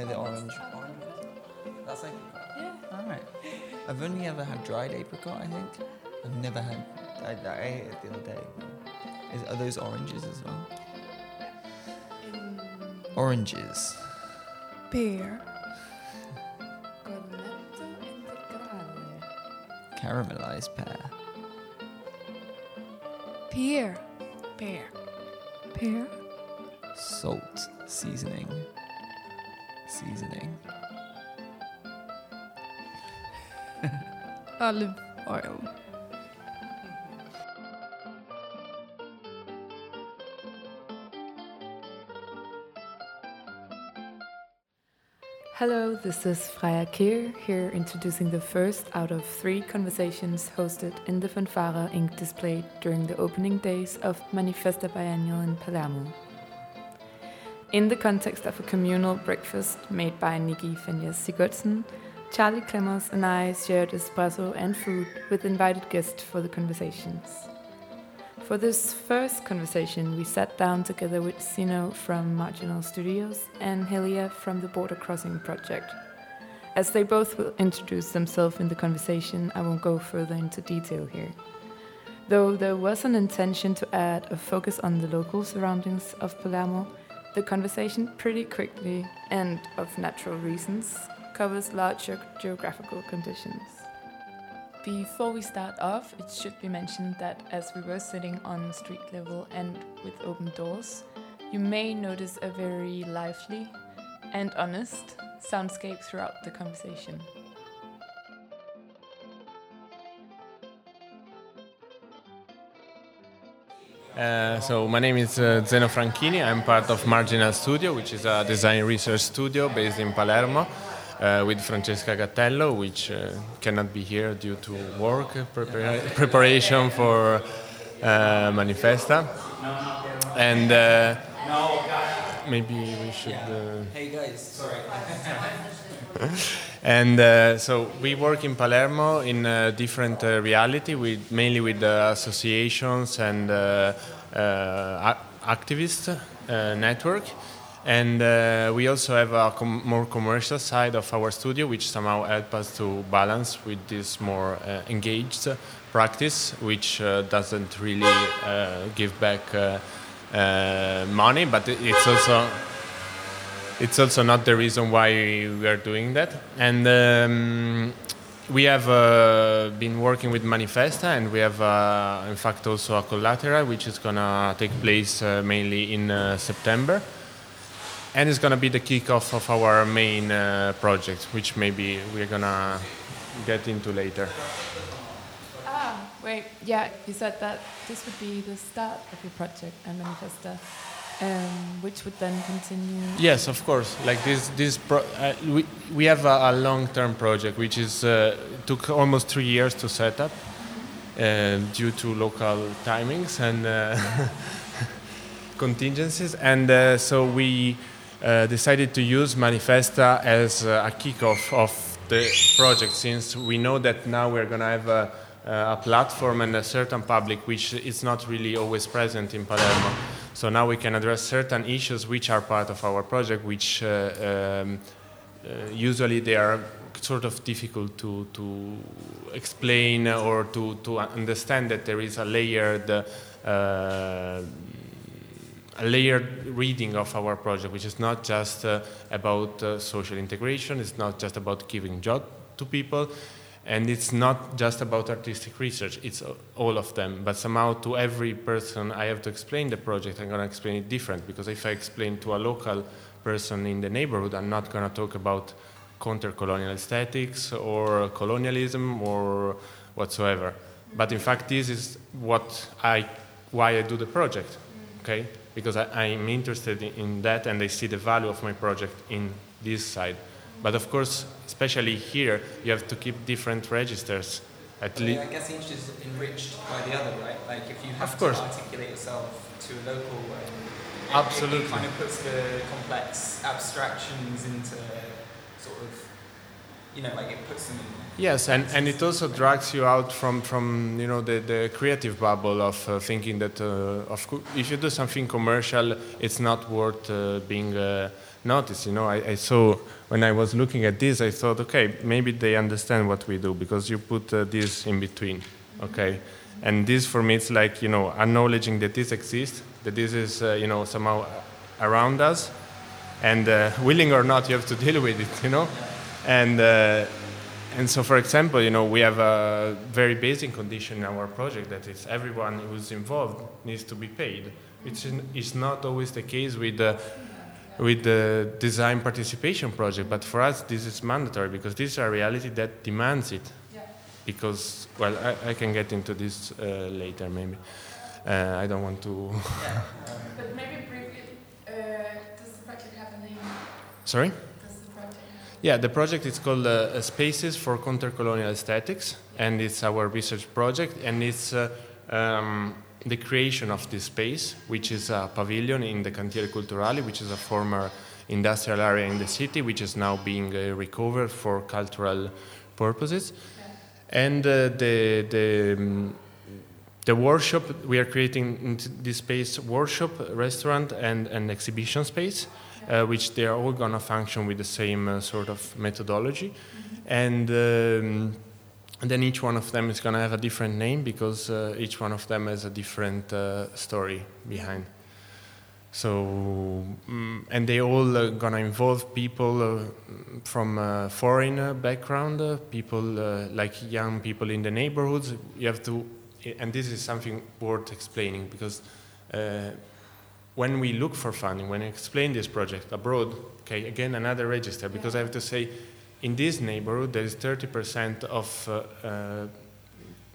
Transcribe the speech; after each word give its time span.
No, 0.00 0.08
the 0.08 0.14
orange. 0.16 0.52
Orange. 0.74 1.02
That's 1.86 2.02
like. 2.02 2.12
Yeah. 2.58 2.72
All 2.92 3.06
right. 3.06 3.22
I've 3.88 4.02
only 4.02 4.26
ever 4.26 4.44
had 4.44 4.64
dried 4.64 4.92
apricot. 4.92 5.42
I 5.42 5.46
think. 5.46 5.88
I've 6.24 6.36
never 6.36 6.60
had. 6.60 6.84
I, 7.22 7.36
I 7.48 7.62
ate 7.62 7.82
it 7.84 8.02
the 8.02 8.10
other 8.10 8.20
day. 8.20 8.40
Is, 9.34 9.42
are 9.44 9.56
those 9.56 9.78
oranges 9.78 10.24
as 10.24 10.42
well? 10.44 10.66
Oranges. 13.16 13.96
Pear. 14.90 15.40
Caramelized 19.98 20.74
pear. 20.74 21.10
Pear. 23.50 23.98
Pear. 24.56 24.84
Pear. 25.74 26.06
Salt. 26.96 27.68
Seasoning. 27.86 28.48
Seasoning. 30.00 30.56
Olive 34.60 34.94
oil. 35.28 35.60
Hello, 45.54 45.94
this 45.96 46.24
is 46.24 46.48
Freya 46.48 46.86
Keir, 46.86 47.34
here 47.44 47.70
introducing 47.74 48.30
the 48.30 48.40
first 48.40 48.86
out 48.94 49.10
of 49.10 49.22
three 49.22 49.60
conversations 49.60 50.50
hosted 50.56 50.94
in 51.08 51.20
the 51.20 51.28
Fanfare 51.28 51.90
inc. 51.92 52.16
display 52.16 52.64
during 52.80 53.06
the 53.06 53.16
opening 53.18 53.58
days 53.58 53.98
of 53.98 54.18
Manifesta 54.32 54.88
Biennial 54.94 55.42
in 55.42 55.56
Palermo. 55.56 56.10
In 57.72 57.86
the 57.86 57.94
context 57.94 58.46
of 58.46 58.58
a 58.58 58.64
communal 58.64 59.14
breakfast 59.14 59.78
made 59.92 60.18
by 60.18 60.40
Niki 60.40 60.76
Fenyas 60.76 61.14
Sigurdsson, 61.14 61.84
Charlie 62.32 62.62
Clemmers 62.62 63.12
and 63.12 63.24
I 63.24 63.52
shared 63.52 63.90
espresso 63.90 64.52
and 64.56 64.76
food 64.76 65.06
with 65.30 65.44
invited 65.44 65.88
guests 65.88 66.20
for 66.20 66.40
the 66.40 66.48
conversations. 66.48 67.28
For 68.40 68.58
this 68.58 68.92
first 68.92 69.44
conversation, 69.44 70.16
we 70.16 70.24
sat 70.24 70.58
down 70.58 70.82
together 70.82 71.22
with 71.22 71.40
Zeno 71.40 71.92
from 71.92 72.34
Marginal 72.34 72.82
Studios 72.82 73.44
and 73.60 73.86
Helia 73.86 74.32
from 74.32 74.60
the 74.60 74.66
Border 74.66 74.96
Crossing 74.96 75.38
Project. 75.38 75.92
As 76.74 76.90
they 76.90 77.04
both 77.04 77.38
will 77.38 77.54
introduce 77.58 78.10
themselves 78.10 78.58
in 78.58 78.68
the 78.68 78.74
conversation, 78.74 79.52
I 79.54 79.60
won't 79.60 79.80
go 79.80 80.00
further 80.00 80.34
into 80.34 80.60
detail 80.60 81.06
here. 81.06 81.30
Though 82.28 82.56
there 82.56 82.76
was 82.76 83.04
an 83.04 83.14
intention 83.14 83.76
to 83.76 83.94
add 83.94 84.26
a 84.32 84.36
focus 84.36 84.80
on 84.80 85.00
the 85.00 85.08
local 85.08 85.44
surroundings 85.44 86.14
of 86.20 86.36
Palermo, 86.40 86.88
the 87.34 87.42
conversation 87.42 88.10
pretty 88.18 88.44
quickly, 88.44 89.06
and 89.30 89.60
of 89.76 89.96
natural 89.98 90.36
reasons, 90.38 90.98
covers 91.34 91.72
larger 91.72 92.20
geographical 92.40 93.02
conditions. 93.08 93.62
Before 94.84 95.30
we 95.30 95.42
start 95.42 95.74
off, 95.80 96.14
it 96.18 96.30
should 96.30 96.58
be 96.60 96.68
mentioned 96.68 97.16
that 97.20 97.42
as 97.52 97.70
we 97.76 97.82
were 97.82 98.00
sitting 98.00 98.40
on 98.44 98.72
street 98.72 99.12
level 99.12 99.46
and 99.50 99.78
with 100.04 100.14
open 100.24 100.50
doors, 100.56 101.04
you 101.52 101.58
may 101.58 101.92
notice 101.92 102.38
a 102.42 102.50
very 102.50 103.04
lively 103.04 103.68
and 104.32 104.52
honest 104.54 105.16
soundscape 105.40 106.02
throughout 106.02 106.42
the 106.44 106.50
conversation. 106.50 107.20
Uh, 114.16 114.58
so 114.60 114.88
my 114.88 114.98
name 114.98 115.16
is 115.16 115.38
uh, 115.38 115.64
Zeno 115.64 115.88
Franchini. 115.88 116.44
I'm 116.44 116.62
part 116.62 116.90
of 116.90 117.06
Marginal 117.06 117.52
Studio, 117.52 117.94
which 117.94 118.12
is 118.12 118.24
a 118.24 118.44
design 118.44 118.84
research 118.84 119.20
studio 119.20 119.68
based 119.68 119.98
in 119.98 120.12
Palermo, 120.12 120.66
uh, 121.20 121.44
with 121.46 121.60
Francesca 121.60 122.16
Gattello, 122.16 122.76
which 122.76 123.10
uh, 123.10 123.30
cannot 123.60 123.92
be 123.94 124.02
here 124.02 124.34
due 124.34 124.56
to 124.56 124.72
work 124.98 125.28
prepara- 125.54 126.00
preparation 126.14 126.90
for 126.90 127.36
uh, 128.02 128.50
Manifesta. 128.52 129.26
And 130.36 130.68
maybe 132.48 132.74
we 132.74 133.12
should. 133.12 133.34
Hey 133.94 134.08
guys, 134.10 134.40
sorry. 134.40 134.78
and 136.82 137.20
uh, 137.20 137.58
so 137.58 137.90
we 138.00 138.14
work 138.14 138.44
in 138.44 138.56
Palermo 138.56 139.20
in 139.20 139.44
a 139.44 139.70
different 139.72 140.24
uh, 140.24 140.40
reality, 140.40 140.94
with 140.94 141.30
mainly 141.30 141.60
with 141.60 141.82
uh, 141.82 142.10
associations 142.12 143.18
and 143.18 143.50
uh, 143.50 143.92
uh, 144.34 145.14
ac- 145.14 145.20
activist 145.46 146.08
uh, 146.08 146.74
network. 146.74 147.24
And 147.84 148.20
we 148.74 148.88
also 148.88 149.14
have 149.16 149.32
a 149.32 149.50
com- 149.56 149.82
more 149.86 150.04
commercial 150.04 150.58
side 150.58 150.94
of 150.94 151.12
our 151.14 151.30
studio, 151.30 151.66
which 151.66 151.88
somehow 151.90 152.24
help 152.24 152.52
us 152.54 152.76
to 152.76 153.02
balance 153.10 153.58
with 153.64 153.78
this 153.88 154.20
more 154.20 154.58
engaged 154.88 155.48
practice, 155.90 156.52
which 156.60 156.98
doesn't 157.30 157.80
really 157.80 158.12
give 158.94 159.18
back 159.18 159.40
money, 161.10 161.46
but 161.46 161.66
it's 161.68 162.06
also 162.06 162.46
it's 163.80 163.98
also 163.98 164.22
not 164.22 164.44
the 164.44 164.54
reason 164.54 164.90
why 164.90 165.10
we 165.10 165.66
are 165.66 165.76
doing 165.76 166.12
that. 166.12 166.34
And 166.58 166.86
um, 166.86 167.92
we 168.50 168.64
have 168.64 168.88
uh, 168.88 169.70
been 169.78 170.00
working 170.00 170.30
with 170.30 170.44
Manifesta, 170.44 171.16
and 171.16 171.32
we 171.32 171.38
have, 171.38 171.60
uh, 171.60 172.28
in 172.28 172.36
fact, 172.36 172.66
also 172.66 172.98
a 172.98 173.02
collateral 173.02 173.64
which 173.64 173.86
is 173.86 173.98
to 174.16 174.54
take 174.58 174.72
place 174.82 175.22
uh, 175.22 175.42
mainly 175.42 175.94
in 175.94 176.10
uh, 176.10 176.36
September. 176.36 177.00
And 178.14 178.28
it's 178.28 178.38
to 178.50 178.56
be 178.56 178.68
the 178.68 178.80
kickoff 178.80 179.32
of 179.32 179.48
our 179.50 179.86
main 179.86 180.30
uh, 180.30 180.74
project, 180.80 181.28
which 181.32 181.56
maybe 181.56 182.00
we're 182.12 182.26
to 182.42 182.78
get 183.46 183.68
into 183.68 183.92
later. 183.92 184.28
Ah, 185.66 186.10
wait, 186.22 186.44
yeah, 186.64 186.88
you 187.06 187.14
said 187.14 187.38
that 187.40 187.60
this 187.86 188.04
would 188.04 188.18
be 188.18 188.40
the 188.40 188.56
start 188.56 188.98
of 189.12 189.22
your 189.22 189.30
project 189.36 189.74
and 189.86 190.02
Manifesta, 190.02 190.58
um, 191.20 191.82
which 191.82 192.04
would 192.04 192.18
then 192.18 192.42
continue. 192.44 193.02
Yes, 193.18 193.48
of 193.48 193.64
course. 193.64 193.96
Like 194.04 194.22
this, 194.24 194.48
this 194.56 194.78
pro- 194.78 195.04
uh, 195.18 195.34
we, 195.46 195.66
we 195.94 196.04
have 196.06 196.24
a, 196.24 196.50
a 196.50 196.52
long-term 196.52 197.14
project 197.14 197.58
which 197.58 197.78
is 197.78 198.04
uh, 198.04 198.36
took 198.66 198.90
almost 198.90 199.28
three 199.28 199.44
years 199.44 199.74
to 199.74 199.88
set 199.88 200.20
up 200.20 200.30
uh, 201.18 201.58
due 201.74 201.90
to 201.90 202.14
local 202.14 202.68
timings 202.84 203.40
and 203.40 203.66
uh, 203.66 203.96
contingencies, 205.58 206.34
and 206.36 206.70
uh, 206.70 206.96
so 206.96 207.26
we 207.26 207.76
uh, 208.22 208.46
decided 208.46 208.94
to 208.94 209.02
use 209.02 209.34
Manifesta 209.34 210.24
as 210.24 210.64
a 210.64 210.92
kickoff 210.98 211.52
of 211.52 211.98
the 212.08 212.26
project, 212.56 212.92
since 212.92 213.36
we 213.36 213.58
know 213.58 213.78
that 213.78 214.06
now 214.06 214.30
we're 214.30 214.46
going 214.46 214.60
to 214.60 214.66
have 214.66 214.88
a 214.88 215.76
platform 215.82 216.40
and 216.40 216.56
a 216.56 216.62
certain 216.62 217.02
public 217.02 217.46
which 217.46 217.74
is 217.74 218.02
not 218.02 218.26
really 218.28 218.56
always 218.56 218.86
present 218.86 219.34
in 219.34 219.44
Palermo. 219.46 219.94
So 220.34 220.48
now 220.48 220.66
we 220.66 220.76
can 220.76 220.94
address 220.94 221.22
certain 221.22 221.64
issues 221.66 222.06
which 222.06 222.30
are 222.30 222.40
part 222.40 222.70
of 222.70 222.82
our 222.84 223.02
project, 223.02 223.44
which 223.44 223.82
uh, 223.82 224.62
um, 224.62 224.78
uh, 225.44 225.70
usually 225.72 226.20
they 226.20 226.36
are 226.36 226.60
sort 227.00 227.24
of 227.24 227.42
difficult 227.44 227.96
to, 227.98 228.26
to 228.32 228.76
explain 229.32 230.06
or 230.08 230.44
to, 230.44 230.76
to 230.82 230.98
understand 230.98 231.70
that 231.70 231.84
there 231.84 232.00
is 232.00 232.18
a 232.18 232.24
layered 232.24 232.90
uh, 232.90 234.42
a 235.80 235.84
layered 235.84 236.46
reading 236.46 236.94
of 236.94 237.14
our 237.16 237.36
project, 237.36 237.72
which 237.72 237.86
is 237.86 237.98
not 237.98 238.22
just 238.22 238.64
uh, 238.64 238.80
about 239.10 239.62
uh, 239.62 239.78
social 239.78 240.18
integration, 240.18 240.78
it's 240.78 240.98
not 240.98 241.18
just 241.18 241.38
about 241.38 241.68
giving 241.68 242.00
job 242.02 242.22
to 242.58 242.66
people, 242.66 243.08
and 243.66 243.90
it's 243.90 244.12
not 244.12 244.56
just 244.56 244.80
about 244.80 245.10
artistic 245.10 245.58
research, 245.60 245.98
it's 246.02 246.22
all 246.56 246.78
of 246.78 246.94
them. 246.94 247.22
But 247.24 247.36
somehow, 247.36 247.74
to 247.80 247.96
every 247.96 248.34
person 248.34 248.90
I 248.90 249.04
have 249.06 249.22
to 249.22 249.30
explain 249.30 249.68
the 249.68 249.76
project, 249.76 250.20
I'm 250.20 250.28
going 250.28 250.40
to 250.40 250.46
explain 250.46 250.76
it 250.76 250.88
different, 250.88 251.26
because 251.26 251.46
if 251.46 251.66
I 251.66 251.70
explain 251.70 252.18
to 252.18 252.34
a 252.34 252.38
local 252.38 252.84
person 253.22 253.66
in 253.66 253.80
the 253.80 253.90
neighborhood, 253.90 254.34
I'm 254.34 254.48
not 254.48 254.70
going 254.70 254.88
to 254.88 254.94
talk 254.94 255.14
about 255.14 255.52
counter-colonial 256.00 256.70
aesthetics 256.70 257.52
or 257.52 258.08
colonialism 258.08 259.02
or 259.02 259.56
whatsoever. 259.94 260.54
But 260.96 261.12
in 261.12 261.18
fact, 261.18 261.48
this 261.48 261.68
is 261.68 261.98
what 262.12 262.66
I, 262.82 263.06
why 263.50 263.78
I 263.78 263.82
do 263.82 263.96
the 263.96 264.06
project, 264.06 264.56
okay? 265.02 265.26
Because 265.54 265.76
I, 265.76 265.84
I'm 266.04 266.28
interested 266.28 266.82
in, 266.82 266.94
in 266.94 267.22
that 267.22 267.46
and 267.46 267.62
I 267.62 267.66
see 267.66 267.86
the 267.86 267.98
value 267.98 268.28
of 268.28 268.42
my 268.42 268.54
project 268.54 268.94
in 269.10 269.30
this 269.62 269.84
side. 269.84 270.16
But 270.62 270.74
of 270.74 270.90
course, 270.90 271.24
especially 271.46 271.96
here, 271.96 272.42
you 272.64 272.72
have 272.72 272.86
to 272.88 272.96
keep 272.96 273.14
different 273.26 273.70
registers. 273.70 274.42
At 274.82 274.98
least, 274.98 275.20
I 275.20 275.26
guess 275.26 275.50
each 275.50 275.70
is 275.70 275.90
enriched 276.04 276.56
by 276.68 276.80
the 276.88 276.98
other, 276.98 277.14
right? 277.22 277.36
Like 277.46 277.68
if 277.70 277.84
you 277.84 277.92
have 277.94 278.12
Of 278.12 278.18
course. 278.18 278.38
to 278.38 278.44
articulate 278.44 278.90
yourself 278.90 279.28
to 279.68 279.72
a 279.74 279.82
local 279.94 280.18
way, 280.32 280.44
it- 280.44 281.14
Absolutely. 281.14 281.66
it, 281.66 281.70
kind 281.70 281.84
of 281.86 281.98
puts 281.98 282.22
the 282.22 282.60
complex 282.70 283.42
abstractions 283.44 284.44
into 284.46 284.76
sort 285.60 285.78
of 285.82 286.06
you 286.96 287.02
know, 287.02 287.14
like 287.14 287.30
it 287.30 287.38
puts 287.48 287.68
them 287.68 287.78
in. 287.78 287.84
Yes, 288.22 288.48
and, 288.48 288.64
and 288.74 288.88
it 288.88 289.00
also 289.02 289.28
drags 289.28 289.72
you 289.72 289.84
out 289.86 290.12
from, 290.12 290.42
from 290.42 290.98
you 290.98 291.06
know 291.06 291.20
the, 291.20 291.38
the 291.38 291.70
creative 291.72 292.18
bubble 292.18 292.60
of 292.60 292.88
uh, 292.88 292.98
thinking 292.98 293.38
that 293.38 293.60
uh, 293.60 294.12
of 294.12 294.26
co- 294.26 294.42
if 294.56 294.70
you 294.70 294.76
do 294.76 294.90
something 294.90 295.28
commercial, 295.28 295.94
it's 296.18 296.40
not 296.40 296.68
worth 296.68 297.08
uh, 297.08 297.38
being 297.46 297.76
uh, 298.44 298.48
noticed. 298.48 298.86
You 298.86 298.92
know, 298.92 299.06
I, 299.06 299.16
I 299.30 299.34
saw 299.34 299.74
when 300.08 300.24
I 300.24 300.32
was 300.32 300.54
looking 300.54 300.84
at 300.84 300.98
this, 300.98 301.20
I 301.20 301.30
thought, 301.30 301.60
okay, 301.60 301.96
maybe 302.02 302.32
they 302.32 302.56
understand 302.56 303.08
what 303.08 303.26
we 303.28 303.38
do 303.38 303.54
because 303.54 303.88
you 303.88 303.98
put 303.98 304.32
uh, 304.34 304.44
this 304.44 304.86
in 304.86 305.00
between, 305.00 305.42
okay, 305.82 306.20
and 306.62 306.86
this 306.86 307.06
for 307.06 307.22
me 307.22 307.36
it's 307.36 307.50
like 307.50 307.82
you 307.82 307.88
know 307.88 308.10
acknowledging 308.10 308.78
that 308.80 308.94
this 308.94 309.12
exists, 309.12 309.62
that 309.84 309.94
this 309.94 310.12
is 310.12 310.42
uh, 310.42 310.52
you 310.52 310.66
know 310.66 310.84
somehow 310.84 311.24
around 311.80 312.20
us, 312.20 312.50
and 313.22 313.48
uh, 313.48 313.70
willing 313.82 314.12
or 314.12 314.24
not, 314.24 314.48
you 314.48 314.56
have 314.56 314.66
to 314.66 314.76
deal 314.84 315.00
with 315.00 315.20
it. 315.20 315.44
You 315.44 315.50
know, 315.50 315.68
and. 316.26 316.60
Uh, 316.60 317.06
and 317.76 317.88
so, 317.88 318.02
for 318.02 318.18
example, 318.18 318.60
you 318.60 318.70
know, 318.70 318.84
we 318.84 318.98
have 318.98 319.18
a 319.18 319.76
very 319.92 320.16
basic 320.16 320.52
condition 320.52 320.98
in 320.98 321.04
our 321.04 321.28
project 321.28 321.70
that 321.70 321.86
is 321.86 322.04
everyone 322.08 322.58
who's 322.58 322.90
involved 322.90 323.44
needs 323.64 323.84
to 323.84 323.94
be 323.94 324.08
paid, 324.08 324.50
which 324.82 325.06
is 325.34 325.54
not 325.54 325.84
always 325.84 326.10
the 326.10 326.22
case 326.22 326.56
with 326.56 326.78
the 326.78 327.00
with 327.80 328.02
the 328.02 328.52
design 328.58 329.00
participation 329.00 329.72
project. 329.72 330.08
But 330.08 330.22
for 330.22 330.42
us, 330.42 330.62
this 330.62 330.86
is 330.86 331.02
mandatory 331.02 331.48
because 331.48 331.74
this 331.74 331.92
is 331.92 331.98
a 331.98 332.10
reality 332.10 332.50
that 332.50 332.82
demands 332.82 333.32
it. 333.32 333.42
Yeah. 333.74 333.80
Because, 334.26 334.86
well, 334.98 335.16
I, 335.18 335.50
I 335.50 335.54
can 335.54 335.72
get 335.72 335.92
into 335.92 336.14
this 336.14 336.52
uh, 336.52 336.88
later, 336.92 337.30
maybe. 337.30 337.56
Uh, 338.26 338.56
I 338.58 338.66
don't 338.66 338.82
want 338.82 339.02
to. 339.02 339.30
yeah. 339.62 339.82
But 340.36 340.54
maybe 340.54 340.86
briefly, 340.86 341.22
uh, 341.66 341.72
does 342.38 342.52
the 342.52 342.64
project 342.66 342.94
have 342.96 343.14
a 343.18 343.24
name? 343.24 343.38
Sorry. 344.04 344.28
Does 344.28 344.80
the 344.80 344.90
project 344.92 345.16
Yeah, 345.62 345.78
the 345.78 345.88
project 345.88 346.26
is 346.26 346.38
called 346.38 346.66
uh, 346.66 347.00
Spaces 347.00 347.56
for 347.56 347.78
Countercolonial 347.78 348.50
Aesthetics, 348.50 349.16
and 349.38 349.58
it's 349.60 349.82
our 349.82 350.08
research 350.08 350.52
project, 350.52 350.98
and 351.02 351.22
it's 351.22 351.54
uh, 351.54 351.70
um, 352.10 352.74
the 353.06 353.16
creation 353.16 353.70
of 353.70 353.88
this 353.90 354.04
space, 354.04 354.54
which 354.68 354.92
is 354.92 355.10
a 355.10 355.30
pavilion 355.34 355.82
in 355.82 356.02
the 356.02 356.10
Cantieri 356.10 356.52
Culturali, 356.52 357.02
which 357.02 357.22
is 357.22 357.30
a 357.30 357.36
former 357.36 357.90
industrial 358.28 358.80
area 358.80 359.06
in 359.06 359.18
the 359.18 359.26
city, 359.26 359.62
which 359.62 359.80
is 359.80 359.96
now 359.96 360.16
being 360.18 360.54
uh, 360.54 360.74
recovered 360.74 361.30
for 361.30 361.62
cultural 361.62 362.30
purposes. 362.76 363.32
And 364.10 364.46
uh, 364.46 364.68
the, 364.68 365.26
the, 365.30 365.76
um, 365.78 366.14
the 367.06 367.16
workshop, 367.16 367.62
we 367.86 367.98
are 367.98 368.04
creating 368.04 368.58
in 368.62 368.78
this 369.02 369.18
space 369.18 369.58
workshop, 369.58 370.10
restaurant, 370.34 370.92
and 370.92 371.26
an 371.28 371.50
exhibition 371.50 372.04
space, 372.04 372.46
uh, 372.88 373.04
which 373.04 373.34
they 373.34 373.46
are 373.46 373.56
all 373.56 373.72
going 373.72 373.92
to 373.92 374.00
function 374.00 374.46
with 374.46 374.58
the 374.58 374.64
same 374.64 375.08
uh, 375.08 375.20
sort 375.20 375.48
of 375.48 375.78
methodology. 375.78 376.52
And, 377.06 377.50
um, 377.50 378.36
and 379.00 379.10
then 379.10 379.22
each 379.22 379.42
one 379.42 379.56
of 379.56 379.72
them 379.72 379.88
is 379.90 380.00
going 380.00 380.14
to 380.14 380.20
have 380.20 380.32
a 380.32 380.36
different 380.36 380.74
name 380.74 381.02
because 381.02 381.48
uh, 381.48 381.74
each 381.78 382.00
one 382.00 382.12
of 382.12 382.26
them 382.28 382.46
has 382.46 382.64
a 382.64 382.70
different 382.70 383.32
uh, 383.32 383.74
story 383.74 384.24
behind. 384.48 384.84
So, 385.92 386.86
mm, 387.08 387.44
and 387.50 387.68
they 387.68 387.80
all 387.80 388.16
uh, 388.16 388.30
gonna 388.30 388.58
involve 388.58 389.12
people 389.12 389.62
uh, 389.62 389.84
from 390.44 391.08
foreign 391.10 391.80
background, 391.80 392.40
uh, 392.40 392.58
people 392.70 393.18
uh, 393.18 393.48
like 393.48 393.74
young 393.90 394.20
people 394.20 394.50
in 394.50 394.62
the 394.62 394.70
neighborhoods. 394.70 395.34
You 395.58 395.66
have 395.66 395.82
to, 395.84 396.08
and 396.58 396.72
this 396.72 396.88
is 396.88 397.02
something 397.02 397.42
worth 397.58 397.90
explaining 397.92 398.48
because 398.48 398.82
uh, 399.34 399.70
when 400.54 400.78
we 400.78 400.92
look 400.92 401.14
for 401.14 401.32
funding, 401.32 401.68
when 401.68 401.82
I 401.82 401.86
explain 401.86 402.32
this 402.32 402.46
project 402.46 402.92
abroad, 402.92 403.34
okay, 403.62 403.86
again 403.86 404.14
another 404.14 404.46
register 404.46 404.88
because 404.88 405.16
I 405.16 405.18
have 405.18 405.30
to 405.32 405.40
say, 405.40 405.70
in 406.22 406.36
this 406.36 406.60
neighborhood 406.60 407.12
there 407.12 407.22
is 407.22 407.34
30% 407.36 408.24
of 408.24 408.68
uh, 408.68 409.06
uh, 409.06 409.46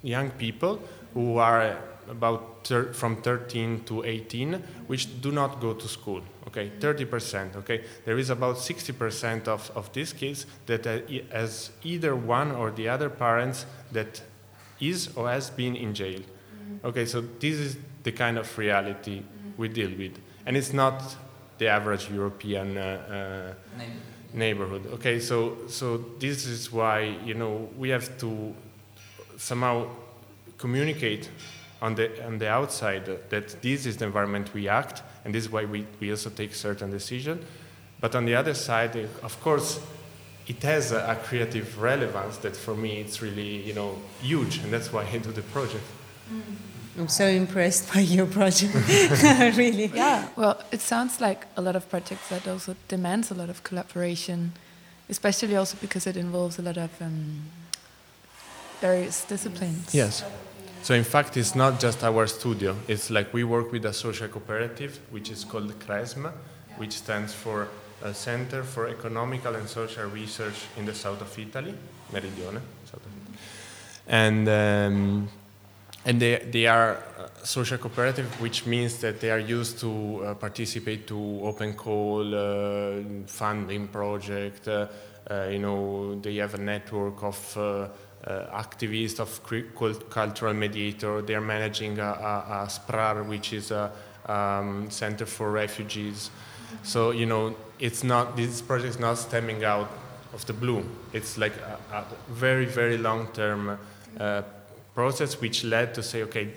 young 0.01 0.29
people 0.31 0.79
who 1.13 1.37
are 1.37 1.77
about 2.09 2.65
thir- 2.65 2.93
from 2.93 3.21
13 3.21 3.83
to 3.85 4.03
18, 4.03 4.53
which 4.87 5.21
do 5.21 5.31
not 5.31 5.59
go 5.59 5.73
to 5.73 5.87
school. 5.87 6.21
Okay, 6.47 6.71
30%. 6.79 7.55
Okay, 7.57 7.83
there 8.05 8.17
is 8.17 8.29
about 8.29 8.57
60% 8.57 9.47
of, 9.47 9.71
of 9.75 9.91
these 9.93 10.13
kids 10.13 10.45
that 10.67 10.85
has 11.31 11.71
either 11.83 12.15
one 12.15 12.51
or 12.51 12.71
the 12.71 12.87
other 12.87 13.09
parents 13.09 13.65
that 13.91 14.21
is 14.79 15.09
or 15.15 15.29
has 15.29 15.49
been 15.49 15.75
in 15.75 15.93
jail. 15.93 16.21
Okay, 16.83 17.05
so 17.05 17.21
this 17.21 17.55
is 17.55 17.77
the 18.03 18.11
kind 18.11 18.37
of 18.37 18.57
reality 18.57 19.23
we 19.57 19.67
deal 19.67 19.89
with, 19.97 20.19
and 20.45 20.55
it's 20.55 20.73
not 20.73 21.15
the 21.57 21.67
average 21.67 22.09
European. 22.11 22.77
Uh, 22.77 23.53
uh, 23.75 23.77
Name. 23.77 24.01
Neighborhood. 24.35 24.85
Okay, 24.93 25.19
so 25.19 25.57
so 25.67 25.97
this 26.19 26.45
is 26.45 26.71
why 26.71 27.17
you 27.25 27.33
know 27.33 27.69
we 27.77 27.89
have 27.89 28.17
to 28.19 28.53
somehow 29.37 29.87
communicate 30.57 31.29
on 31.81 31.95
the 31.95 32.25
on 32.25 32.37
the 32.37 32.49
outside 32.49 33.05
that 33.29 33.61
this 33.61 33.85
is 33.85 33.97
the 33.97 34.05
environment 34.05 34.53
we 34.53 34.67
act, 34.67 35.03
and 35.23 35.33
this 35.33 35.45
is 35.45 35.51
why 35.51 35.65
we, 35.65 35.85
we 35.99 36.11
also 36.11 36.29
take 36.29 36.53
certain 36.53 36.91
decisions. 36.91 37.43
But 37.99 38.15
on 38.15 38.25
the 38.25 38.35
other 38.35 38.53
side, 38.53 38.95
of 39.23 39.41
course, 39.41 39.79
it 40.47 40.61
has 40.63 40.91
a, 40.91 40.99
a 41.07 41.15
creative 41.15 41.81
relevance 41.81 42.37
that 42.37 42.55
for 42.55 42.75
me 42.75 42.99
it's 42.99 43.21
really 43.21 43.63
you 43.63 43.73
know 43.73 43.97
huge, 44.21 44.59
and 44.59 44.71
that's 44.71 44.91
why 44.91 45.03
I 45.03 45.17
do 45.17 45.31
the 45.31 45.41
project. 45.41 45.85
Mm. 46.31 46.74
I'm 46.97 47.09
so 47.09 47.25
impressed 47.25 47.93
by 47.93 47.99
your 47.99 48.25
project. 48.25 48.73
really. 49.57 49.87
Yeah, 49.87 50.29
well, 50.35 50.61
it 50.71 50.79
sounds 50.79 51.19
like 51.19 51.45
a 51.57 51.61
lot 51.61 51.75
of 51.75 51.89
projects 51.89 52.29
that 52.29 52.47
also 52.47 52.75
demands 52.87 53.31
a 53.31 53.33
lot 53.33 53.49
of 53.49 53.63
collaboration, 53.63 54.53
especially 55.09 55.57
also 55.57 55.77
because 55.81 56.07
it 56.07 56.15
involves 56.15 56.57
a 56.57 56.61
lot 56.61 56.77
of 56.77 56.89
um, 57.01 57.41
various 58.79 59.25
disciplines. 59.25 59.93
Yes. 59.93 60.23
So 60.83 60.93
in 60.93 61.03
fact, 61.03 61.35
it's 61.35 61.55
not 61.55 61.79
just 61.79 62.03
our 62.03 62.27
studio. 62.27 62.75
It's 62.87 63.09
like 63.09 63.33
we 63.33 63.43
work 63.43 63.71
with 63.71 63.85
a 63.85 63.93
social 63.93 64.27
cooperative, 64.27 64.99
which 65.09 65.31
is 65.31 65.43
called 65.43 65.77
CRESM, 65.79 66.31
which 66.77 66.93
stands 66.93 67.33
for 67.33 67.67
uh, 68.03 68.13
Center 68.13 68.63
for 68.63 68.87
Economical 68.87 69.55
and 69.55 69.67
Social 69.67 70.05
Research 70.05 70.65
in 70.77 70.85
the 70.85 70.93
South 70.93 71.21
of 71.21 71.39
Italy, 71.39 71.73
Meridione. 72.13 72.61
South 72.85 73.05
of 73.05 73.11
Italy. 73.21 73.37
And 74.07 74.47
um, 74.47 75.29
and 76.05 76.21
they, 76.21 76.37
they 76.51 76.67
are 76.67 77.01
social 77.43 77.77
cooperative, 77.77 78.39
which 78.39 78.65
means 78.65 78.99
that 78.99 79.19
they 79.19 79.31
are 79.31 79.39
used 79.39 79.79
to 79.79 80.23
uh, 80.23 80.33
participate 80.35 81.07
to 81.07 81.39
open 81.43 81.73
call 81.73 82.35
uh, 82.35 83.01
funding 83.25 83.87
project. 83.87 84.67
Uh, 84.67 84.87
uh, 85.29 85.47
you 85.49 85.59
know, 85.59 86.19
they 86.21 86.35
have 86.35 86.53
a 86.53 86.59
network 86.59 87.23
of 87.23 87.57
uh, 87.57 87.61
uh, 87.61 88.61
activists, 88.61 89.19
of 89.19 90.09
cultural 90.09 90.53
mediator. 90.53 91.21
They 91.21 91.35
are 91.35 91.41
managing 91.41 91.97
a, 91.99 92.03
a, 92.03 92.63
a 92.63 92.69
SPRAR, 92.69 93.27
which 93.27 93.53
is 93.53 93.71
a 93.71 93.91
um, 94.27 94.89
center 94.89 95.25
for 95.25 95.51
refugees. 95.51 96.29
So 96.83 97.11
you 97.11 97.25
know, 97.25 97.55
it's 97.79 98.03
not 98.03 98.35
this 98.35 98.61
project 98.61 98.89
is 98.89 98.99
not 98.99 99.17
stemming 99.17 99.63
out 99.63 99.89
of 100.33 100.45
the 100.45 100.53
blue. 100.53 100.83
It's 101.13 101.37
like 101.37 101.53
a, 101.57 101.79
a 101.95 102.05
very 102.29 102.65
very 102.65 102.97
long 102.97 103.27
term 103.33 103.79
uh, 104.19 104.41
process 104.95 105.39
which 105.41 105.63
led 105.63 105.93
to 105.93 106.01
say, 106.01 106.23
okay, 106.23 106.49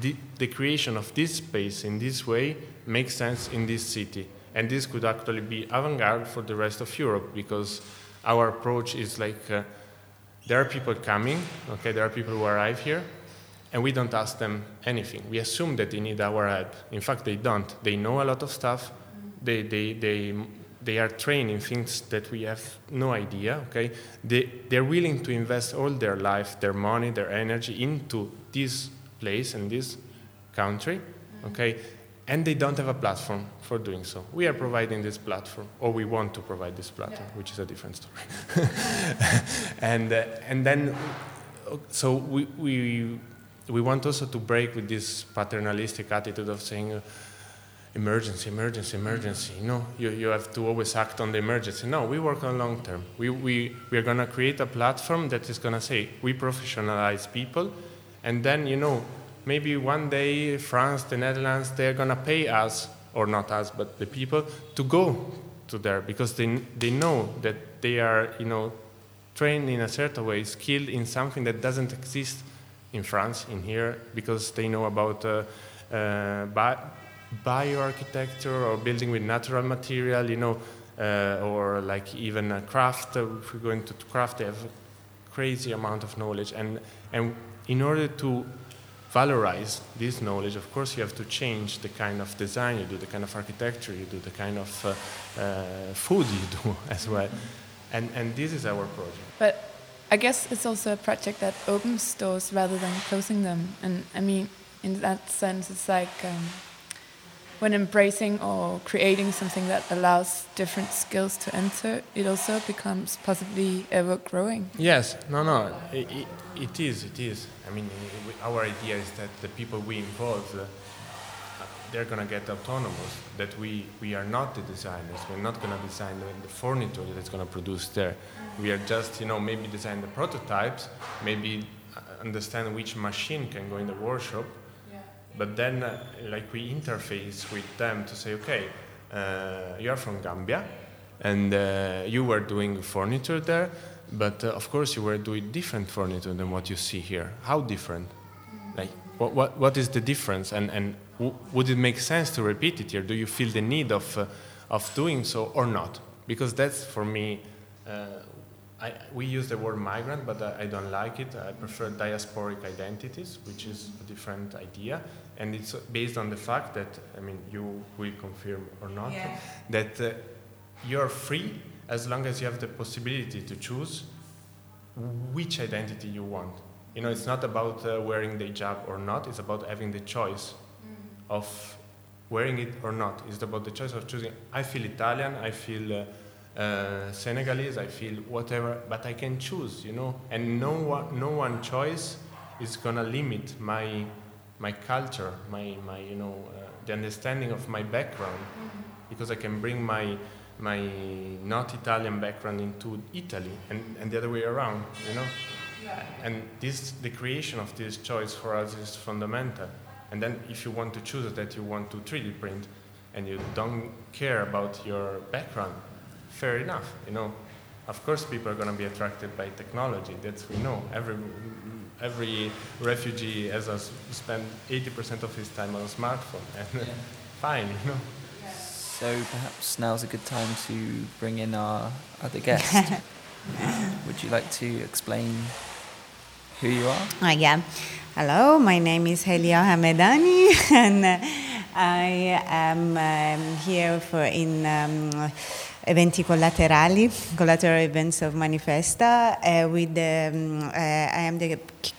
the, 0.00 0.16
the 0.38 0.46
creation 0.46 0.96
of 0.96 1.12
this 1.14 1.34
space 1.34 1.84
in 1.84 1.98
this 1.98 2.26
way 2.26 2.56
makes 2.86 3.14
sense 3.14 3.48
in 3.48 3.66
this 3.66 3.84
city. 3.84 4.26
And 4.54 4.70
this 4.70 4.86
could 4.86 5.04
actually 5.04 5.40
be 5.40 5.66
avant 5.70 5.98
garde 5.98 6.26
for 6.26 6.42
the 6.42 6.54
rest 6.54 6.80
of 6.80 6.98
Europe 6.98 7.34
because 7.34 7.82
our 8.24 8.48
approach 8.48 8.94
is 8.94 9.18
like 9.18 9.50
uh, 9.50 9.62
there 10.46 10.60
are 10.60 10.64
people 10.64 10.94
coming, 10.94 11.42
okay, 11.70 11.92
there 11.92 12.04
are 12.04 12.08
people 12.08 12.34
who 12.34 12.44
arrive 12.44 12.80
here, 12.80 13.02
and 13.72 13.82
we 13.82 13.92
don't 13.92 14.12
ask 14.12 14.38
them 14.38 14.64
anything. 14.84 15.22
We 15.30 15.38
assume 15.38 15.76
that 15.76 15.90
they 15.90 16.00
need 16.00 16.20
our 16.20 16.48
help. 16.48 16.74
In 16.90 17.00
fact, 17.00 17.24
they 17.24 17.36
don't. 17.36 17.74
They 17.82 17.96
know 17.96 18.22
a 18.22 18.24
lot 18.24 18.42
of 18.42 18.50
stuff, 18.50 18.90
they, 19.42 19.62
they, 19.62 19.92
they, 19.94 20.34
they 20.84 20.98
are 20.98 21.08
trained 21.08 21.50
in 21.50 21.60
things 21.60 22.00
that 22.02 22.30
we 22.30 22.42
have 22.42 22.62
no 22.90 23.12
idea 23.12 23.64
okay? 23.68 23.90
They, 24.24 24.50
they're 24.68 24.84
willing 24.84 25.22
to 25.22 25.30
invest 25.30 25.74
all 25.74 25.90
their 25.90 26.16
life 26.16 26.60
their 26.60 26.72
money 26.72 27.10
their 27.10 27.30
energy 27.30 27.82
into 27.82 28.30
this 28.52 28.90
place 29.20 29.54
and 29.54 29.70
this 29.70 29.96
country 30.54 31.00
okay? 31.44 31.78
And 32.28 32.44
they 32.44 32.54
don't 32.54 32.76
have 32.78 32.86
a 32.86 32.94
platform 32.94 33.46
for 33.62 33.78
doing 33.78 34.04
so. 34.04 34.24
We 34.32 34.46
are 34.46 34.52
providing 34.52 35.02
this 35.02 35.18
platform 35.18 35.66
or 35.80 35.92
we 35.92 36.04
want 36.04 36.32
to 36.34 36.40
provide 36.40 36.76
this 36.76 36.90
platform 36.90 37.28
which 37.34 37.50
is 37.50 37.58
a 37.58 37.66
different 37.66 37.96
story. 37.96 38.68
And 39.80 40.12
uh, 40.12 40.24
and 40.48 40.64
then 40.64 40.94
so 41.90 42.14
we, 42.14 42.44
we 42.56 43.18
we 43.68 43.80
want 43.80 44.04
also 44.06 44.26
to 44.26 44.38
break 44.38 44.74
with 44.74 44.88
this 44.88 45.24
paternalistic 45.24 46.10
attitude 46.10 46.48
of 46.48 46.60
saying 46.60 46.92
uh, 46.92 47.00
emergency, 47.94 48.48
emergency, 48.48 48.96
emergency. 48.96 49.52
Know, 49.60 49.86
you, 49.98 50.10
you 50.10 50.28
have 50.28 50.52
to 50.54 50.66
always 50.66 50.96
act 50.96 51.20
on 51.20 51.32
the 51.32 51.38
emergency. 51.38 51.86
No, 51.86 52.04
we 52.04 52.18
work 52.18 52.42
on 52.44 52.58
long 52.58 52.82
term. 52.82 53.04
We, 53.18 53.30
we, 53.30 53.76
we 53.90 53.98
are 53.98 54.02
going 54.02 54.18
to 54.18 54.26
create 54.26 54.60
a 54.60 54.66
platform 54.66 55.28
that 55.28 55.48
is 55.50 55.58
going 55.58 55.74
to 55.74 55.80
say 55.80 56.08
we 56.22 56.34
professionalize 56.34 57.30
people, 57.30 57.72
and 58.24 58.42
then, 58.42 58.66
you 58.66 58.76
know, 58.76 59.02
maybe 59.44 59.76
one 59.76 60.08
day 60.08 60.56
France, 60.56 61.02
the 61.04 61.16
Netherlands, 61.16 61.70
they're 61.72 61.92
going 61.92 62.08
to 62.08 62.16
pay 62.16 62.48
us, 62.48 62.88
or 63.14 63.26
not 63.26 63.50
us, 63.50 63.70
but 63.70 63.98
the 63.98 64.06
people, 64.06 64.46
to 64.74 64.84
go 64.84 65.32
to 65.68 65.78
there 65.78 66.00
because 66.00 66.34
they, 66.34 66.46
they 66.78 66.90
know 66.90 67.28
that 67.42 67.82
they 67.82 67.98
are, 68.00 68.34
you 68.38 68.46
know, 68.46 68.72
trained 69.34 69.68
in 69.68 69.80
a 69.80 69.88
certain 69.88 70.24
way, 70.24 70.44
skilled 70.44 70.88
in 70.88 71.06
something 71.06 71.44
that 71.44 71.60
doesn't 71.60 71.92
exist 71.92 72.38
in 72.92 73.02
France, 73.02 73.46
in 73.50 73.62
here, 73.62 73.98
because 74.14 74.50
they 74.52 74.68
know 74.68 74.84
about 74.84 75.24
uh, 75.24 75.42
uh, 75.92 76.46
bi- 76.46 76.78
bioarchitecture 77.44 78.66
or 78.66 78.76
building 78.76 79.10
with 79.10 79.22
natural 79.22 79.62
material, 79.62 80.28
you 80.28 80.36
know, 80.36 80.58
uh, 80.98 81.40
or 81.42 81.80
like 81.80 82.14
even 82.14 82.52
a 82.52 82.60
craft. 82.62 83.16
Uh, 83.16 83.26
if 83.38 83.52
we're 83.52 83.60
going 83.60 83.82
to 83.84 83.94
craft, 84.10 84.38
they 84.38 84.44
have 84.44 84.64
a 84.64 85.30
crazy 85.32 85.72
amount 85.72 86.04
of 86.04 86.16
knowledge, 86.18 86.52
and 86.52 86.80
and 87.12 87.34
in 87.68 87.82
order 87.82 88.08
to 88.08 88.44
valorize 89.12 89.80
this 89.98 90.22
knowledge, 90.22 90.56
of 90.56 90.72
course, 90.72 90.96
you 90.96 91.02
have 91.02 91.14
to 91.14 91.24
change 91.24 91.78
the 91.78 91.88
kind 91.88 92.20
of 92.20 92.36
design 92.38 92.78
you 92.78 92.84
do, 92.84 92.96
the 92.96 93.06
kind 93.06 93.24
of 93.24 93.36
architecture 93.36 93.92
you 93.92 94.06
do, 94.06 94.18
the 94.20 94.30
kind 94.30 94.58
of 94.58 94.84
uh, 94.84 95.40
uh, 95.40 95.94
food 95.94 96.26
you 96.26 96.58
do 96.62 96.76
as 96.90 97.08
well. 97.08 97.28
And, 97.92 98.08
and 98.14 98.34
this 98.34 98.52
is 98.54 98.64
our 98.64 98.86
project. 98.86 99.18
But 99.38 99.68
I 100.10 100.16
guess 100.16 100.50
it's 100.50 100.64
also 100.64 100.94
a 100.94 100.96
project 100.96 101.40
that 101.40 101.54
opens 101.68 102.14
doors 102.14 102.52
rather 102.52 102.78
than 102.78 102.92
closing 103.08 103.42
them. 103.42 103.76
And 103.82 104.04
I 104.14 104.20
mean, 104.20 104.48
in 104.82 105.00
that 105.02 105.28
sense, 105.30 105.70
it's 105.70 105.88
like 105.88 106.24
um, 106.24 106.48
when 107.62 107.74
embracing 107.74 108.40
or 108.40 108.80
creating 108.84 109.30
something 109.30 109.68
that 109.68 109.84
allows 109.92 110.46
different 110.56 110.90
skills 110.90 111.36
to 111.36 111.54
enter, 111.54 112.02
it 112.12 112.26
also 112.26 112.58
becomes 112.66 113.18
possibly 113.22 113.86
ever 113.92 114.16
growing. 114.16 114.68
Yes, 114.76 115.16
no, 115.30 115.44
no, 115.44 115.72
it, 115.92 116.10
it, 116.10 116.26
it 116.56 116.80
is, 116.80 117.04
it 117.04 117.20
is. 117.20 117.46
I 117.68 117.70
mean, 117.70 117.88
our 118.42 118.62
idea 118.64 118.96
is 118.96 119.08
that 119.12 119.28
the 119.42 119.48
people 119.50 119.78
we 119.78 119.98
involve, 119.98 120.44
uh, 120.58 120.64
they're 121.92 122.04
to 122.18 122.24
get 122.24 122.50
autonomous, 122.50 123.16
that 123.36 123.56
we, 123.60 123.86
we 124.00 124.16
are 124.16 124.24
not 124.24 124.56
the 124.56 124.62
designers, 124.62 125.20
we're 125.30 125.36
not 125.36 125.62
to 125.78 125.86
design 125.86 126.18
the, 126.18 126.26
the 126.42 126.52
furniture 126.52 127.04
that's 127.14 127.28
to 127.46 127.52
produce 127.52 127.86
there. 127.88 128.16
We 128.60 128.72
are 128.72 128.78
just, 128.88 129.20
you 129.20 129.26
know, 129.26 129.38
maybe 129.38 129.68
design 129.68 130.00
the 130.00 130.08
prototypes, 130.08 130.88
maybe 131.24 131.64
uh, 131.96 132.00
understand 132.22 132.74
which 132.74 132.96
machine 132.96 133.48
can 133.50 133.70
go 133.70 133.76
in 133.76 133.86
the 133.86 133.94
workshop, 133.94 134.46
but 135.36 135.56
then 135.56 135.82
uh, 135.82 135.98
like 136.28 136.52
we 136.52 136.72
interface 136.72 137.50
with 137.52 137.64
them 137.78 138.04
to 138.04 138.14
say, 138.14 138.34
okay, 138.34 138.68
uh, 139.12 139.76
you're 139.78 139.96
from 139.96 140.20
Gambia, 140.22 140.64
and 141.20 141.54
uh, 141.54 142.02
you 142.06 142.24
were 142.24 142.40
doing 142.40 142.82
furniture 142.82 143.40
there, 143.40 143.70
but 144.12 144.42
uh, 144.44 144.48
of 144.48 144.70
course 144.70 144.96
you 144.96 145.02
were 145.02 145.18
doing 145.18 145.52
different 145.52 145.88
furniture 145.88 146.34
than 146.34 146.50
what 146.50 146.68
you 146.68 146.76
see 146.76 147.00
here. 147.00 147.32
How 147.42 147.60
different? 147.60 148.08
Like, 148.76 148.90
what, 149.18 149.32
what, 149.32 149.58
what 149.58 149.76
is 149.76 149.88
the 149.88 150.00
difference? 150.00 150.52
And, 150.52 150.70
and 150.70 150.96
w- 151.18 151.36
would 151.52 151.68
it 151.68 151.76
make 151.76 151.98
sense 151.98 152.30
to 152.30 152.42
repeat 152.42 152.80
it 152.80 152.90
here? 152.90 153.02
Do 153.02 153.14
you 153.14 153.26
feel 153.26 153.50
the 153.50 153.60
need 153.60 153.92
of, 153.92 154.18
uh, 154.18 154.26
of 154.70 154.92
doing 154.94 155.24
so 155.24 155.52
or 155.54 155.66
not? 155.66 156.00
Because 156.26 156.54
that's 156.54 156.84
for 156.84 157.04
me, 157.04 157.40
uh, 157.86 158.06
I, 158.80 158.92
we 159.14 159.26
use 159.26 159.48
the 159.48 159.58
word 159.58 159.76
migrant, 159.76 160.26
but 160.26 160.42
I, 160.42 160.62
I 160.62 160.66
don't 160.66 160.90
like 160.90 161.20
it. 161.20 161.36
I 161.36 161.52
prefer 161.52 161.90
diasporic 161.90 162.64
identities, 162.64 163.38
which 163.46 163.66
is 163.66 163.90
a 164.00 164.04
different 164.04 164.54
idea. 164.54 165.02
And 165.38 165.54
it's 165.54 165.72
based 165.92 166.16
on 166.18 166.30
the 166.30 166.36
fact 166.36 166.74
that, 166.74 166.98
I 167.16 167.20
mean, 167.20 167.38
you 167.50 167.82
will 167.98 168.12
confirm 168.20 168.68
or 168.80 168.88
not, 168.88 169.12
Yeah. 169.12 169.36
that 169.70 170.00
uh, 170.00 170.12
you're 170.86 171.08
free 171.08 171.60
as 171.88 172.06
long 172.08 172.26
as 172.26 172.40
you 172.40 172.46
have 172.46 172.58
the 172.60 172.68
possibility 172.68 173.42
to 173.42 173.56
choose 173.56 174.04
which 175.32 175.58
identity 175.60 176.08
you 176.08 176.22
want. 176.22 176.54
You 176.94 177.02
know, 177.02 177.10
it's 177.10 177.26
not 177.26 177.42
about 177.44 177.84
uh, 177.86 178.00
wearing 178.00 178.38
the 178.38 178.44
hijab 178.50 178.86
or 178.88 178.98
not, 178.98 179.26
it's 179.26 179.38
about 179.38 179.66
having 179.68 179.90
the 179.92 180.00
choice 180.00 180.54
of 181.30 181.76
wearing 182.28 182.58
it 182.58 182.74
or 182.82 182.92
not. 182.92 183.22
It's 183.28 183.42
about 183.42 183.64
the 183.64 183.70
choice 183.70 183.94
of 183.94 184.06
choosing. 184.06 184.32
I 184.52 184.62
feel 184.62 184.84
Italian, 184.84 185.34
I 185.36 185.50
feel 185.50 186.04
uh, 186.56 186.60
uh, 186.60 187.12
Senegalese, 187.12 187.78
I 187.78 187.86
feel 187.86 188.16
whatever, 188.28 188.80
but 188.88 189.06
I 189.06 189.14
can 189.14 189.38
choose, 189.38 189.84
you 189.84 189.92
know, 189.92 190.14
and 190.30 190.60
no 190.60 190.72
one, 190.72 191.18
no 191.18 191.30
one 191.30 191.62
choice 191.62 192.18
is 192.60 192.76
gonna 192.76 193.02
limit 193.02 193.54
my, 193.58 194.04
my 194.58 194.72
culture, 194.72 195.32
my, 195.50 195.76
my 195.84 195.98
you 195.98 196.14
know, 196.14 196.36
uh, 196.56 196.60
the 196.86 196.92
understanding 196.92 197.50
of 197.50 197.68
my 197.68 197.82
background, 197.82 198.38
because 199.08 199.30
I 199.30 199.34
can 199.34 199.60
bring 199.60 199.82
my, 199.82 200.16
my 200.58 200.80
not 201.42 201.74
Italian 201.74 202.20
background 202.20 202.60
into 202.60 203.02
Italy 203.12 203.50
and, 203.70 203.96
and 204.00 204.10
the 204.10 204.18
other 204.18 204.30
way 204.30 204.44
around, 204.44 204.84
you 205.08 205.14
know. 205.14 205.26
And 206.22 206.48
this, 206.60 206.92
the 207.02 207.10
creation 207.10 207.58
of 207.58 207.76
this 207.76 207.96
choice 207.96 208.34
for 208.34 208.54
us 208.54 208.76
is 208.76 208.94
fundamental. 208.94 209.68
And 210.10 210.22
then 210.22 210.38
if 210.48 210.64
you 210.64 210.70
want 210.70 210.94
to 210.94 211.00
choose 211.00 211.32
that 211.32 211.56
you 211.56 211.62
want 211.62 211.90
to 211.90 211.96
3D 211.98 212.38
print 212.38 212.68
and 213.14 213.26
you 213.26 213.40
don't 213.54 213.90
care 214.12 214.42
about 214.42 214.84
your 214.86 215.18
background, 215.32 215.74
fair 216.28 216.58
enough, 216.58 216.92
you 217.06 217.12
know. 217.12 217.32
Of 217.88 218.04
course 218.06 218.24
people 218.24 218.48
are 218.52 218.54
going 218.54 218.68
to 218.68 218.74
be 218.74 218.84
attracted 218.84 219.36
by 219.36 219.48
technology, 219.56 220.16
that's 220.22 220.48
we 220.48 220.56
know. 220.58 220.82
Every, 220.94 221.16
every 222.00 222.50
refugee 222.80 223.48
has 223.48 223.68
a, 223.68 223.78
spend 224.10 224.44
80% 224.68 225.22
of 225.22 225.34
his 225.36 225.48
time 225.50 225.74
on 225.74 225.82
a 225.82 225.86
smartphone 225.86 226.46
and 226.58 226.88
fine, 227.40 227.68
you 227.68 227.90
know. 227.90 227.96
So 228.48 229.06
perhaps 229.30 229.78
now's 229.78 230.02
a 230.04 230.06
good 230.06 230.24
time 230.26 230.48
to 230.68 231.04
bring 231.18 231.38
in 231.38 231.54
our 231.54 231.90
other 232.22 232.38
guest. 232.40 232.72
Would 234.06 234.22
you 234.22 234.30
like 234.30 234.48
to 234.52 234.80
explain 234.82 235.34
who 236.60 236.68
you 236.68 236.86
are? 236.86 237.08
Ah, 237.20 237.32
yeah. 237.32 237.60
Hello, 238.14 238.58
my 238.58 238.78
name 238.78 239.06
is 239.06 239.24
Helia 239.24 239.64
Hamedani, 239.64 240.52
and 240.70 241.04
uh, 241.04 241.18
I 241.74 242.40
am 242.46 242.96
um, 242.96 243.56
here 243.56 243.98
for 243.98 244.22
in 244.22 244.66
um, 244.66 245.32
eventi 245.84 246.24
collaterali, 246.24 247.10
collateral 247.34 247.82
events 247.82 248.22
of 248.22 248.34
Manifesta. 248.34 249.38
Uh, 249.42 249.68
with 249.68 249.94
the, 249.94 250.30
um, 250.32 250.62
uh, 250.62 250.70
I 250.72 251.26
am 251.26 251.38
the 251.38 251.58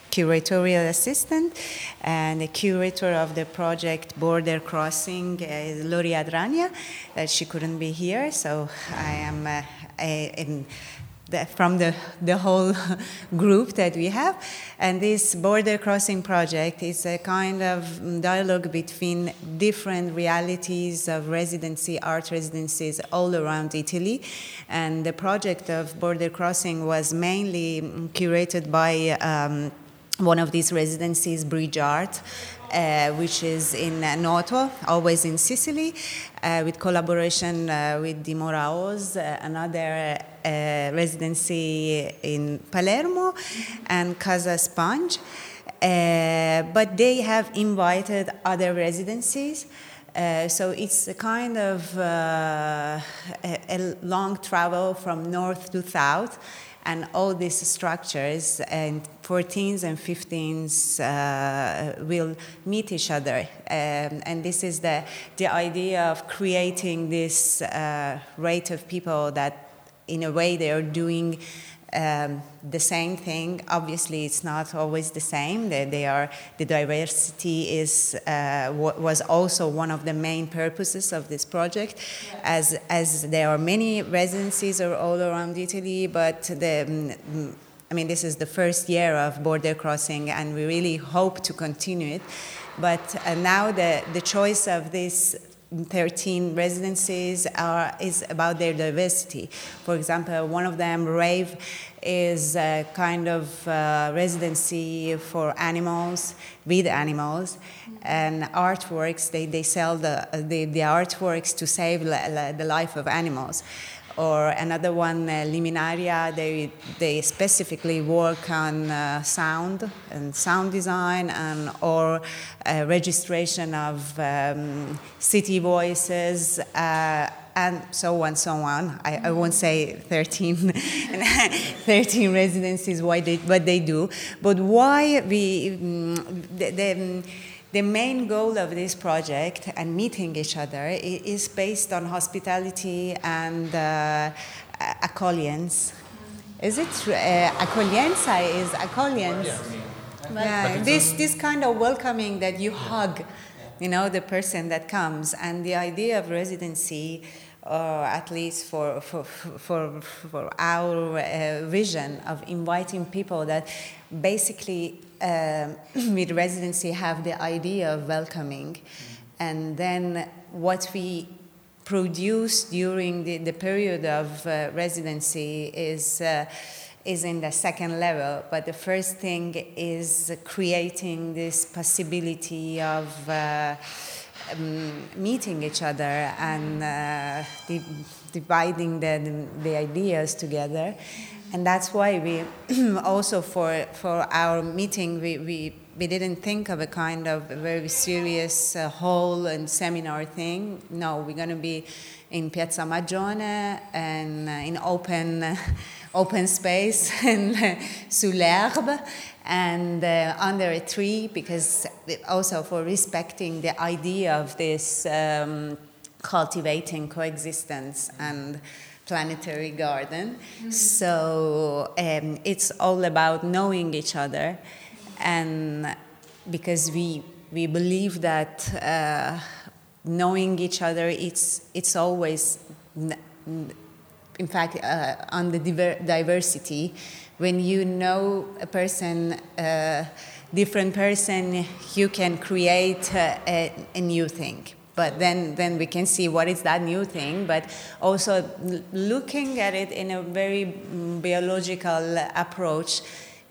curatorial 0.10 0.88
assistant 0.88 1.58
and 2.02 2.40
the 2.40 2.48
curator 2.48 3.14
of 3.14 3.34
the 3.34 3.46
project 3.46 4.18
Border 4.20 4.60
Crossing 4.60 5.40
is 5.40 5.84
Lori 5.84 6.12
Adrania. 6.12 6.72
That 7.16 7.30
she 7.30 7.46
couldn't 7.46 7.78
be 7.80 7.92
here, 7.92 8.32
so 8.32 8.70
I 8.96 9.12
am 9.12 9.48
uh, 9.48 9.64
a, 10.00 10.34
in 10.38 10.66
from 11.56 11.78
the, 11.78 11.94
the 12.22 12.38
whole 12.38 12.74
group 13.38 13.74
that 13.74 13.96
we 13.96 14.08
have. 14.08 14.42
And 14.80 15.02
this 15.02 15.36
border 15.36 15.78
crossing 15.78 16.22
project 16.22 16.84
is 16.84 17.06
a 17.06 17.18
kind 17.18 17.62
of 17.62 18.22
dialogue 18.22 18.72
between 18.72 19.34
different 19.58 20.16
realities 20.16 21.08
of 21.08 21.30
residency, 21.30 22.00
art 22.02 22.32
residencies 22.32 23.00
all 23.12 23.36
around 23.36 23.76
Italy. 23.76 24.22
And 24.70 25.06
the 25.06 25.14
project 25.14 25.70
of 25.70 26.00
border 26.00 26.30
crossing 26.30 26.86
was 26.86 27.14
mainly 27.14 27.82
curated 28.14 28.72
by 28.72 29.18
um, 29.22 29.72
one 30.18 30.40
of 30.40 30.52
these 30.52 30.72
residencies, 30.72 31.44
Bridge 31.44 31.78
Art, 31.78 32.22
uh, 32.72 33.12
which 33.12 33.44
is 33.44 33.74
in 33.74 34.04
uh, 34.04 34.16
Noto, 34.16 34.70
always 34.88 35.26
in 35.26 35.38
Sicily, 35.38 35.94
uh, 36.42 36.62
with 36.66 36.80
collaboration 36.80 37.70
uh, 37.70 38.00
with 38.02 38.24
Dimora 38.26 38.70
OZ, 38.70 39.18
uh, 39.18 39.38
another 39.42 40.18
residency 40.44 42.12
in 42.22 42.60
Palermo, 42.72 43.34
and 43.88 44.20
Casa 44.20 44.58
Sponge. 44.58 45.20
Uh, 45.82 46.64
but 46.74 46.96
they 46.96 47.22
have 47.22 47.52
invited 47.56 48.30
other 48.46 48.74
residencies. 48.74 49.66
Uh, 50.16 50.48
so 50.48 50.72
it's 50.72 51.08
a 51.08 51.14
kind 51.14 51.58
of 51.58 51.98
uh, 51.98 53.00
a, 53.44 53.60
a 53.70 53.96
long 54.04 54.38
travel 54.38 54.94
from 54.94 55.30
north 55.32 55.72
to 55.72 55.82
south, 55.82 56.38
and 56.86 57.08
all 57.14 57.34
these 57.34 57.56
structures 57.68 58.60
and 58.62 59.02
14s 59.24 59.84
and 59.84 59.98
15s 59.98 61.00
uh, 61.00 62.04
will 62.04 62.36
meet 62.66 62.92
each 62.92 63.10
other. 63.10 63.40
Um, 63.70 64.22
and 64.26 64.44
this 64.44 64.64
is 64.64 64.80
the, 64.80 65.04
the 65.38 65.48
idea 65.48 66.04
of 66.12 66.28
creating 66.28 67.10
this 67.10 67.62
uh, 67.62 68.20
rate 68.38 68.70
of 68.72 68.88
people 68.88 69.32
that, 69.32 69.70
in 70.08 70.24
a 70.24 70.32
way, 70.32 70.58
they 70.58 70.72
are 70.72 70.82
doing 70.82 71.40
um, 71.94 72.42
the 72.70 72.80
same 72.80 73.18
thing. 73.18 73.62
Obviously, 73.68 74.26
it's 74.26 74.44
not 74.44 74.74
always 74.74 75.12
the 75.12 75.20
same. 75.20 75.70
They, 75.70 75.86
they 75.86 76.06
are 76.06 76.30
the 76.58 76.66
diversity 76.66 77.70
is 77.70 78.16
uh, 78.26 78.74
wa- 78.76 78.98
was 78.98 79.22
also 79.22 79.68
one 79.68 79.92
of 79.92 80.06
the 80.06 80.14
main 80.14 80.48
purposes 80.48 81.14
of 81.14 81.30
this 81.30 81.46
project, 81.46 81.96
as 82.44 82.80
as 82.90 83.30
there 83.30 83.50
are 83.50 83.58
many 83.58 84.02
residencies 84.02 84.82
are 84.82 84.96
all 84.96 85.22
around 85.22 85.58
Italy, 85.58 86.08
but 86.08 86.44
the 86.44 86.86
mm, 86.88 87.54
I 87.92 87.96
mean, 87.96 88.08
this 88.08 88.24
is 88.24 88.38
the 88.38 88.48
first 88.48 88.90
year 88.90 89.16
of 89.16 89.44
border 89.44 89.76
crossing, 89.76 90.32
and 90.32 90.56
we 90.56 90.66
really 90.66 90.98
hope 90.98 91.44
to 91.44 91.54
continue 91.54 92.16
it. 92.16 92.24
But 92.80 93.16
uh, 93.24 93.36
now 93.36 93.72
the, 93.72 94.02
the 94.14 94.22
choice 94.22 94.68
of 94.68 94.92
these 94.92 95.36
13 95.74 96.56
residencies 96.56 97.48
are, 97.56 97.96
is 98.00 98.24
about 98.30 98.60
their 98.60 98.74
diversity. 98.74 99.48
For 99.84 99.96
example, 99.96 100.48
one 100.48 100.66
of 100.66 100.78
them, 100.78 101.06
Rave, 101.06 101.58
is 102.02 102.56
a 102.56 102.86
kind 102.94 103.28
of 103.28 103.68
uh, 103.68 104.12
residency 104.14 105.16
for 105.16 105.54
animals, 105.60 106.36
with 106.66 106.86
animals, 106.86 107.58
and 108.02 108.44
artworks. 108.54 109.32
They, 109.32 109.46
they 109.46 109.64
sell 109.64 109.98
the, 109.98 110.28
the, 110.32 110.66
the 110.66 110.82
artworks 110.82 111.56
to 111.58 111.66
save 111.66 112.04
la, 112.04 112.20
la, 112.30 112.52
the 112.52 112.66
life 112.66 112.96
of 112.96 113.08
animals. 113.08 113.64
Or 114.18 114.50
another 114.50 114.94
one, 114.94 115.28
uh, 115.28 115.46
Liminaria, 115.48 116.36
they, 116.36 116.72
they 117.00 117.22
specifically 117.22 118.02
work 118.02 118.50
on 118.50 118.92
uh, 118.92 119.24
sound 119.24 119.90
and 120.12 120.36
sound 120.36 120.72
design 120.72 121.30
and 121.30 121.72
or 121.82 122.22
uh, 122.66 122.86
registration 122.88 123.74
of 123.74 124.20
um, 124.20 125.00
city 125.20 125.60
voices 125.60 126.60
uh, 126.60 127.30
and 127.56 127.84
so 127.92 128.22
on, 128.24 128.36
so 128.36 128.52
on. 128.54 129.00
I, 129.04 129.22
I 129.26 129.32
won't 129.32 129.54
say 129.54 129.94
13, 129.94 130.56
13 130.74 132.34
residencies, 132.34 133.02
what 133.02 133.26
they, 133.26 133.38
what 133.38 133.66
they 133.66 133.80
do, 133.80 134.10
but 134.42 134.60
why 134.60 135.22
we, 135.22 135.76
um, 135.76 136.16
the, 136.58 136.72
the 136.72 137.24
the 137.74 137.82
main 137.82 138.28
goal 138.28 138.58
of 138.60 138.70
this 138.70 138.94
project 138.94 139.72
and 139.76 139.96
meeting 139.96 140.36
each 140.36 140.56
other 140.56 140.90
is 140.90 141.48
based 141.48 141.92
on 141.92 142.06
hospitality 142.06 143.16
and 143.24 143.74
uh, 143.74 144.30
accollience. 145.02 145.92
Is 146.62 146.78
it 146.78 146.88
uh, 147.08 147.66
accoglienza? 147.66 148.36
Is 148.62 148.70
accollience? 148.70 149.50
Yeah. 150.32 150.84
This 150.84 151.14
this 151.14 151.34
kind 151.36 151.64
of 151.64 151.78
welcoming 151.78 152.40
that 152.40 152.60
you 152.60 152.72
hug, 152.72 153.24
you 153.80 153.90
know, 153.90 154.08
the 154.08 154.22
person 154.22 154.70
that 154.70 154.88
comes, 154.88 155.34
and 155.34 155.66
the 155.66 155.76
idea 155.76 156.20
of 156.20 156.30
residency 156.30 157.24
or 157.66 158.04
at 158.04 158.30
least 158.30 158.66
for, 158.66 159.00
for, 159.00 159.24
for, 159.24 160.02
for 160.02 160.50
our 160.60 161.18
uh, 161.18 161.66
vision 161.68 162.20
of 162.28 162.44
inviting 162.48 163.06
people 163.06 163.46
that 163.46 163.66
basically 164.22 165.00
um, 165.24 165.78
with 166.14 166.32
residency 166.32 166.92
have 166.92 167.24
the 167.24 167.42
idea 167.42 167.94
of 167.94 168.08
welcoming. 168.08 168.78
And 169.40 169.78
then 169.78 170.30
what 170.52 170.90
we 170.94 171.28
produce 171.86 172.66
during 172.66 173.24
the, 173.24 173.38
the 173.38 173.54
period 173.54 174.06
of 174.06 174.46
uh, 174.46 174.70
residency 174.74 175.66
is, 175.74 176.22
uh, 176.22 176.46
is 177.06 177.24
in 177.24 177.42
the 177.42 177.52
second 177.52 178.00
level. 178.00 178.44
But 178.52 178.66
the 178.66 178.74
first 178.74 179.18
thing 179.18 179.56
is 179.76 180.32
creating 180.44 181.34
this 181.34 181.66
possibility 181.66 182.82
of 182.82 183.30
uh, 183.30 183.76
um, 184.52 185.10
meeting 185.16 185.64
each 185.64 185.82
other 185.82 186.04
and 186.04 186.84
uh, 186.84 187.44
di- 187.68 187.82
dividing 188.32 189.00
the, 189.00 189.48
the 189.62 189.78
ideas 189.78 190.36
together. 190.36 190.96
And 191.54 191.64
that's 191.64 191.94
why 191.94 192.18
we 192.18 192.44
also, 193.04 193.44
for, 193.44 193.86
for 193.94 194.28
our 194.34 194.64
meeting, 194.64 195.22
we, 195.22 195.38
we, 195.38 195.76
we 195.96 196.08
didn't 196.08 196.38
think 196.38 196.70
of 196.70 196.82
a 196.82 196.88
kind 196.88 197.28
of 197.28 197.52
a 197.52 197.56
very 197.56 197.90
serious 197.90 198.76
uh, 198.76 198.90
hall 198.90 199.46
and 199.46 199.70
seminar 199.70 200.26
thing. 200.26 200.82
No, 200.90 201.18
we're 201.18 201.36
going 201.36 201.50
to 201.50 201.56
be 201.56 201.86
in 202.32 202.50
Piazza 202.50 202.82
Magione 202.82 203.80
and 203.94 204.50
uh, 204.50 204.52
in 204.52 204.80
open, 204.80 205.56
open 206.16 206.48
space 206.48 207.12
and 207.24 207.56
uh, 207.56 207.76
sous 208.10 208.34
l'herbe 208.34 209.00
and 209.46 210.04
uh, 210.04 210.36
under 210.40 210.72
a 210.72 210.80
tree 210.80 211.30
because 211.32 211.86
also 212.28 212.64
for 212.64 212.84
respecting 212.84 213.62
the 213.62 213.80
idea 213.80 214.34
of 214.34 214.58
this 214.58 215.06
um, 215.06 215.78
cultivating 216.24 217.08
coexistence 217.08 218.10
and 218.18 218.60
planetary 219.06 219.72
garden. 219.72 220.38
Mm-hmm. 220.38 220.72
So 220.72 221.94
um, 221.98 222.40
it's 222.44 222.72
all 222.80 223.04
about 223.04 223.44
knowing 223.44 223.94
each 223.94 224.16
other, 224.16 224.58
and 225.20 225.96
because 226.50 226.92
we 226.92 227.24
we 227.52 227.68
believe 227.68 228.22
that 228.22 228.74
uh, 228.82 229.40
knowing 230.04 230.60
each 230.60 230.82
other 230.82 231.08
it's 231.08 231.62
it's 231.74 231.96
always 231.96 232.60
in 234.40 234.48
fact 234.48 234.84
uh, 234.84 235.16
on 235.30 235.52
the 235.52 235.60
diver- 235.60 236.00
diversity 236.04 236.94
when 237.38 237.60
you 237.60 237.84
know 237.84 238.46
a 238.62 238.68
person, 238.68 239.40
a 239.58 240.08
different 240.54 240.94
person, 240.94 241.66
you 241.96 242.08
can 242.08 242.38
create 242.38 243.14
a, 243.14 243.72
a, 243.96 244.02
new 244.02 244.28
thing. 244.28 244.68
But 244.96 245.18
then, 245.18 245.56
then 245.56 245.78
we 245.78 245.88
can 245.88 246.06
see 246.06 246.28
what 246.28 246.48
is 246.48 246.62
that 246.62 246.82
new 246.82 247.04
thing, 247.04 247.48
but 247.48 247.70
also 248.02 248.48
looking 248.92 249.60
at 249.60 249.74
it 249.74 249.92
in 249.92 250.12
a 250.12 250.22
very 250.22 250.66
mm, 250.66 251.22
biological 251.22 252.18
approach, 252.36 253.02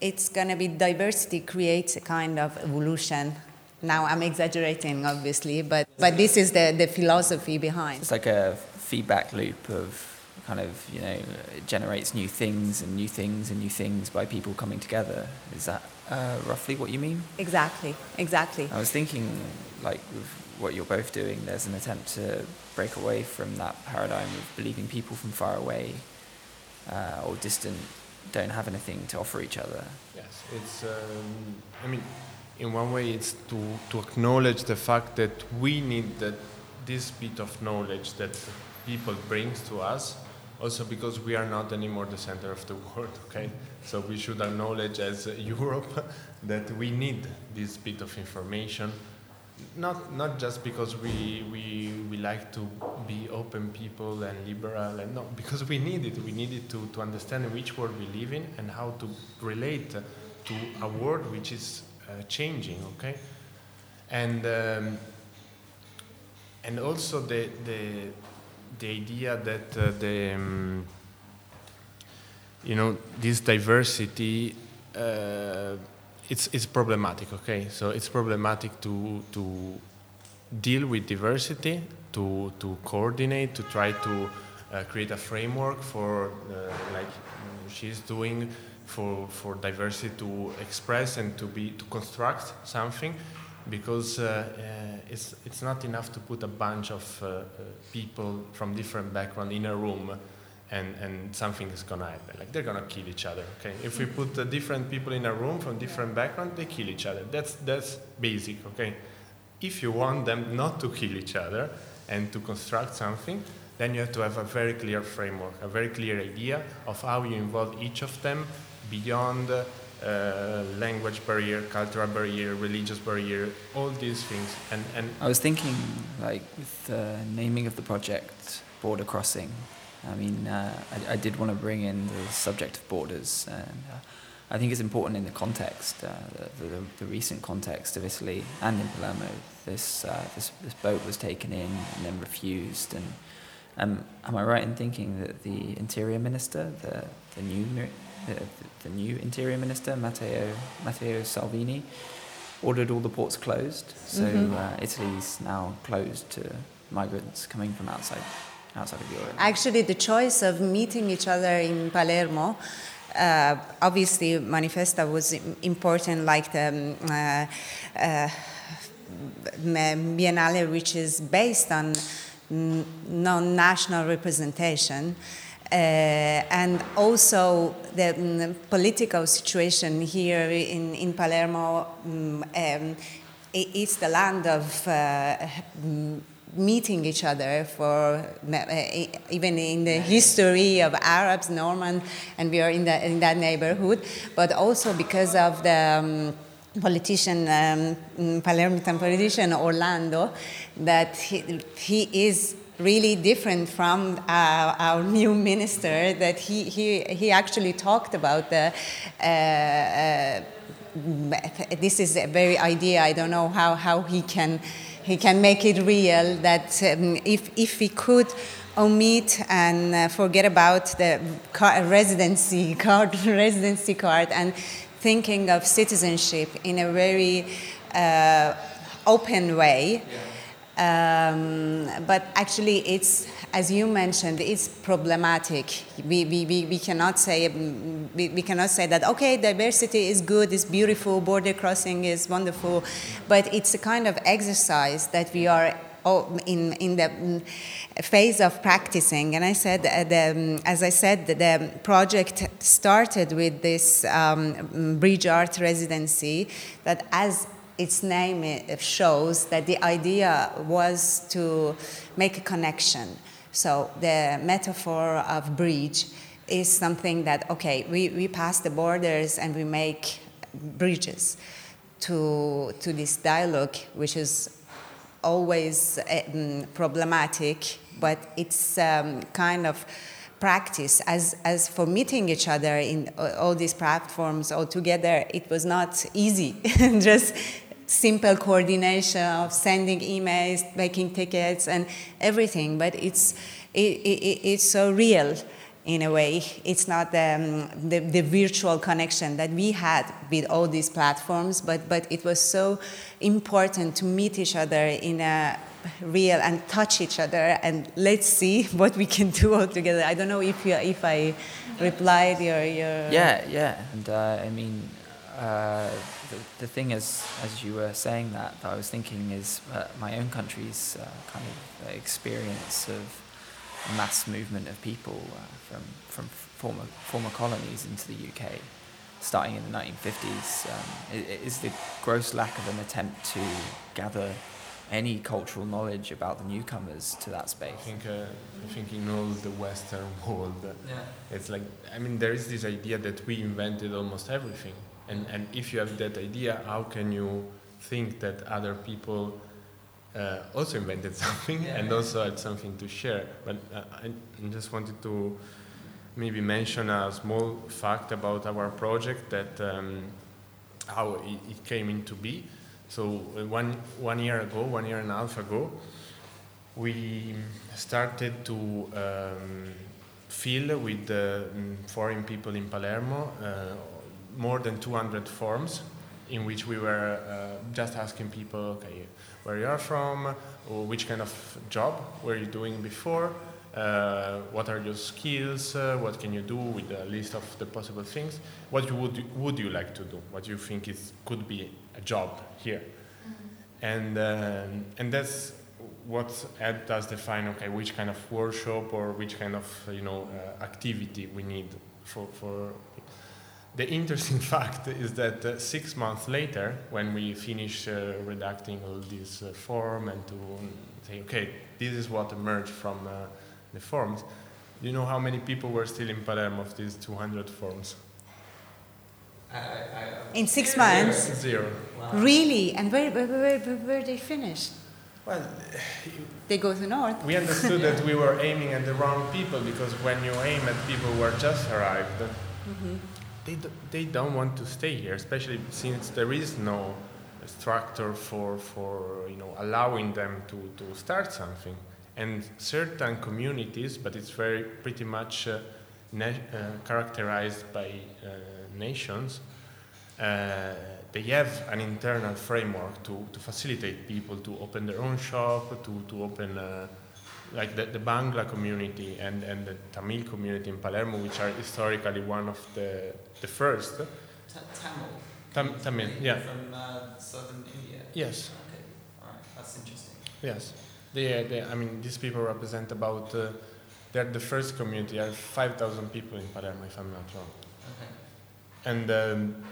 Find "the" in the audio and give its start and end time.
6.52-6.74, 6.76-6.86, 34.64-34.76, 42.06-42.16, 42.66-42.74, 67.20-67.48, 67.64-68.08, 68.78-68.90, 69.98-70.34, 126.86-127.18, 127.76-127.82, 132.08-132.26, 135.24-135.30, 136.58-136.64, 136.64-136.82, 136.98-137.06, 145.44-145.78, 146.82-147.04, 147.36-147.42, 148.26-148.40, 148.82-148.88, 153.00-153.08, 159.82-159.94, 166.52-166.68, 177.96-178.14, 183.96-184.08, 189.84-189.98, 192.84-193.06, 195.62-196.00, 208.50-208.72, 220.98-221.20, 246.96-247.42, 250.04-250.60, 251.26-251.70, 259.66-259.82, 264.00-264.40, 268.60-268.70, 297.88-297.98, 297.98-298.20, 316.32-316.38, 316.60-316.66, 328.08-328.14, 329.70-329.78, 331.58-331.72, 336.38-336.44, 339.26-339.50, 387.58-387.66, 403.76-403.88, 413.72-413.80, 428.86-428.94, 457.76-457.86, 457.86-457.98, 459.66-459.76, 462.74-463.14, 463.40-463.46, 474.24-474.40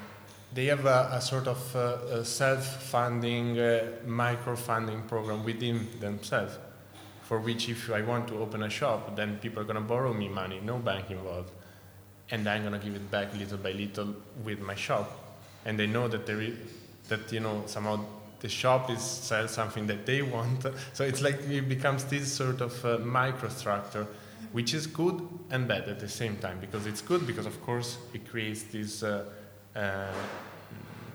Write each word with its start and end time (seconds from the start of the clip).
they 0.53 0.67
have 0.67 0.85
a, 0.85 1.11
a 1.13 1.21
sort 1.21 1.47
of 1.47 1.77
uh, 1.77 2.25
self-funding, 2.25 3.59
uh, 3.59 3.87
micro-funding 4.05 5.03
program 5.03 5.45
within 5.45 5.89
themselves, 6.01 6.59
for 7.31 7.39
which 7.39 7.69
if 7.69 7.89
I 7.93 8.03
want 8.03 8.27
to 8.27 8.41
open 8.41 8.65
a 8.65 8.69
shop, 8.69 9.15
then 9.15 9.39
people 9.39 9.61
are 9.61 9.65
going 9.65 9.77
to 9.77 9.89
borrow 9.95 10.13
me 10.13 10.29
money, 10.29 10.61
no 10.65 10.79
bank 10.79 11.13
involved, 11.13 11.53
and 12.29 12.49
I'm 12.49 12.63
going 12.63 12.73
to 12.73 12.85
give 12.85 12.97
it 12.97 13.09
back 13.09 13.33
little 13.39 13.57
by 13.57 13.71
little 13.71 14.17
with 14.43 14.59
my 14.59 14.75
shop, 14.75 15.09
and 15.65 15.79
they 15.79 15.87
know 15.87 16.09
that 16.09 16.27
there 16.27 16.41
is, 16.41 16.57
that 17.07 17.31
you 17.31 17.39
know 17.39 17.63
somehow 17.67 18.01
the 18.41 18.49
shop 18.49 18.91
is 18.91 19.01
sell 19.01 19.47
something 19.47 19.87
that 19.87 20.07
they 20.07 20.23
want, 20.23 20.67
so 20.93 21.05
it's 21.05 21.23
like 21.23 21.39
it 21.49 21.69
becomes 21.69 22.03
this 22.07 22.33
sort 22.33 22.61
of 22.61 22.85
uh, 22.85 22.99
microstructure, 22.99 24.09
which 24.51 24.75
is 24.75 24.89
good 24.89 25.23
and 25.51 25.69
bad 25.69 25.89
at 25.89 26.01
the 26.01 26.09
same 26.09 26.37
time 26.39 26.59
because 26.59 26.85
it's 26.85 27.01
good 27.01 27.29
because 27.29 27.47
of 27.47 27.63
course 27.63 27.99
it 28.13 28.29
creates 28.29 28.65
this. 28.65 29.05
Uh, 29.05 29.25
uh, 29.77 30.13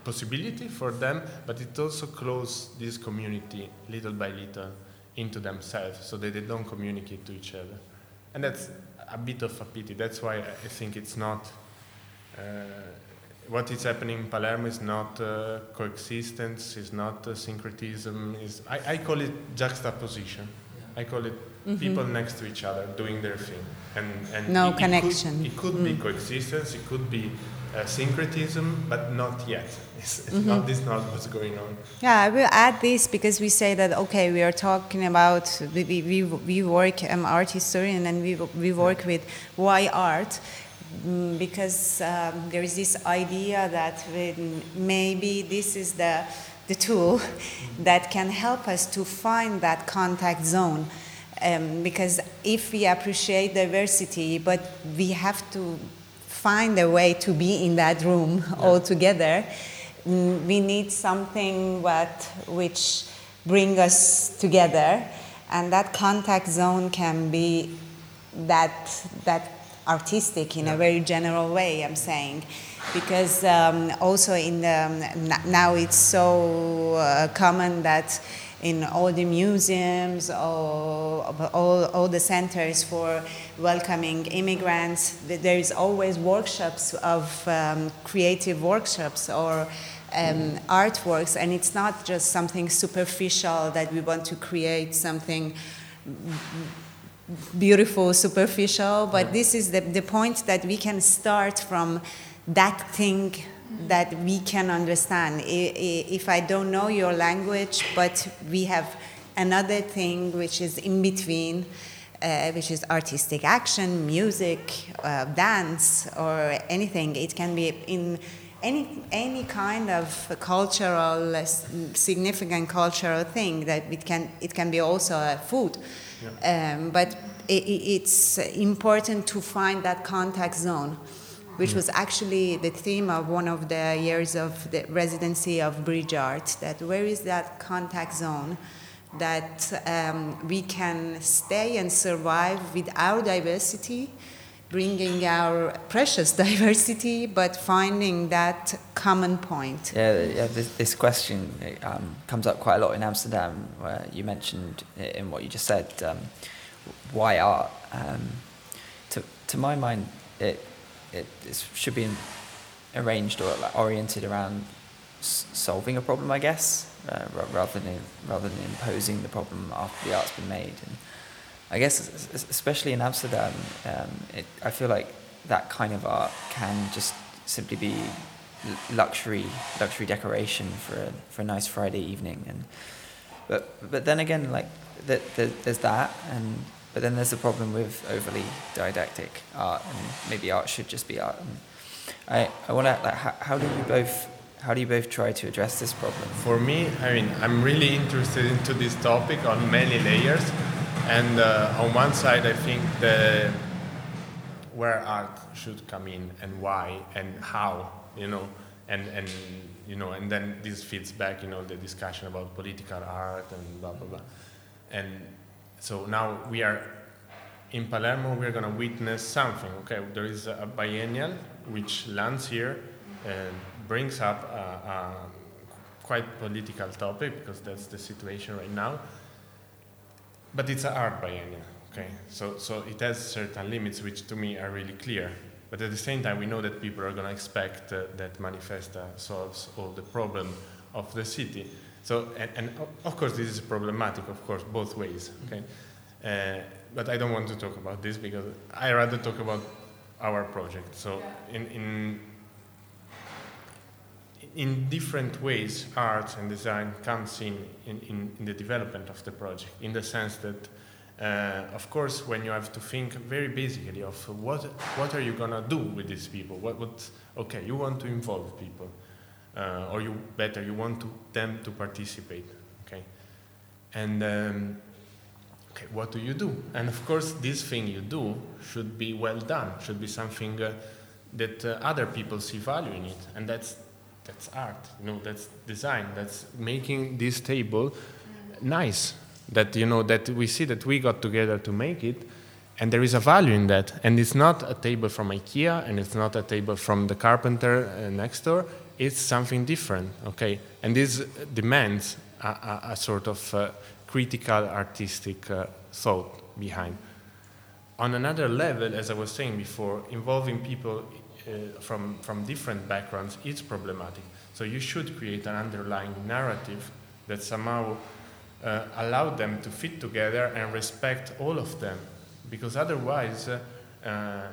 possibility 0.02 0.68
for 0.68 0.92
them, 0.92 1.20
but 1.46 1.60
it 1.60 1.76
also 1.80 2.06
closes 2.06 2.68
this 2.78 2.96
community 2.96 3.68
little 3.88 4.12
by 4.12 4.28
little 4.28 4.70
into 5.16 5.40
themselves 5.40 6.04
so 6.04 6.16
that 6.16 6.34
they 6.34 6.40
don't 6.40 6.64
communicate 6.64 7.24
to 7.26 7.32
each 7.32 7.54
other. 7.54 7.78
And 8.34 8.44
that's 8.44 8.70
a 9.10 9.18
bit 9.18 9.42
of 9.42 9.58
a 9.60 9.64
pity. 9.64 9.94
That's 9.94 10.22
why 10.22 10.38
I 10.38 10.68
think 10.68 10.96
it's 10.96 11.16
not. 11.16 11.50
Uh, 12.36 12.42
what 13.48 13.70
is 13.70 13.84
happening 13.84 14.18
in 14.18 14.26
Palermo 14.26 14.66
is 14.66 14.80
not 14.80 15.20
uh, 15.20 15.60
coexistence, 15.72 16.76
is 16.76 16.92
not 16.92 17.26
uh, 17.26 17.34
syncretism. 17.34 18.36
Is 18.42 18.60
I, 18.68 18.94
I, 18.94 18.96
call 18.98 19.20
it 19.20 19.30
juxtaposition. 19.54 20.48
Yeah. 20.76 21.00
I 21.00 21.04
call 21.04 21.24
it 21.24 21.32
mm-hmm. 21.32 21.76
people 21.76 22.04
next 22.04 22.34
to 22.40 22.46
each 22.46 22.64
other 22.64 22.86
doing 22.96 23.22
their 23.22 23.36
thing, 23.36 23.64
and, 23.94 24.10
and 24.34 24.48
no 24.48 24.70
it, 24.70 24.78
connection. 24.78 25.46
It 25.46 25.56
could, 25.56 25.74
it 25.74 25.74
could 25.74 25.74
mm. 25.74 25.84
be 25.84 26.02
coexistence. 26.02 26.74
It 26.74 26.84
could 26.86 27.08
be 27.08 27.30
uh, 27.76 27.84
syncretism, 27.84 28.86
but 28.88 29.12
not 29.12 29.46
yet. 29.48 29.66
It's, 29.98 30.18
it's 30.18 30.36
mm-hmm. 30.36 30.48
not, 30.48 30.66
this 30.66 30.84
not 30.84 31.00
what's 31.10 31.26
going 31.26 31.58
on. 31.58 31.76
Yeah, 32.02 32.20
I 32.20 32.28
will 32.28 32.48
add 32.50 32.82
this 32.82 33.06
because 33.06 33.40
we 33.40 33.48
say 33.48 33.74
that 33.74 33.94
okay, 33.94 34.30
we 34.30 34.42
are 34.42 34.52
talking 34.52 35.06
about 35.06 35.62
we 35.74 35.84
we, 35.84 36.22
we 36.22 36.62
work 36.62 37.02
um, 37.10 37.24
art 37.24 37.50
historian 37.50 38.04
and 38.06 38.22
we 38.22 38.34
we 38.34 38.72
work 38.72 39.06
with 39.06 39.26
why 39.56 39.88
art. 39.88 40.38
Mm, 41.04 41.38
because 41.38 42.00
um, 42.02 42.50
there 42.50 42.62
is 42.62 42.76
this 42.76 42.94
idea 43.06 43.68
that 43.70 44.04
maybe 44.76 45.42
this 45.42 45.76
is 45.76 45.94
the 45.94 46.24
the 46.68 46.74
tool 46.74 47.20
that 47.78 48.10
can 48.10 48.28
help 48.30 48.68
us 48.68 48.86
to 48.86 49.04
find 49.04 49.60
that 49.60 49.86
contact 49.86 50.44
zone. 50.44 50.86
Um, 51.42 51.82
because 51.82 52.20
if 52.44 52.72
we 52.72 52.86
appreciate 52.86 53.54
diversity, 53.54 54.38
but 54.38 54.60
we 54.96 55.12
have 55.12 55.40
to 55.52 55.78
find 56.46 56.78
a 56.78 56.88
way 56.88 57.12
to 57.12 57.32
be 57.32 57.64
in 57.64 57.74
that 57.74 58.04
room 58.04 58.38
yeah. 58.38 58.64
all 58.64 58.80
together, 58.80 59.44
mm, 60.06 60.46
we 60.46 60.60
need 60.60 60.92
something 60.92 61.82
what, 61.82 62.22
which 62.46 63.02
bring 63.44 63.76
us 63.80 64.38
together. 64.38 65.02
And 65.50 65.72
that 65.72 65.92
contact 65.92 66.46
zone 66.46 66.90
can 66.90 67.30
be 67.32 67.76
that, 68.46 68.76
that 69.24 69.50
artistic 69.88 70.56
in 70.56 70.66
yeah. 70.66 70.74
a 70.74 70.76
very 70.76 71.00
general 71.00 71.52
way, 71.52 71.84
I'm 71.84 71.96
saying. 71.96 72.44
Because 72.94 73.42
um, 73.42 73.90
also 74.00 74.34
in 74.34 74.60
the, 74.60 75.40
now 75.46 75.74
it's 75.74 75.96
so 75.96 76.94
uh, 76.94 77.26
common 77.34 77.82
that 77.82 78.20
in 78.62 78.84
all 78.84 79.12
the 79.12 79.24
museums, 79.24 80.30
all, 80.30 81.34
all, 81.52 81.84
all 81.86 82.08
the 82.08 82.20
centers 82.20 82.82
for 82.82 83.22
welcoming 83.58 84.26
immigrants. 84.26 85.18
There 85.26 85.58
is 85.58 85.70
always 85.70 86.18
workshops 86.18 86.94
of 86.94 87.46
um, 87.46 87.92
creative 88.04 88.62
workshops 88.62 89.28
or 89.28 89.68
um, 90.14 90.58
artworks, 90.68 91.36
and 91.36 91.52
it's 91.52 91.74
not 91.74 92.04
just 92.04 92.32
something 92.32 92.68
superficial 92.68 93.70
that 93.72 93.92
we 93.92 94.00
want 94.00 94.24
to 94.26 94.36
create 94.36 94.94
something 94.94 95.54
beautiful, 97.58 98.14
superficial, 98.14 99.06
but 99.06 99.32
this 99.32 99.54
is 99.54 99.72
the, 99.72 99.80
the 99.80 100.02
point 100.02 100.44
that 100.46 100.64
we 100.64 100.76
can 100.76 101.00
start 101.00 101.58
from 101.58 102.00
that 102.46 102.80
thing 102.92 103.34
that 103.88 104.12
we 104.20 104.40
can 104.40 104.70
understand. 104.70 105.42
If 105.46 106.28
I 106.28 106.40
don't 106.40 106.70
know 106.70 106.88
your 106.88 107.12
language, 107.12 107.84
but 107.94 108.28
we 108.50 108.64
have 108.64 108.96
another 109.36 109.80
thing 109.80 110.32
which 110.32 110.60
is 110.60 110.78
in 110.78 111.02
between, 111.02 111.66
uh, 112.22 112.52
which 112.52 112.70
is 112.70 112.84
artistic 112.90 113.44
action, 113.44 114.06
music, 114.06 114.72
uh, 115.04 115.24
dance, 115.26 116.08
or 116.16 116.58
anything. 116.68 117.14
It 117.16 117.34
can 117.34 117.54
be 117.54 117.68
in 117.86 118.18
any 118.62 119.02
any 119.12 119.44
kind 119.44 119.90
of 119.90 120.36
cultural 120.40 121.36
uh, 121.36 121.44
significant 121.44 122.68
cultural 122.68 123.24
thing 123.24 123.66
that 123.66 123.84
it 123.92 124.04
can 124.04 124.30
it 124.40 124.54
can 124.54 124.70
be 124.70 124.80
also 124.80 125.38
food, 125.46 125.76
yeah. 126.22 126.74
um, 126.74 126.90
but 126.90 127.16
it, 127.48 127.64
it's 127.64 128.38
important 128.38 129.26
to 129.26 129.40
find 129.40 129.82
that 129.82 130.04
contact 130.04 130.54
zone 130.54 130.96
which 131.56 131.74
was 131.74 131.88
actually 131.90 132.56
the 132.56 132.70
theme 132.70 133.08
of 133.10 133.28
one 133.28 133.48
of 133.48 133.68
the 133.68 133.98
years 134.00 134.36
of 134.36 134.70
the 134.70 134.84
residency 134.88 135.60
of 135.60 135.84
bridge 135.84 136.14
art 136.14 136.56
that 136.60 136.80
where 136.82 137.04
is 137.04 137.20
that 137.22 137.58
contact 137.58 138.14
zone 138.14 138.56
that 139.18 139.72
um, 139.86 140.46
we 140.46 140.60
can 140.62 141.20
stay 141.20 141.78
and 141.78 141.90
survive 141.90 142.74
with 142.74 142.88
our 142.96 143.22
diversity 143.22 144.10
bringing 144.68 145.24
our 145.24 145.70
precious 145.88 146.32
diversity 146.44 147.26
but 147.26 147.56
finding 147.56 148.28
that 148.28 148.78
common 148.94 149.38
point? 149.38 149.92
Yeah, 149.94 150.24
yeah 150.24 150.46
this, 150.48 150.76
this 150.76 150.94
question 150.94 151.52
um, 151.82 152.16
comes 152.26 152.46
up 152.46 152.60
quite 152.60 152.76
a 152.76 152.78
lot 152.78 152.94
in 152.94 153.02
amsterdam 153.02 153.68
where 153.80 154.06
you 154.12 154.24
mentioned 154.24 154.84
in 154.98 155.30
what 155.30 155.42
you 155.42 155.48
just 155.48 155.66
said 155.66 156.02
um, 156.02 156.18
why 157.12 157.38
art 157.38 157.70
um, 157.92 158.28
to, 159.10 159.22
to 159.46 159.56
my 159.56 159.74
mind 159.74 160.06
it 160.40 160.65
it, 161.16 161.26
it 161.48 161.64
should 161.74 161.94
be 161.94 162.08
arranged 162.94 163.40
or 163.40 163.54
oriented 163.74 164.24
around 164.24 164.64
solving 165.20 165.96
a 165.96 166.00
problem, 166.00 166.30
I 166.30 166.38
guess, 166.38 166.90
uh, 167.08 167.26
rather 167.52 167.80
than 167.80 168.00
rather 168.28 168.48
than 168.48 168.58
imposing 168.64 169.22
the 169.22 169.28
problem 169.28 169.72
after 169.74 170.08
the 170.08 170.16
art's 170.16 170.32
been 170.32 170.48
made. 170.48 170.74
And 170.86 170.96
I 171.70 171.78
guess, 171.78 172.28
especially 172.50 172.92
in 172.92 173.00
Amsterdam, 173.00 173.52
um, 173.84 174.10
it, 174.34 174.46
I 174.62 174.70
feel 174.70 174.88
like 174.88 175.08
that 175.48 175.70
kind 175.70 175.92
of 175.92 176.04
art 176.04 176.32
can 176.50 176.92
just 176.92 177.14
simply 177.46 177.76
be 177.76 177.94
luxury 178.92 179.44
luxury 179.80 180.06
decoration 180.06 180.66
for 180.68 180.96
a, 180.96 181.12
for 181.30 181.42
a 181.42 181.44
nice 181.44 181.66
Friday 181.66 182.00
evening. 182.00 182.44
And 182.48 182.64
but 183.48 183.90
but 183.90 184.04
then 184.04 184.18
again, 184.20 184.52
like 184.52 184.68
the, 185.06 185.20
the, 185.36 185.46
there's 185.64 185.78
that, 185.78 186.10
and 186.30 186.58
but 186.96 187.02
then 187.02 187.14
there's 187.14 187.28
the 187.28 187.36
problem 187.36 187.74
with 187.74 188.10
overly 188.10 188.42
didactic 188.74 189.42
art, 189.54 189.82
and 189.84 190.30
maybe 190.30 190.50
art 190.50 190.66
should 190.66 190.88
just 190.88 191.06
be 191.06 191.20
art. 191.20 191.38
And 191.38 191.58
I, 192.26 192.50
I 192.68 192.72
want 192.72 192.86
to 192.86 192.98
like, 193.04 193.12
how, 193.12 193.34
how 193.38 193.58
do 193.58 193.66
you 193.66 193.82
both 193.82 194.26
how 194.62 194.72
do 194.72 194.80
you 194.80 194.86
both 194.86 195.10
try 195.10 195.30
to 195.30 195.46
address 195.46 195.78
this 195.78 195.92
problem? 195.92 196.26
For 196.42 196.58
me, 196.58 196.88
I 197.02 197.12
mean, 197.12 197.30
I'm 197.42 197.62
really 197.62 197.94
interested 197.94 198.46
into 198.46 198.72
this 198.72 198.94
topic 199.02 199.44
on 199.44 199.70
many 199.70 199.98
layers, 199.98 200.50
and 201.04 201.38
uh, 201.38 201.82
on 201.82 201.92
one 201.92 202.14
side, 202.14 202.46
I 202.46 202.54
think 202.54 202.80
the 203.00 203.52
where 204.74 205.00
art 205.00 205.38
should 205.54 205.86
come 205.88 206.08
in 206.08 206.30
and 206.40 206.62
why 206.62 206.98
and 207.14 207.38
how, 207.44 207.92
you 208.16 208.26
know, 208.26 208.48
and 208.88 209.06
and 209.08 209.28
you 209.86 209.96
know, 209.96 210.12
and 210.12 210.32
then 210.32 210.60
this 210.62 210.82
feeds 210.82 211.12
back, 211.12 211.42
you 211.42 211.50
know, 211.50 211.62
the 211.62 211.76
discussion 211.76 212.26
about 212.26 212.54
political 212.54 213.04
art 213.04 213.52
and 213.52 213.82
blah 213.82 213.92
blah 213.92 214.06
blah, 214.06 214.20
and 214.90 215.20
so 215.80 216.06
now 216.06 216.38
we 216.50 216.62
are 216.62 216.82
in 217.72 217.86
Palermo, 217.88 218.34
we're 218.34 218.52
going 218.52 218.64
to 218.64 218.70
witness 218.70 219.22
something. 219.22 219.70
Okay, 219.80 220.00
there 220.14 220.24
is 220.24 220.46
a 220.46 220.68
biennial 220.76 221.32
which 221.68 222.06
lands 222.08 222.48
here 222.48 222.80
and 223.26 223.54
brings 223.88 224.20
up 224.20 224.44
a, 224.44 224.56
a 224.88 225.14
quite 226.02 226.38
political 226.38 226.88
topic 226.88 227.40
because 227.40 227.60
that's 227.60 227.86
the 227.86 227.98
situation 227.98 228.56
right 228.56 228.70
now. 228.70 229.00
But 230.54 230.70
it's 230.70 230.84
an 230.84 230.94
art 230.94 231.20
biennial. 231.20 231.60
Okay, 231.92 232.08
so 232.28 232.58
so 232.58 232.84
it 232.88 233.00
has 233.00 233.18
certain 233.18 233.70
limits 233.70 234.02
which 234.02 234.26
to 234.28 234.36
me 234.36 234.58
are 234.58 234.70
really 234.70 234.94
clear. 234.94 235.32
But 235.70 235.82
at 235.82 235.90
the 235.90 235.96
same 235.96 236.22
time, 236.22 236.38
we 236.38 236.46
know 236.46 236.60
that 236.60 236.80
people 236.80 237.02
are 237.04 237.12
going 237.12 237.26
to 237.26 237.32
expect 237.32 237.92
uh, 237.92 238.04
that 238.16 238.38
Manifesta 238.38 239.06
solves 239.16 239.68
all 239.76 239.90
the 239.90 240.02
problem 240.02 240.54
of 240.94 241.12
the 241.12 241.24
city. 241.24 241.68
So, 242.06 242.28
and, 242.38 242.50
and, 242.54 242.70
of 243.04 243.16
course, 243.16 243.32
this 243.32 243.48
is 243.48 243.60
problematic, 243.60 244.28
of 244.28 244.46
course, 244.46 244.62
both 244.62 244.96
ways. 244.96 245.32
Okay, 245.46 245.62
Uh, 246.24 246.62
but 246.94 247.08
I 247.08 247.16
don't 247.18 247.32
want 247.32 247.48
to 247.48 247.56
talk 247.56 247.76
about 247.76 248.00
this 248.00 248.16
because 248.16 248.44
I 248.72 248.92
rather 248.92 249.18
talk 249.18 249.40
about 249.40 249.60
our 250.20 250.44
project. 250.44 250.94
So 250.94 251.20
in, 251.52 251.66
in 251.66 252.20
in 254.54 254.88
different 254.88 255.42
ways, 255.42 255.86
art 255.96 256.36
and 256.38 256.48
design 256.48 256.94
comes 257.02 257.40
in, 257.40 257.56
in, 257.86 257.98
in, 258.08 258.32
in 258.38 258.44
the 258.44 258.54
development 258.54 259.10
of 259.10 259.22
the 259.24 259.32
project, 259.32 259.72
in 259.82 259.92
the 259.92 260.02
sense 260.02 260.36
that, 260.36 260.68
uh, 261.20 261.74
of 261.74 261.90
course, 261.90 262.26
when 262.26 262.44
you 262.44 262.52
have 262.52 262.72
to 262.72 262.80
think 262.80 263.14
very 263.28 263.48
basically 263.48 264.02
of 264.02 264.16
what, 264.42 264.62
what 264.96 265.14
are 265.14 265.20
you 265.20 265.32
going 265.32 265.50
to 265.50 265.64
do 265.68 265.78
with 265.78 266.06
these 266.06 266.28
people? 266.28 266.56
What, 266.56 266.78
what, 266.78 267.10
okay, 267.36 267.66
you 267.66 267.76
want 267.76 268.00
to 268.00 268.06
involve 268.06 268.58
people, 268.58 268.88
uh, 269.56 269.88
or 269.90 270.00
you 270.00 270.14
better, 270.36 270.62
you 270.62 270.74
want 270.74 271.00
to, 271.00 271.10
them 271.32 271.60
to 271.64 271.70
participate, 271.70 272.48
okay? 272.86 273.02
And 273.94 274.22
um, 274.22 274.76
okay, 275.72 275.86
what 275.92 276.12
do 276.12 276.18
you 276.18 276.34
do? 276.34 276.62
And 276.74 276.88
of 276.88 277.04
course, 277.06 277.32
this 277.32 277.62
thing 277.62 277.86
you 277.86 278.00
do 278.00 278.34
should 278.62 278.98
be 278.98 279.14
well 279.14 279.38
done, 279.38 279.72
should 279.82 280.00
be 280.00 280.06
something 280.06 280.62
uh, 280.62 280.72
that 281.34 281.64
uh, 281.64 281.78
other 281.82 282.06
people 282.06 282.40
see 282.40 282.58
value 282.58 282.92
in 282.92 283.06
it, 283.06 283.18
and 283.34 283.48
that's 283.48 283.76
that's 284.26 284.50
art 284.54 284.88
you 285.00 285.06
know 285.06 285.20
that's 285.22 285.46
design 285.66 286.06
that's 286.14 286.46
making 286.58 287.16
this 287.18 287.40
table 287.40 287.94
nice 288.60 289.14
that 289.50 289.74
you 289.76 289.86
know 289.86 290.02
that 290.02 290.28
we 290.30 290.46
see 290.46 290.64
that 290.64 290.84
we 290.84 290.98
got 290.98 291.22
together 291.22 291.58
to 291.58 291.72
make 291.72 292.02
it 292.02 292.28
and 292.78 292.92
there 292.92 293.02
is 293.02 293.14
a 293.14 293.20
value 293.20 293.54
in 293.54 293.68
that 293.68 293.92
and 294.02 294.18
it's 294.18 294.34
not 294.34 294.68
a 294.68 294.74
table 294.74 295.08
from 295.08 295.30
ikea 295.30 295.88
and 295.88 295.98
it's 296.00 296.14
not 296.14 296.34
a 296.34 296.42
table 296.42 296.76
from 296.76 297.06
the 297.06 297.14
carpenter 297.14 297.86
uh, 297.86 298.10
next 298.10 298.40
door 298.40 298.66
it's 298.98 299.18
something 299.18 299.64
different 299.64 300.10
okay 300.26 300.58
and 300.82 300.94
this 300.96 301.18
demands 301.54 302.16
a, 302.42 302.48
a, 302.48 302.80
a 302.90 302.96
sort 302.96 303.26
of 303.26 303.54
uh, 303.54 303.70
critical 304.06 304.68
artistic 304.68 305.50
uh, 305.50 305.66
thought 305.92 306.58
behind 306.58 306.96
on 307.98 308.14
another 308.14 308.48
level 308.48 308.94
as 308.94 309.10
i 309.10 309.14
was 309.14 309.30
saying 309.30 309.56
before 309.56 310.02
involving 310.10 310.58
people 310.64 311.02
uh, 311.46 311.80
from, 311.80 312.18
from 312.22 312.44
different 312.44 312.88
backgrounds 312.88 313.38
is 313.44 313.62
problematic. 313.62 314.24
So 314.54 314.64
you 314.64 314.80
should 314.80 315.16
create 315.16 315.46
an 315.46 315.54
underlying 315.54 316.12
narrative 316.26 316.90
that 317.28 317.40
somehow 317.40 317.96
uh, 318.64 318.86
allow 318.96 319.30
them 319.30 319.62
to 319.62 319.70
fit 319.70 320.00
together 320.00 320.46
and 320.56 320.72
respect 320.72 321.30
all 321.38 321.60
of 321.60 321.78
them. 321.80 321.98
Because 322.50 322.76
otherwise, 322.76 323.48
uh, 323.48 323.60
uh 324.04 324.48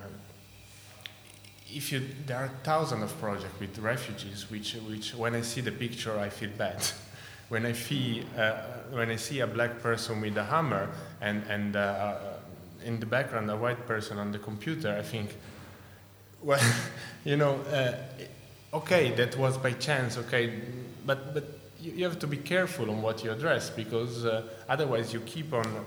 if 1.75 1.91
you, 1.91 2.01
there 2.27 2.37
are 2.37 2.51
thousands 2.63 3.03
of 3.03 3.19
projects 3.19 3.59
with 3.59 3.77
refugees, 3.79 4.49
which, 4.49 4.75
which 4.87 5.15
when 5.15 5.35
I 5.35 5.41
see 5.41 5.61
the 5.61 5.71
picture, 5.71 6.17
I 6.19 6.29
feel 6.29 6.51
bad. 6.57 6.85
when, 7.49 7.65
I 7.65 7.73
see, 7.73 8.25
uh, 8.37 8.53
when 8.91 9.09
I 9.09 9.15
see 9.15 9.39
a 9.39 9.47
black 9.47 9.81
person 9.81 10.21
with 10.21 10.37
a 10.37 10.43
hammer 10.43 10.89
and, 11.21 11.43
and 11.49 11.75
uh, 11.75 12.15
in 12.85 12.99
the 12.99 13.05
background 13.05 13.49
a 13.49 13.57
white 13.57 13.87
person 13.87 14.17
on 14.19 14.31
the 14.31 14.39
computer, 14.39 14.95
I 14.97 15.01
think, 15.01 15.35
well, 16.43 16.61
you 17.23 17.37
know, 17.37 17.55
uh, 17.71 17.95
okay, 18.75 19.11
that 19.15 19.35
was 19.37 19.57
by 19.57 19.71
chance, 19.71 20.17
okay, 20.17 20.61
but, 21.05 21.33
but 21.33 21.43
you, 21.79 21.91
you, 21.93 22.03
have 22.03 22.19
to 22.19 22.27
be 22.27 22.37
careful 22.37 22.89
on 22.89 23.01
what 23.01 23.23
you 23.23 23.31
address 23.31 23.69
because 23.69 24.25
uh, 24.25 24.43
otherwise 24.69 25.13
you 25.13 25.21
keep 25.21 25.53
on 25.53 25.85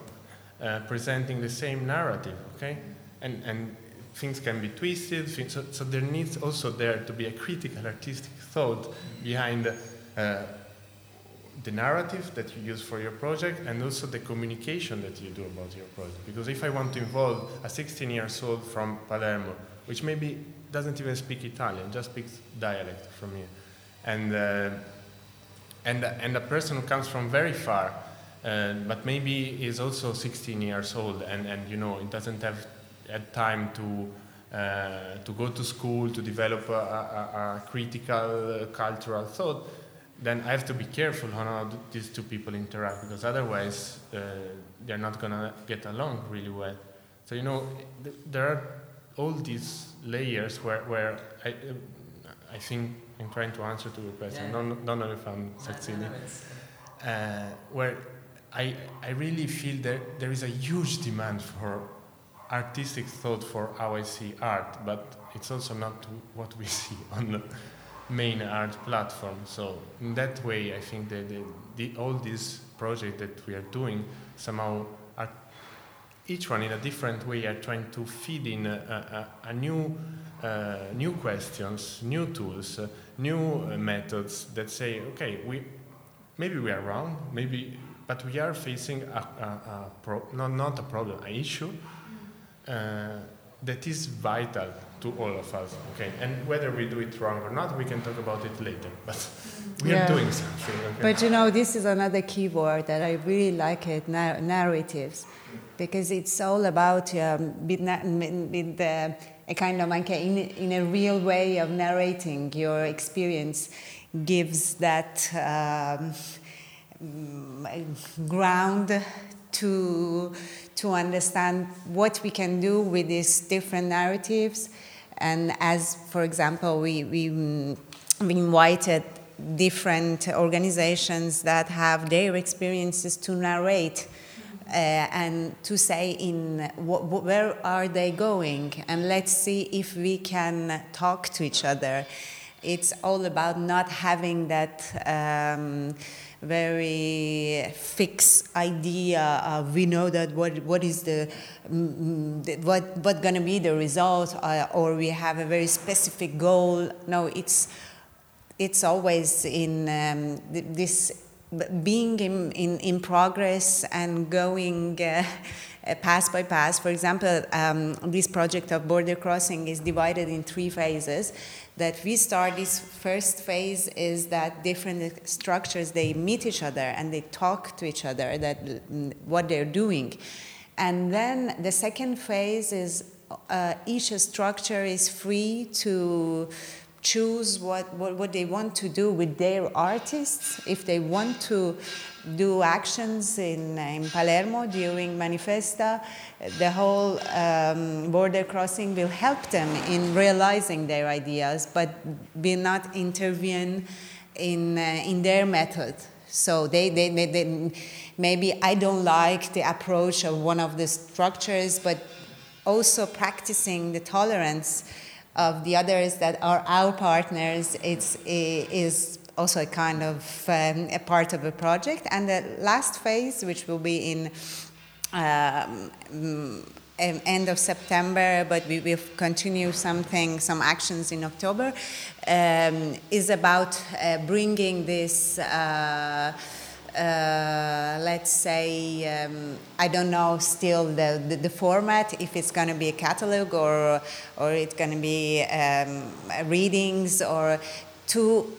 uh, 0.61 0.81
presenting 0.88 1.40
the 1.40 1.51
same 1.51 1.87
narrative, 1.87 2.37
okay? 2.57 2.79
And, 3.20 3.42
and 3.44 3.77
things 4.16 4.40
can 4.40 4.61
be 4.61 4.70
twisted, 4.70 5.29
so, 5.29 5.64
so 5.70 5.85
there 5.85 6.00
needs 6.00 6.38
also 6.38 6.70
there 6.70 7.05
to 7.05 7.12
be 7.12 7.26
a 7.26 7.33
critical 7.33 7.87
artistic 7.87 8.33
thought 8.50 8.94
behind 9.22 9.70
uh, 10.16 10.42
the 11.64 11.70
narrative 11.70 12.35
that 12.35 12.57
you 12.57 12.62
use 12.62 12.81
for 12.81 12.98
your 12.98 13.11
project 13.11 13.61
and 13.66 13.83
also 13.83 14.07
the 14.07 14.18
communication 14.18 15.02
that 15.02 15.20
you 15.20 15.31
do 15.31 15.42
about 15.42 15.76
your 15.76 15.85
project. 15.94 16.24
Because 16.24 16.48
if 16.48 16.64
I 16.64 16.70
want 16.70 16.94
to 16.94 17.00
involve 17.00 17.50
a 17.62 17.68
16 17.68 18.09
years 18.09 18.42
old 18.42 18.64
from 18.64 18.98
Palermo 19.07 19.55
which 19.85 20.02
maybe 20.02 20.38
doesn't 20.72 21.00
even 21.00 21.14
speak 21.14 21.44
Italian, 21.44 21.92
just 21.92 22.11
speaks 22.11 22.40
dialect 22.59 23.07
from 23.12 23.37
here. 23.37 23.46
And, 24.05 24.35
uh, 24.35 24.70
and, 25.85 26.05
and 26.05 26.37
a 26.37 26.40
person 26.40 26.76
who 26.81 26.87
comes 26.87 27.07
from 27.07 27.29
very 27.29 27.52
far, 27.52 27.92
uh, 28.44 28.72
but 28.88 29.05
maybe 29.05 29.64
is 29.64 29.79
also 29.79 30.12
16 30.12 30.61
years 30.62 30.94
old 30.94 31.22
and, 31.22 31.46
and 31.46 31.68
you 31.68 31.76
know, 31.76 31.98
it 31.98 32.11
doesn't 32.11 32.42
have 32.42 32.66
had 33.09 33.33
time 33.33 33.71
to, 33.75 34.57
uh, 34.57 35.19
to 35.25 35.33
go 35.33 35.49
to 35.49 35.64
school, 35.64 36.11
to 36.11 36.23
develop 36.23 36.69
a, 36.69 36.73
a, 36.73 37.57
a 37.57 37.62
critical 37.69 38.62
uh, 38.62 38.66
cultural 38.66 39.25
thought, 39.25 39.69
then 40.23 40.40
I 40.47 40.51
have 40.51 40.64
to 40.66 40.75
be 40.75 40.85
careful 40.85 41.29
on 41.35 41.47
how 41.47 41.71
these 41.92 42.09
two 42.09 42.23
people 42.23 42.55
interact 42.55 43.03
because 43.03 43.25
otherwise 43.25 43.99
uh, 44.14 44.19
they're 44.87 44.99
not 44.99 45.21
going 45.21 45.33
to 45.33 45.53
get 45.66 45.85
along 45.87 46.25
really 46.31 46.49
well. 46.49 46.75
So, 47.27 47.35
you 47.35 47.42
know, 47.42 47.66
th- 48.03 48.16
there 48.31 48.49
are 48.49 48.62
all 49.16 49.33
these 49.33 49.92
layers 50.05 50.62
where, 50.64 50.83
where 50.85 51.19
I, 51.45 51.55
I 52.53 52.59
think 52.59 52.97
I'm 53.21 53.31
trying 53.31 53.53
to 53.53 53.62
answer 53.62 53.90
to 53.90 54.01
your 54.01 54.12
question. 54.12 54.45
Yeah. 54.47 54.53
Don't, 54.53 54.87
don't 54.87 54.99
know 54.99 55.11
if 55.12 55.27
I'm 55.27 55.53
succeeding. 55.59 56.09
Uh, 57.05 57.51
where 57.73 57.99
I, 58.55 58.75
I 59.03 59.11
really 59.11 59.47
feel 59.47 59.83
that 59.83 60.19
there 60.19 60.33
is 60.33 60.42
a 60.42 60.49
huge 60.49 61.03
demand 61.03 61.42
for 61.42 61.88
artistic 62.50 63.06
thought 63.06 63.42
for 63.42 63.70
how 63.78 63.96
I 63.96 64.02
see 64.02 64.35
art, 64.40 64.78
but 64.85 65.16
it's 65.35 65.50
also 65.50 65.74
not 65.74 66.06
what 66.35 66.56
we 66.56 66.64
see 66.80 66.96
on 67.12 67.32
the 67.32 67.42
main 68.09 68.42
art 68.42 68.72
platform. 68.85 69.37
So 69.44 69.78
in 70.00 70.14
that 70.14 70.44
way, 70.44 70.74
I 70.74 70.80
think 70.80 71.09
that 71.09 71.28
the, 71.28 71.42
the, 71.76 71.96
all 71.98 72.14
these 72.14 72.61
projects 72.78 73.18
that 73.20 73.46
we 73.46 73.54
are 73.54 73.64
doing 73.72 74.04
somehow 74.37 74.87
each 76.28 76.50
one 76.50 76.62
in 76.62 76.72
a 76.72 76.78
different 76.78 77.26
way 77.26 77.46
are 77.46 77.54
trying 77.54 77.90
to 77.92 78.04
feed 78.04 78.46
in 78.46 78.66
a, 78.66 79.28
a, 79.44 79.48
a 79.50 79.52
new, 79.52 79.96
uh, 80.42 80.78
new 80.94 81.12
questions, 81.12 82.00
new 82.02 82.26
tools, 82.26 82.78
uh, 82.78 82.88
new 83.18 83.38
uh, 83.38 83.76
methods 83.76 84.46
that 84.46 84.68
say, 84.68 85.00
okay, 85.00 85.40
we, 85.46 85.62
maybe 86.37 86.59
we 86.59 86.70
are 86.70 86.80
wrong, 86.80 87.16
maybe, 87.32 87.78
but 88.06 88.24
we 88.24 88.38
are 88.38 88.54
facing 88.54 89.02
a, 89.04 89.18
a 89.18 89.90
pro- 90.02 90.26
not, 90.32 90.48
not 90.48 90.78
a 90.78 90.82
problem, 90.82 91.22
an 91.24 91.32
issue 91.32 91.70
uh, 92.68 93.18
that 93.62 93.87
is 93.87 94.07
vital 94.07 94.68
to 95.00 95.12
all 95.18 95.38
of 95.38 95.55
us. 95.55 95.74
Okay, 95.94 96.12
and 96.20 96.46
whether 96.46 96.70
we 96.70 96.87
do 96.88 97.00
it 97.00 97.18
wrong 97.20 97.40
or 97.42 97.50
not, 97.50 97.76
we 97.76 97.85
can 97.85 98.02
talk 98.02 98.18
about 98.18 98.44
it 98.44 98.61
later. 98.61 98.90
But 99.05 99.29
we 99.85 99.90
yeah. 99.90 100.05
are 100.05 100.09
doing 100.09 100.31
something. 100.31 100.74
Okay? 100.74 101.02
But 101.02 101.22
you 101.22 101.31
know, 101.31 101.50
this 101.50 101.76
is 101.76 101.85
another 101.85 102.22
keyword 102.22 102.87
that 102.87 103.02
I 103.02 103.14
really 103.24 103.57
like 103.57 103.87
it: 103.87 104.09
narratives 104.09 105.26
because 105.76 106.11
it's 106.11 106.40
all 106.40 106.64
about 106.64 107.14
um, 107.14 107.66
with, 107.66 107.81
with 107.81 108.81
uh, 108.81 109.11
a 109.48 109.55
kind 109.55 109.81
of 109.81 109.88
like 109.88 110.11
a, 110.11 110.20
in, 110.20 110.38
in, 110.38 110.72
a 110.72 110.85
real 110.85 111.20
way 111.20 111.59
of 111.59 111.70
narrating 111.70 112.52
your 112.52 112.85
experience 112.87 113.70
gives 114.24 114.74
that 114.74 115.29
um, 115.35 116.12
ground 118.26 119.05
to 119.52 120.35
to 120.76 120.92
understand 120.92 121.66
what 121.86 122.20
we 122.22 122.30
can 122.30 122.60
do 122.60 122.80
with 122.80 123.08
these 123.08 123.40
different 123.40 123.88
narratives. 123.88 124.68
And 125.18 125.52
as 125.60 125.96
for 126.10 126.22
example 126.22 126.80
we 126.80 127.04
we, 127.04 127.30
we 128.20 128.34
invited 128.34 129.02
different 129.56 130.28
organizations 130.28 131.42
that 131.42 131.68
have 131.68 132.08
their 132.08 132.36
experiences 132.36 133.16
to 133.18 133.34
narrate 133.34 134.08
uh, 134.68 134.72
and 135.12 135.62
to 135.62 135.76
say 135.78 136.12
in 136.12 136.70
wh- 136.76 137.24
where 137.24 137.64
are 137.64 137.88
they 137.88 138.10
going? 138.10 138.72
And 138.88 139.08
let's 139.08 139.32
see 139.32 139.62
if 139.72 139.96
we 139.96 140.18
can 140.18 140.82
talk 140.92 141.28
to 141.30 141.44
each 141.44 141.64
other. 141.64 142.06
It's 142.62 142.92
all 143.04 143.24
about 143.24 143.60
not 143.60 143.88
having 143.88 144.48
that 144.48 144.82
um, 145.06 145.94
very 146.42 147.72
fixed 147.75 148.54
idea 148.56 149.42
of 149.44 149.75
we 149.75 149.87
know 149.87 150.10
that 150.10 150.33
what 150.33 150.58
what 150.65 150.85
is 150.85 151.02
the, 151.02 151.29
mm, 151.71 152.65
what 152.65 152.96
what 152.98 153.23
going 153.23 153.35
to 153.35 153.40
be 153.40 153.58
the 153.58 153.75
result 153.75 154.37
uh, 154.42 154.67
or 154.75 154.94
we 154.94 155.08
have 155.08 155.38
a 155.38 155.44
very 155.44 155.67
specific 155.67 156.37
goal 156.38 156.90
no 157.06 157.27
it's 157.35 157.69
it's 158.58 158.85
always 158.85 159.44
in 159.44 159.88
um, 159.88 160.40
this 160.50 161.13
being 161.83 162.19
in, 162.19 162.52
in, 162.52 162.79
in 162.81 163.00
progress 163.00 163.85
and 163.92 164.31
going 164.31 165.00
uh, 165.02 165.94
pass 166.02 166.29
by 166.29 166.42
pass. 166.42 166.79
For 166.79 166.90
example, 166.90 167.42
um, 167.52 167.94
this 168.04 168.27
project 168.27 168.73
of 168.73 168.88
border 168.88 169.15
crossing 169.15 169.69
is 169.69 169.81
divided 169.81 170.29
in 170.29 170.42
three 170.42 170.71
phases. 170.71 171.33
That 171.77 172.00
we 172.04 172.16
start 172.16 172.56
this 172.56 172.79
first 172.79 173.40
phase 173.40 173.88
is 173.88 174.29
that 174.29 174.64
different 174.64 175.29
structures 175.29 175.92
they 175.92 176.14
meet 176.14 176.46
each 176.46 176.62
other 176.62 176.81
and 176.81 177.12
they 177.12 177.20
talk 177.20 177.77
to 177.77 177.85
each 177.85 178.06
other 178.06 178.38
that 178.38 178.64
mm, 178.64 179.12
what 179.27 179.48
they're 179.48 179.66
doing, 179.66 180.16
and 180.79 181.12
then 181.12 181.54
the 181.62 181.72
second 181.72 182.16
phase 182.16 182.72
is 182.72 183.04
uh, 183.50 183.74
each 183.87 184.12
structure 184.18 184.85
is 184.85 185.08
free 185.08 185.68
to 185.72 186.48
choose 187.03 187.59
what, 187.59 187.92
what, 187.94 188.17
what 188.17 188.33
they 188.33 188.44
want 188.44 188.75
to 188.77 188.88
do 188.88 189.13
with 189.13 189.38
their 189.38 189.75
artists, 189.77 190.61
if 190.67 190.85
they 190.85 190.99
want 190.99 191.40
to 191.42 191.77
do 192.35 192.63
actions 192.63 193.38
in, 193.38 193.79
in 193.79 194.11
Palermo 194.11 194.67
during 194.67 195.17
Manifesta, 195.17 196.05
the 196.59 196.71
whole 196.71 197.21
um, 197.29 198.11
border 198.11 198.42
crossing 198.42 198.97
will 198.97 199.09
help 199.09 199.40
them 199.51 199.69
in 199.88 200.15
realizing 200.15 200.87
their 200.87 201.07
ideas, 201.07 201.69
but 201.73 201.94
will 202.35 202.59
not 202.59 202.97
intervene 202.97 203.87
in, 204.35 204.77
uh, 204.77 205.03
in 205.07 205.23
their 205.23 205.47
method. 205.47 205.94
So 206.27 206.67
they, 206.67 206.90
they, 206.90 207.11
they, 207.11 207.27
they, 207.27 207.73
maybe 208.19 208.61
I 208.61 208.75
don't 208.75 209.05
like 209.05 209.53
the 209.53 209.63
approach 209.63 210.25
of 210.25 210.38
one 210.38 210.59
of 210.59 210.77
the 210.77 210.88
structures, 210.88 211.79
but 211.79 212.03
also 212.67 213.07
practicing 213.07 213.92
the 213.92 214.01
tolerance 214.01 214.85
of 215.37 215.64
the 215.64 215.76
others 215.76 216.16
that 216.16 216.38
are 216.42 216.64
our 216.66 216.92
partners 216.92 217.76
it's, 217.82 218.16
is 218.24 219.18
also 219.38 219.62
a 219.62 219.66
kind 219.66 220.02
of 220.02 220.44
um, 220.48 220.88
a 220.90 220.98
part 220.98 221.32
of 221.32 221.44
a 221.44 221.52
project. 221.52 222.06
And 222.10 222.28
the 222.28 222.44
last 222.58 222.98
phase, 223.00 223.44
which 223.44 223.68
will 223.68 223.78
be 223.78 224.12
in 224.12 224.30
um, 225.12 225.90
end 226.98 227.48
of 227.48 227.58
September, 227.58 228.46
but 228.48 228.66
we 228.66 228.80
will 228.80 228.98
continue 229.16 229.72
something, 229.72 230.40
some 230.40 230.62
actions 230.62 231.12
in 231.12 231.24
October, 231.24 231.72
um, 232.26 232.94
is 233.10 233.30
about 233.30 233.80
uh, 234.02 234.18
bringing 234.26 234.87
this. 234.87 235.38
Uh, 235.38 236.32
uh, 236.97 237.99
let's 238.01 238.31
say, 238.31 239.25
um, 239.25 239.59
I 239.79 239.88
don't 239.88 240.11
know 240.11 240.38
still 240.38 240.87
the, 240.87 241.23
the, 241.29 241.37
the 241.37 241.51
format, 241.51 242.21
if 242.21 242.37
it's 242.37 242.51
going 242.51 242.69
to 242.69 242.75
be 242.75 242.88
a 242.88 242.92
catalog 242.92 243.53
or, 243.55 244.01
or 244.37 244.53
it's 244.53 244.75
going 244.75 244.90
to 244.90 244.97
be 244.97 245.42
um, 245.44 246.13
readings 246.49 247.21
or 247.21 247.61
to 248.09 248.53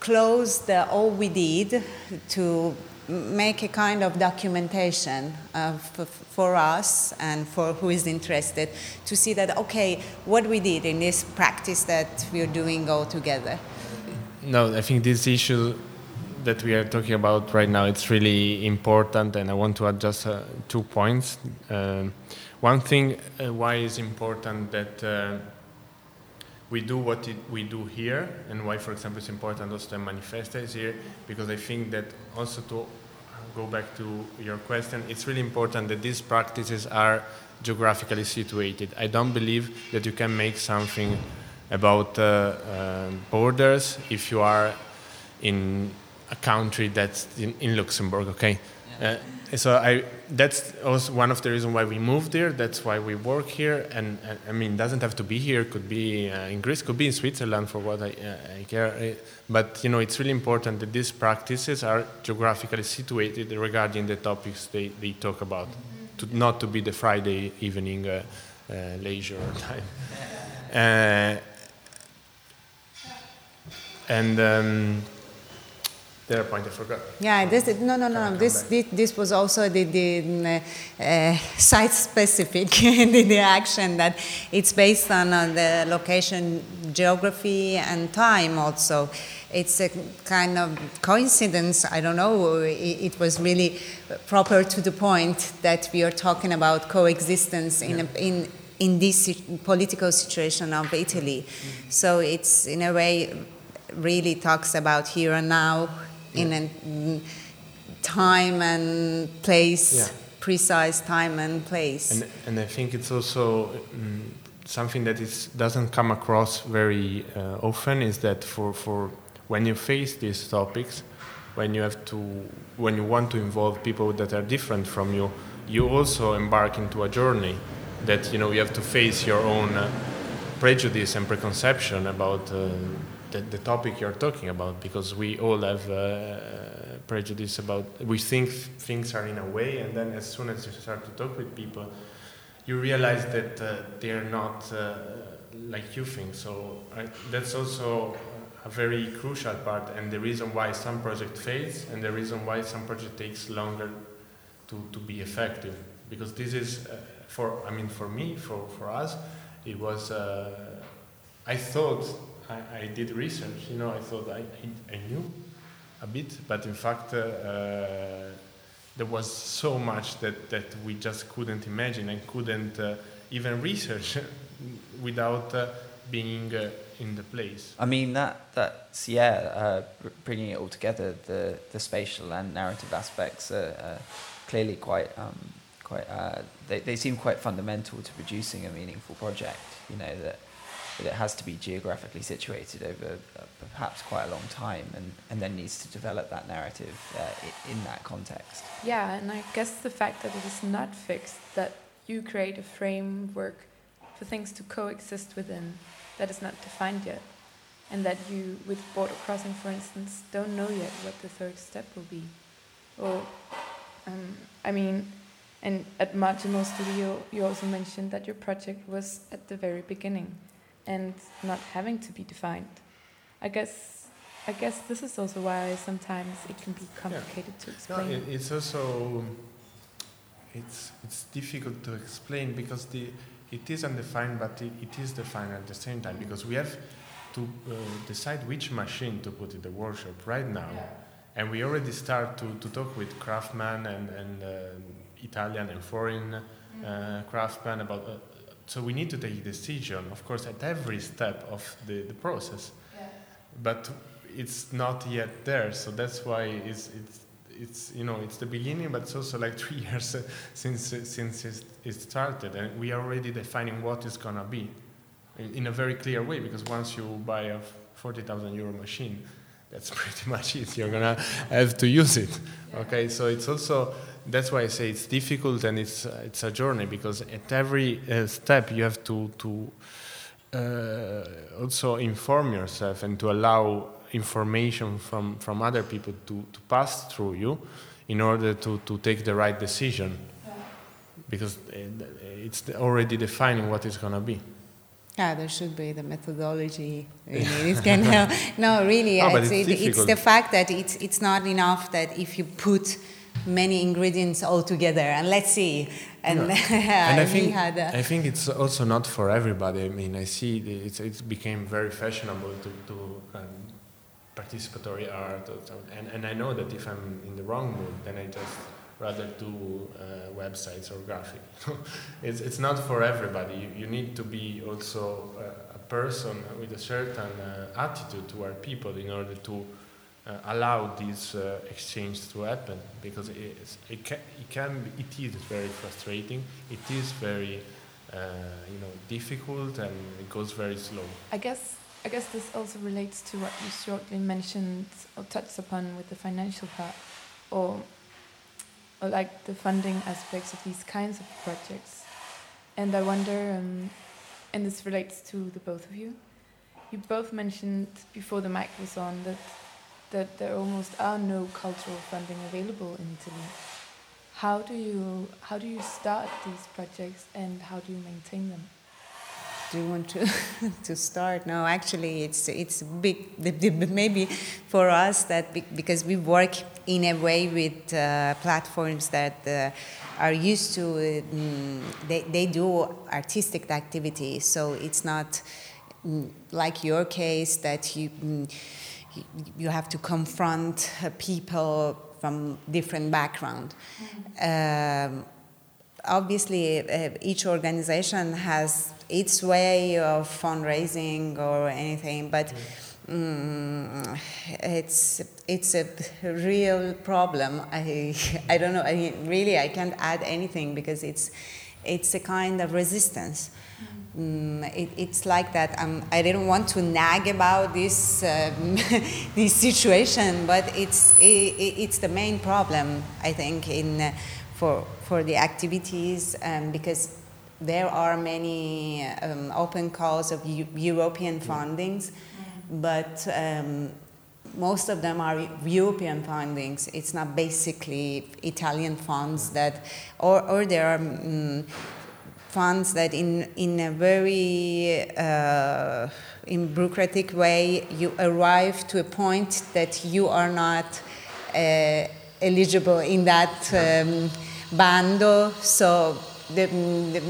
close 0.00 0.60
the 0.60 0.88
all 0.88 1.10
we 1.10 1.28
did 1.28 1.82
to 2.30 2.74
make 3.08 3.62
a 3.62 3.68
kind 3.68 4.02
of 4.02 4.18
documentation 4.18 5.34
uh, 5.54 5.72
for 5.76 6.54
us 6.54 7.12
and 7.18 7.48
for 7.48 7.72
who 7.72 7.88
is 7.88 8.06
interested 8.06 8.68
to 9.06 9.16
see 9.16 9.32
that 9.32 9.56
okay 9.56 10.00
what 10.26 10.46
we 10.46 10.60
did 10.60 10.84
in 10.84 11.00
this 11.00 11.24
practice 11.24 11.84
that 11.84 12.26
we're 12.32 12.46
doing 12.46 12.88
all 12.88 13.06
together. 13.06 13.58
No 14.42 14.76
i 14.76 14.82
think 14.82 15.04
this 15.04 15.26
issue 15.26 15.74
that 16.44 16.62
we 16.62 16.74
are 16.74 16.84
talking 16.84 17.14
about 17.14 17.52
right 17.54 17.68
now 17.68 17.84
it's 17.84 18.10
really 18.10 18.66
important 18.66 19.36
and 19.36 19.50
i 19.50 19.54
want 19.54 19.76
to 19.76 19.86
add 19.86 20.00
just 20.00 20.26
uh, 20.26 20.40
two 20.68 20.82
points. 20.82 21.38
Uh, 21.70 22.04
one 22.60 22.80
thing 22.80 23.16
uh, 23.40 23.52
why 23.52 23.76
is 23.76 23.98
important 23.98 24.70
that 24.72 25.04
uh, 25.04 25.38
we 26.70 26.80
do 26.80 26.98
what 26.98 27.26
it, 27.28 27.36
we 27.50 27.62
do 27.62 27.84
here 27.84 28.28
and 28.50 28.64
why 28.66 28.78
for 28.78 28.92
example 28.92 29.18
it's 29.18 29.28
important 29.28 29.72
also 29.72 29.88
to 29.88 29.96
Manifesta 29.96 30.56
is 30.56 30.74
here 30.74 30.94
because 31.26 31.48
i 31.48 31.56
think 31.56 31.90
that 31.90 32.04
also 32.36 32.60
to 32.62 32.86
go 33.54 33.66
back 33.66 33.96
to 33.96 34.24
your 34.40 34.58
question 34.58 35.02
it's 35.08 35.26
really 35.26 35.40
important 35.40 35.88
that 35.88 36.02
these 36.02 36.20
practices 36.20 36.86
are 36.86 37.22
geographically 37.62 38.24
situated. 38.24 38.90
I 38.96 39.06
don't 39.06 39.32
believe 39.32 39.90
that 39.92 40.06
you 40.06 40.12
can 40.12 40.36
make 40.36 40.56
something 40.56 41.18
about 41.70 42.18
uh, 42.18 42.22
uh, 42.22 43.10
borders 43.30 43.98
if 44.10 44.30
you 44.30 44.40
are 44.40 44.72
in 45.42 45.90
a 46.30 46.36
country 46.36 46.88
that's 46.88 47.26
in, 47.38 47.54
in 47.60 47.76
Luxembourg, 47.76 48.28
okay? 48.28 48.58
Uh, 49.00 49.16
so 49.54 49.76
I, 49.76 50.04
that's 50.28 50.74
also 50.84 51.12
one 51.12 51.30
of 51.30 51.40
the 51.40 51.50
reasons 51.50 51.72
why 51.72 51.84
we 51.84 51.98
moved 51.98 52.32
there. 52.32 52.52
That's 52.52 52.84
why 52.84 52.98
we 52.98 53.14
work 53.14 53.48
here. 53.48 53.86
And 53.92 54.18
uh, 54.28 54.34
I 54.48 54.52
mean, 54.52 54.76
doesn't 54.76 55.00
have 55.00 55.16
to 55.16 55.24
be 55.24 55.38
here. 55.38 55.64
Could 55.64 55.88
be 55.88 56.30
uh, 56.30 56.48
in 56.48 56.60
Greece. 56.60 56.82
Could 56.82 56.98
be 56.98 57.06
in 57.06 57.12
Switzerland 57.12 57.70
for 57.70 57.78
what 57.78 58.02
I, 58.02 58.10
uh, 58.10 58.58
I 58.60 58.64
care. 58.64 58.88
Uh, 58.88 59.14
but 59.48 59.82
you 59.82 59.90
know, 59.90 60.00
it's 60.00 60.18
really 60.18 60.32
important 60.32 60.80
that 60.80 60.92
these 60.92 61.12
practices 61.12 61.82
are 61.82 62.04
geographically 62.22 62.82
situated 62.82 63.50
regarding 63.52 64.06
the 64.06 64.16
topics 64.16 64.66
they, 64.66 64.88
they 64.88 65.12
talk 65.12 65.40
about, 65.40 65.68
to 66.18 66.36
not 66.36 66.60
to 66.60 66.66
be 66.66 66.80
the 66.82 66.92
Friday 66.92 67.52
evening 67.60 68.06
uh, 68.06 68.22
leisure 69.00 69.40
time. 69.58 69.84
and. 74.08 74.40
Um, 74.40 75.02
their 76.28 76.44
point 76.44 76.66
I 76.66 76.68
forgot. 76.68 77.00
Yeah, 77.20 77.46
this 77.46 77.66
no 77.80 77.96
no 77.96 78.08
no. 78.08 78.36
This, 78.36 78.62
this, 78.62 78.86
this 78.92 79.16
was 79.16 79.32
also 79.32 79.68
the, 79.68 79.84
the 79.84 80.60
uh, 81.00 81.36
site 81.56 81.90
specific 81.90 82.68
the, 83.12 83.22
the 83.22 83.38
action 83.38 83.96
that 83.96 84.18
it's 84.52 84.72
based 84.74 85.10
on 85.10 85.32
uh, 85.32 85.46
the 85.46 85.90
location, 85.90 86.62
geography, 86.92 87.78
and 87.78 88.12
time 88.12 88.58
also. 88.58 89.08
It's 89.52 89.80
a 89.80 89.88
kind 90.26 90.58
of 90.58 90.78
coincidence. 91.00 91.86
I 91.90 92.02
don't 92.02 92.16
know. 92.16 92.56
It, 92.58 93.14
it 93.14 93.18
was 93.18 93.40
really 93.40 93.80
proper 94.26 94.62
to 94.62 94.80
the 94.82 94.92
point 94.92 95.52
that 95.62 95.88
we 95.94 96.02
are 96.02 96.10
talking 96.10 96.52
about 96.52 96.90
coexistence 96.90 97.80
in 97.80 97.98
yeah. 97.98 98.04
a, 98.14 98.18
in 98.18 98.48
in 98.78 98.98
this 98.98 99.40
political 99.64 100.12
situation 100.12 100.72
of 100.72 100.92
Italy. 100.92 101.44
Mm-hmm. 101.46 101.90
So 101.90 102.20
it's 102.20 102.66
in 102.66 102.82
a 102.82 102.92
way 102.92 103.34
really 103.94 104.34
talks 104.34 104.74
about 104.74 105.08
here 105.08 105.32
and 105.32 105.48
now 105.48 105.88
in 106.40 106.52
a 106.52 107.20
time 108.02 108.62
and 108.62 109.28
place, 109.42 109.96
yeah. 109.96 110.08
precise 110.40 111.00
time 111.00 111.38
and 111.38 111.64
place. 111.64 112.10
And, 112.10 112.30
and 112.46 112.60
I 112.60 112.64
think 112.64 112.94
it's 112.94 113.10
also 113.10 113.70
um, 113.92 114.34
something 114.64 115.04
that 115.04 115.20
is, 115.20 115.46
doesn't 115.56 115.90
come 115.90 116.10
across 116.10 116.60
very 116.60 117.24
uh, 117.36 117.58
often 117.62 118.02
is 118.02 118.18
that 118.18 118.44
for, 118.44 118.72
for 118.72 119.10
when 119.48 119.66
you 119.66 119.74
face 119.74 120.16
these 120.16 120.48
topics, 120.48 121.02
when 121.54 121.74
you 121.74 121.82
have 121.82 122.04
to, 122.06 122.16
when 122.76 122.96
you 122.96 123.04
want 123.04 123.30
to 123.30 123.38
involve 123.38 123.82
people 123.82 124.12
that 124.12 124.32
are 124.32 124.42
different 124.42 124.86
from 124.86 125.14
you, 125.14 125.30
you 125.66 125.88
also 125.88 126.34
embark 126.34 126.78
into 126.78 127.02
a 127.02 127.08
journey 127.08 127.56
that 128.06 128.32
you 128.32 128.38
know 128.38 128.52
you 128.52 128.60
have 128.60 128.72
to 128.72 128.80
face 128.80 129.26
your 129.26 129.40
own 129.40 129.74
uh, 129.74 129.90
prejudice 130.60 131.16
and 131.16 131.26
preconception 131.26 132.06
about 132.06 132.50
uh, 132.52 132.70
the, 133.30 133.40
the, 133.40 133.58
topic 133.58 134.00
you're 134.00 134.12
talking 134.12 134.48
about 134.48 134.80
because 134.80 135.14
we 135.14 135.38
all 135.38 135.58
have 135.58 135.90
uh, 135.90 136.38
prejudice 137.06 137.58
about 137.58 137.84
we 138.04 138.18
think 138.18 138.50
things 138.50 139.14
are 139.14 139.26
in 139.26 139.38
a 139.38 139.44
way 139.44 139.78
and 139.78 139.94
then 139.94 140.12
as 140.12 140.30
soon 140.30 140.48
as 140.48 140.66
you 140.66 140.72
start 140.72 141.04
to 141.04 141.10
talk 141.12 141.36
with 141.36 141.54
people 141.54 141.90
you 142.66 142.78
realize 142.78 143.24
that 143.26 143.60
uh, 143.60 143.76
they're 143.98 144.24
not 144.24 144.70
uh, 144.72 144.94
like 145.68 145.96
you 145.96 146.04
think. 146.04 146.34
So 146.34 146.82
that's 147.30 147.54
also 147.54 148.14
a 148.64 148.68
very 148.68 149.06
crucial 149.20 149.54
part 149.54 149.96
and 149.96 150.10
the 150.10 150.20
reason 150.20 150.52
why 150.52 150.72
some 150.72 151.00
project 151.00 151.38
fails 151.38 151.86
and 151.90 152.02
the 152.02 152.12
reason 152.12 152.44
why 152.44 152.60
some 152.60 152.86
project 152.86 153.16
takes 153.16 153.48
longer 153.48 153.90
to, 154.68 154.82
to 154.92 154.98
be 154.98 155.20
effective. 155.20 155.76
Because 156.10 156.34
this 156.34 156.52
is 156.52 156.86
uh, 156.86 156.96
for 157.28 157.62
i 157.66 157.70
mean 157.70 157.88
for 157.88 158.08
me 158.08 158.34
for, 158.34 158.66
for 158.78 158.90
us 158.90 159.14
it 159.64 159.78
was 159.78 160.10
uh, 160.10 160.80
i 161.46 161.54
thought 161.54 162.04
I, 162.48 162.82
I, 162.82 162.86
did 162.86 163.10
research. 163.10 163.68
You 163.70 163.78
know, 163.78 163.90
I 163.90 163.98
thought 163.98 164.28
I, 164.30 164.42
I, 164.92 164.98
knew 165.08 165.30
a 166.00 166.06
bit, 166.06 166.38
but 166.46 166.64
in 166.64 166.74
fact, 166.74 167.12
uh, 167.12 167.18
uh, 167.18 168.30
there 168.96 169.06
was 169.06 169.30
so 169.30 169.78
much 169.78 170.18
that, 170.20 170.50
that 170.50 170.64
we 170.84 170.94
just 170.94 171.28
couldn't 171.28 171.66
imagine 171.66 172.08
and 172.08 172.26
couldn't 172.26 172.78
uh, 172.80 172.96
even 173.30 173.60
research 173.60 174.18
without 175.02 175.54
uh, 175.54 175.66
being 176.10 176.54
uh, 176.54 176.70
in 177.00 177.14
the 177.14 177.22
place. 177.22 177.74
I 177.78 177.84
mean, 177.84 178.14
that 178.14 178.54
that's 178.54 179.08
yeah, 179.08 179.82
bringing 180.24 180.50
it 180.50 180.58
all 180.58 180.68
together. 180.68 181.14
The 181.26 181.58
the 181.70 181.78
spatial 181.78 182.32
and 182.32 182.54
narrative 182.54 182.92
aspects 182.92 183.50
are 183.50 183.98
clearly 184.46 184.76
quite. 184.76 185.10
Um, 185.18 185.38
quite, 185.84 186.06
they, 186.66 186.80
they 186.80 186.96
seem 186.96 187.16
quite 187.16 187.38
fundamental 187.38 188.02
to 188.02 188.12
producing 188.12 188.66
a 188.66 188.70
meaningful 188.70 189.14
project. 189.14 189.58
You 189.88 189.96
know 189.96 190.14
that 190.22 190.38
it 191.06 191.12
has 191.12 191.34
to 191.36 191.44
be 191.44 191.54
geographically 191.54 192.22
situated 192.22 192.82
over 192.82 193.18
uh, 193.38 193.42
perhaps 193.72 194.02
quite 194.02 194.24
a 194.24 194.30
long 194.30 194.42
time 194.50 194.86
and, 194.94 195.12
and 195.30 195.40
then 195.40 195.54
needs 195.56 195.78
to 195.84 195.88
develop 195.88 196.30
that 196.30 196.48
narrative 196.48 196.96
uh, 197.16 197.70
in 197.70 197.82
that 197.84 198.02
context. 198.02 198.64
Yeah, 198.84 199.14
and 199.14 199.30
I 199.30 199.42
guess 199.54 199.80
the 199.80 199.90
fact 199.90 200.22
that 200.22 200.34
it 200.34 200.44
is 200.44 200.62
not 200.62 200.94
fixed, 200.94 201.54
that 201.54 201.72
you 202.06 202.22
create 202.22 202.58
a 202.58 202.62
framework 202.62 203.58
for 204.18 204.24
things 204.24 204.50
to 204.52 204.62
coexist 204.64 205.36
within 205.36 205.74
that 206.18 206.30
is 206.30 206.42
not 206.42 206.60
defined 206.62 207.04
yet. 207.04 207.22
And 207.90 208.04
that 208.04 208.18
you, 208.30 208.58
with 208.66 208.82
border 208.94 209.14
crossing, 209.24 209.54
for 209.54 209.70
instance, 209.70 210.22
don't 210.30 210.54
know 210.56 210.68
yet 210.68 210.90
what 211.04 211.20
the 211.22 211.28
third 211.28 211.58
step 211.58 211.86
will 211.96 212.06
be. 212.10 212.22
Or, 212.98 213.22
um, 214.06 214.36
I 214.62 214.72
mean, 214.72 215.10
and 215.62 215.86
at 215.98 216.14
Marginal 216.14 216.64
Studio, 216.64 217.22
you 217.32 217.46
also 217.46 217.66
mentioned 217.66 218.10
that 218.10 218.26
your 218.26 218.34
project 218.34 218.86
was 218.88 219.20
at 219.32 219.48
the 219.48 219.56
very 219.56 219.80
beginning 219.80 220.34
and 220.88 221.12
not 221.42 221.60
having 221.74 221.98
to 222.00 222.12
be 222.12 222.24
defined. 222.24 222.74
I 223.40 223.48
guess 223.48 224.06
I 224.48 224.52
guess 224.52 224.80
this 224.88 225.02
is 225.02 225.18
also 225.18 225.40
why 225.42 225.76
sometimes 225.76 226.36
it 226.48 226.56
can 226.62 226.72
be 226.72 226.86
complicated 226.96 227.52
yeah. 227.58 227.64
to 227.64 227.70
explain. 227.70 228.08
No, 228.08 228.16
it, 228.16 228.28
it's 228.28 228.50
also 228.50 229.22
it's 230.54 230.92
it's 231.04 231.24
difficult 231.24 231.84
to 231.84 231.92
explain 231.92 232.54
because 232.54 232.86
the 232.86 233.10
it 233.52 233.68
is 233.70 233.84
undefined, 233.84 234.38
but 234.38 234.60
it, 234.62 234.72
it 234.82 234.98
is 234.98 235.12
defined 235.12 235.52
at 235.52 235.66
the 235.66 235.74
same 235.74 236.00
time 236.00 236.16
because 236.16 236.44
we 236.44 236.54
have 236.54 236.76
to 237.34 237.40
uh, 237.40 237.74
decide 238.06 238.46
which 238.48 238.70
machine 238.70 239.20
to 239.20 239.30
put 239.30 239.54
in 239.54 239.60
the 239.60 239.70
workshop 239.70 240.26
right 240.26 240.48
now. 240.48 240.70
Yeah. 240.74 240.86
And 241.36 241.50
we 241.50 241.62
already 241.62 241.92
start 241.92 242.36
to, 242.38 242.46
to 242.60 242.68
talk 242.70 242.96
with 242.96 243.16
craftsmen 243.20 243.86
and, 243.86 244.08
and 244.10 244.42
uh, 244.42 244.48
Italian 245.22 245.68
and 245.70 245.80
foreign 245.84 246.34
uh, 246.34 247.22
craftsmen 247.30 247.80
about. 247.80 248.22
So 248.68 248.82
we 248.82 248.92
need 248.92 249.08
to 249.10 249.16
take 249.16 249.32
a 249.32 249.44
decision, 249.44 250.04
of 250.12 250.22
course, 250.26 250.46
at 250.46 250.62
every 250.62 251.00
step 251.00 251.48
of 251.50 251.76
the, 251.86 252.02
the 252.02 252.12
process. 252.12 252.72
Yeah. 252.94 253.06
But 253.62 253.90
it's 254.36 254.72
not 254.74 255.06
yet 255.08 255.46
there, 255.46 255.72
so 255.72 255.90
that's 255.90 256.24
why 256.26 256.42
it's, 256.44 256.88
it's 256.88 257.20
it's 257.60 257.92
you 257.94 258.04
know 258.04 258.20
it's 258.22 258.36
the 258.36 258.46
beginning, 258.46 258.92
but 258.92 259.02
it's 259.02 259.16
also 259.16 259.38
like 259.38 259.58
three 259.62 259.78
years 259.78 260.14
since 260.52 260.82
since 260.82 261.44
it 261.84 261.94
started, 261.94 262.54
and 262.54 262.78
we 262.78 262.92
are 262.92 263.00
already 263.00 263.30
defining 263.30 263.82
what 263.82 264.04
it's 264.04 264.18
gonna 264.18 264.44
be 264.44 264.68
in 265.38 265.66
a 265.66 265.72
very 265.72 265.94
clear 265.94 266.22
way. 266.22 266.38
Because 266.38 266.62
once 266.64 266.94
you 266.94 267.04
buy 267.24 267.44
a 267.44 267.58
forty 267.94 268.20
thousand 268.20 268.54
euro 268.54 268.72
machine, 268.72 269.22
that's 269.70 269.90
pretty 269.94 270.28
much 270.28 270.56
it. 270.56 270.76
You're 270.76 270.90
gonna 270.90 271.16
have 271.48 271.76
to 271.78 271.86
use 271.88 272.18
it. 272.18 272.38
Okay, 272.74 273.08
so 273.08 273.26
it's 273.26 273.48
also 273.48 273.94
that's 274.30 274.52
why 274.52 274.62
I 274.62 274.68
say 274.68 274.90
it's 274.90 275.06
difficult 275.06 275.64
and 275.64 275.78
it's 275.78 276.06
uh, 276.06 276.22
it's 276.24 276.42
a 276.42 276.50
journey 276.50 276.86
because 276.86 277.22
at 277.22 277.52
every 277.52 278.00
uh, 278.10 278.26
step 278.26 278.70
you 278.70 278.82
have 278.82 279.02
to 279.04 279.30
to 279.38 279.70
uh, 280.52 281.24
also 281.60 281.96
inform 281.96 282.52
yourself 282.52 283.02
and 283.02 283.18
to 283.20 283.30
allow 283.30 283.88
information 284.12 284.98
from, 284.98 285.36
from 285.36 285.62
other 285.62 285.82
people 285.82 286.14
to, 286.26 286.44
to 286.52 286.60
pass 286.68 287.04
through 287.12 287.34
you 287.34 287.58
in 288.08 288.20
order 288.20 288.54
to, 288.54 288.80
to 288.86 288.98
take 288.98 289.24
the 289.24 289.34
right 289.34 289.58
decision 289.58 290.18
because 291.28 291.58
it's 291.70 292.70
already 292.70 293.16
defining 293.16 293.68
what 293.68 293.84
it's 293.84 293.98
going 293.98 294.14
to 294.14 294.20
be. 294.20 294.40
Yeah, 295.18 295.34
there 295.34 295.48
should 295.48 295.76
be 295.76 295.92
the 295.92 296.02
methodology. 296.02 297.06
it 297.26 297.84
can 297.84 298.02
help. 298.02 298.30
No, 298.56 298.86
really, 298.86 299.20
oh, 299.20 299.36
it's, 299.36 299.50
it's, 299.50 299.68
it, 299.68 299.80
it's, 299.88 300.04
the 300.06 300.16
fact 300.16 300.52
that 300.52 300.70
it's, 300.70 300.96
it's 300.96 301.20
not 301.20 301.46
enough 301.46 301.90
that 301.92 302.18
if 302.18 302.38
you 302.38 302.44
put 302.44 302.96
many 303.46 303.82
ingredients 303.82 304.42
all 304.42 304.62
together 304.62 305.00
and 305.00 305.28
let's 305.28 305.50
see. 305.50 305.88
And, 306.22 306.48
yeah. 306.48 307.10
and 307.10 307.20
I 307.20 307.26
think 307.26 307.56
I 307.56 308.02
think 308.02 308.24
it's 308.26 308.48
also 308.48 308.84
not 308.84 309.06
for 309.06 309.30
everybody. 309.30 309.84
I 309.84 309.88
mean, 309.88 310.16
I 310.16 310.24
see 310.24 310.58
it's 310.58 311.00
it's 311.00 311.22
became 311.22 311.66
very 311.66 311.90
fashionable 311.90 312.54
to 312.64 312.70
to 312.88 313.22
um, 313.34 313.68
participatory 314.36 315.12
art. 315.12 315.50
and, 315.96 316.08
and 316.08 316.26
I 316.26 316.32
know 316.34 316.54
that 316.54 316.72
if 316.72 316.86
I'm 316.86 317.20
in 317.26 317.36
the 317.36 317.42
wrong 317.42 317.72
mood, 317.72 317.94
then 318.04 318.16
I 318.16 318.26
just 318.26 318.56
rather 319.00 319.26
do 319.38 319.88
uh, 319.96 320.32
websites 320.36 320.90
or 320.90 320.98
graphic. 321.06 321.40
it's, 322.22 322.40
it's 322.40 322.58
not 322.58 322.78
for 322.78 323.02
everybody. 323.02 323.54
You, 323.54 323.68
you 323.80 323.86
need 323.86 324.16
to 324.16 324.24
be 324.24 324.62
also 324.66 325.30
a, 325.38 325.76
a 325.76 325.78
person 325.78 326.42
with 326.58 326.72
a 326.72 326.78
certain 326.78 327.32
uh, 327.40 327.68
attitude 327.76 328.28
toward 328.28 328.60
people 328.62 328.96
in 328.96 329.10
order 329.10 329.34
to 329.34 329.66
uh, 330.28 330.38
allow 330.44 330.94
this 330.94 331.34
uh, 331.34 331.58
exchange 331.70 332.28
to 332.32 332.42
happen 332.42 332.78
because 333.00 333.30
it, 333.30 333.56
it, 333.88 334.04
can, 334.04 334.18
it 334.38 334.50
can 334.50 334.92
it 334.98 335.18
is 335.18 335.34
very 335.34 335.68
frustrating. 335.68 336.44
It 336.70 336.90
is 336.90 337.12
very 337.12 337.62
uh, 338.12 338.16
you 338.70 338.78
know 338.78 338.92
difficult 339.08 339.78
and 339.78 339.92
it 340.20 340.28
goes 340.28 340.52
very 340.52 340.76
slow. 340.76 341.04
I 341.32 341.38
guess 341.38 341.76
I 342.04 342.08
guess 342.08 342.28
this 342.28 342.54
also 342.54 342.78
relates 342.78 343.22
to 343.30 343.38
what 343.38 343.52
you 343.64 343.70
shortly 343.70 344.18
mentioned 344.18 344.86
or 345.16 345.24
touched 345.24 345.58
upon 345.58 345.96
with 345.96 346.08
the 346.08 346.14
financial 346.14 346.68
part, 346.76 346.94
or, 347.50 347.82
or 349.02 349.08
like 349.08 349.44
the 349.44 349.54
funding 349.54 350.00
aspects 350.06 350.52
of 350.52 350.62
these 350.62 350.84
kinds 350.84 351.18
of 351.18 351.26
projects. 351.42 352.04
And 352.76 352.94
I 352.94 353.02
wonder, 353.02 353.56
um, 353.58 353.90
and 354.54 354.64
this 354.64 354.86
relates 354.86 355.20
to 355.30 355.50
the 355.50 355.58
both 355.58 355.90
of 355.90 355.96
you. 355.96 356.14
You 356.92 356.98
both 357.08 357.32
mentioned 357.32 357.88
before 358.12 358.40
the 358.40 358.48
mic 358.48 358.70
was 358.80 358.96
on 358.96 359.24
that 359.24 359.36
that 360.10 360.38
there 360.38 360.54
almost 360.56 360.92
are 361.00 361.18
no 361.18 361.48
cultural 361.52 361.96
funding 362.10 362.38
available 362.46 362.94
in 362.98 363.16
Italy. 363.20 363.48
How 364.34 364.60
do 364.60 364.74
you 364.74 365.28
how 365.40 365.58
do 365.58 365.66
you 365.66 365.80
start 365.82 366.28
these 366.46 366.66
projects 366.74 367.26
and 367.34 367.60
how 367.62 367.80
do 367.80 367.92
you 367.92 367.98
maintain 367.98 368.50
them? 368.50 368.64
do 369.70 369.78
you 369.78 369.86
want 369.86 370.08
to 370.08 370.26
to 370.84 370.96
start? 370.96 371.46
No, 371.46 371.66
actually, 371.66 372.22
it's 372.24 372.48
it's 372.48 372.82
big. 372.82 373.38
Maybe 373.38 374.26
for 374.68 374.88
us 374.88 375.24
that 375.24 375.52
because 375.76 376.04
we 376.04 376.16
work 376.16 376.56
in 376.86 377.04
a 377.04 377.14
way 377.14 377.48
with 377.48 377.92
uh, 377.92 378.34
platforms 378.42 379.08
that 379.08 379.46
uh, 379.46 379.70
are 380.22 380.32
used 380.32 380.74
to 380.74 381.22
um, 381.32 381.82
they 382.08 382.22
they 382.22 382.46
do 382.46 382.88
artistic 383.12 383.70
activities, 383.70 384.44
so 384.44 384.72
it's 384.74 385.04
not 385.04 385.42
um, 386.04 386.30
like 386.52 386.84
your 386.84 387.04
case 387.04 387.56
that 387.58 387.96
you 387.96 388.10
um, 388.22 388.48
you 389.56 389.68
have 389.68 389.88
to 389.90 389.98
confront 389.98 390.90
uh, 391.02 391.10
people 391.18 391.96
from 392.20 392.58
different 392.70 393.10
background. 393.10 393.74
Mm-hmm. 394.38 395.14
Um, 395.14 395.24
obviously, 396.04 396.80
uh, 396.80 397.10
each 397.20 397.46
organization 397.46 398.32
has 398.32 398.92
its 399.08 399.42
way 399.42 399.98
of 399.98 400.28
fundraising 400.28 401.38
or 401.38 401.68
anything, 401.68 402.30
but 402.30 402.52
mm, 403.08 404.18
it's 404.62 405.22
it's 405.46 405.74
a 405.74 405.86
real 406.22 406.94
problem. 406.94 407.62
I 407.72 408.14
I 408.48 408.58
don't 408.58 408.72
know. 408.72 408.82
I 408.82 408.94
mean, 408.94 409.26
really, 409.26 409.58
I 409.58 409.68
can't 409.68 409.94
add 409.98 410.22
anything 410.22 410.74
because 410.74 411.02
it's 411.02 411.30
it's 411.84 412.14
a 412.14 412.20
kind 412.20 412.60
of 412.60 412.72
resistance. 412.72 413.50
Mm, 414.18 414.64
it, 414.76 414.88
it's 414.96 415.24
like 415.26 415.52
that. 415.52 415.78
Um, 415.78 416.02
I 416.10 416.22
didn't 416.22 416.48
want 416.48 416.66
to 416.70 416.82
nag 416.82 417.28
about 417.28 417.72
this 417.72 418.24
um, 418.24 418.74
this 419.36 419.54
situation, 419.54 420.44
but 420.44 420.76
it's 420.76 421.16
it, 421.20 421.54
it's 421.84 421.98
the 421.98 422.08
main 422.08 422.40
problem 422.40 423.04
I 423.22 423.32
think 423.32 423.68
in 423.68 424.00
uh, 424.00 424.12
for 424.54 424.84
for 425.04 425.22
the 425.22 425.36
activities 425.36 426.34
um, 426.42 426.72
because 426.72 427.16
there 427.60 427.86
are 427.86 428.16
many 428.16 429.06
um, 429.22 429.52
open 429.54 429.88
calls 429.90 430.32
of 430.32 430.44
U- 430.44 430.66
European 430.74 431.38
fundings, 431.38 432.10
but 432.70 433.24
um, 433.32 433.90
most 434.56 434.88
of 434.88 435.00
them 435.00 435.20
are 435.20 435.48
European 435.64 436.22
fundings. 436.22 436.88
It's 436.92 437.14
not 437.14 437.36
basically 437.36 438.28
Italian 438.42 438.96
funds 438.96 439.50
that, 439.50 439.84
or, 440.18 440.42
or 440.42 440.66
there 440.66 440.88
are 440.88 440.96
um, 440.96 441.64
funds 442.58 442.92
that, 442.94 443.12
in 443.14 443.30
in 443.56 443.72
a 443.80 443.90
very 443.90 445.06
uh, 445.16 446.08
in 446.54 446.60
bureaucratic 446.74 447.28
way, 447.42 447.86
you 448.00 448.08
arrive 448.18 448.78
to 448.90 448.96
a 449.00 449.04
point 449.04 449.62
that 449.76 449.92
you 450.04 450.24
are 450.28 450.50
not 450.64 450.88
uh, 451.54 452.48
eligible 452.48 453.00
in 453.14 453.24
that 453.24 453.56
um, 453.74 454.30
bando. 454.72 455.50
So 455.60 456.16
the, 456.56 456.66
the, 456.66 457.20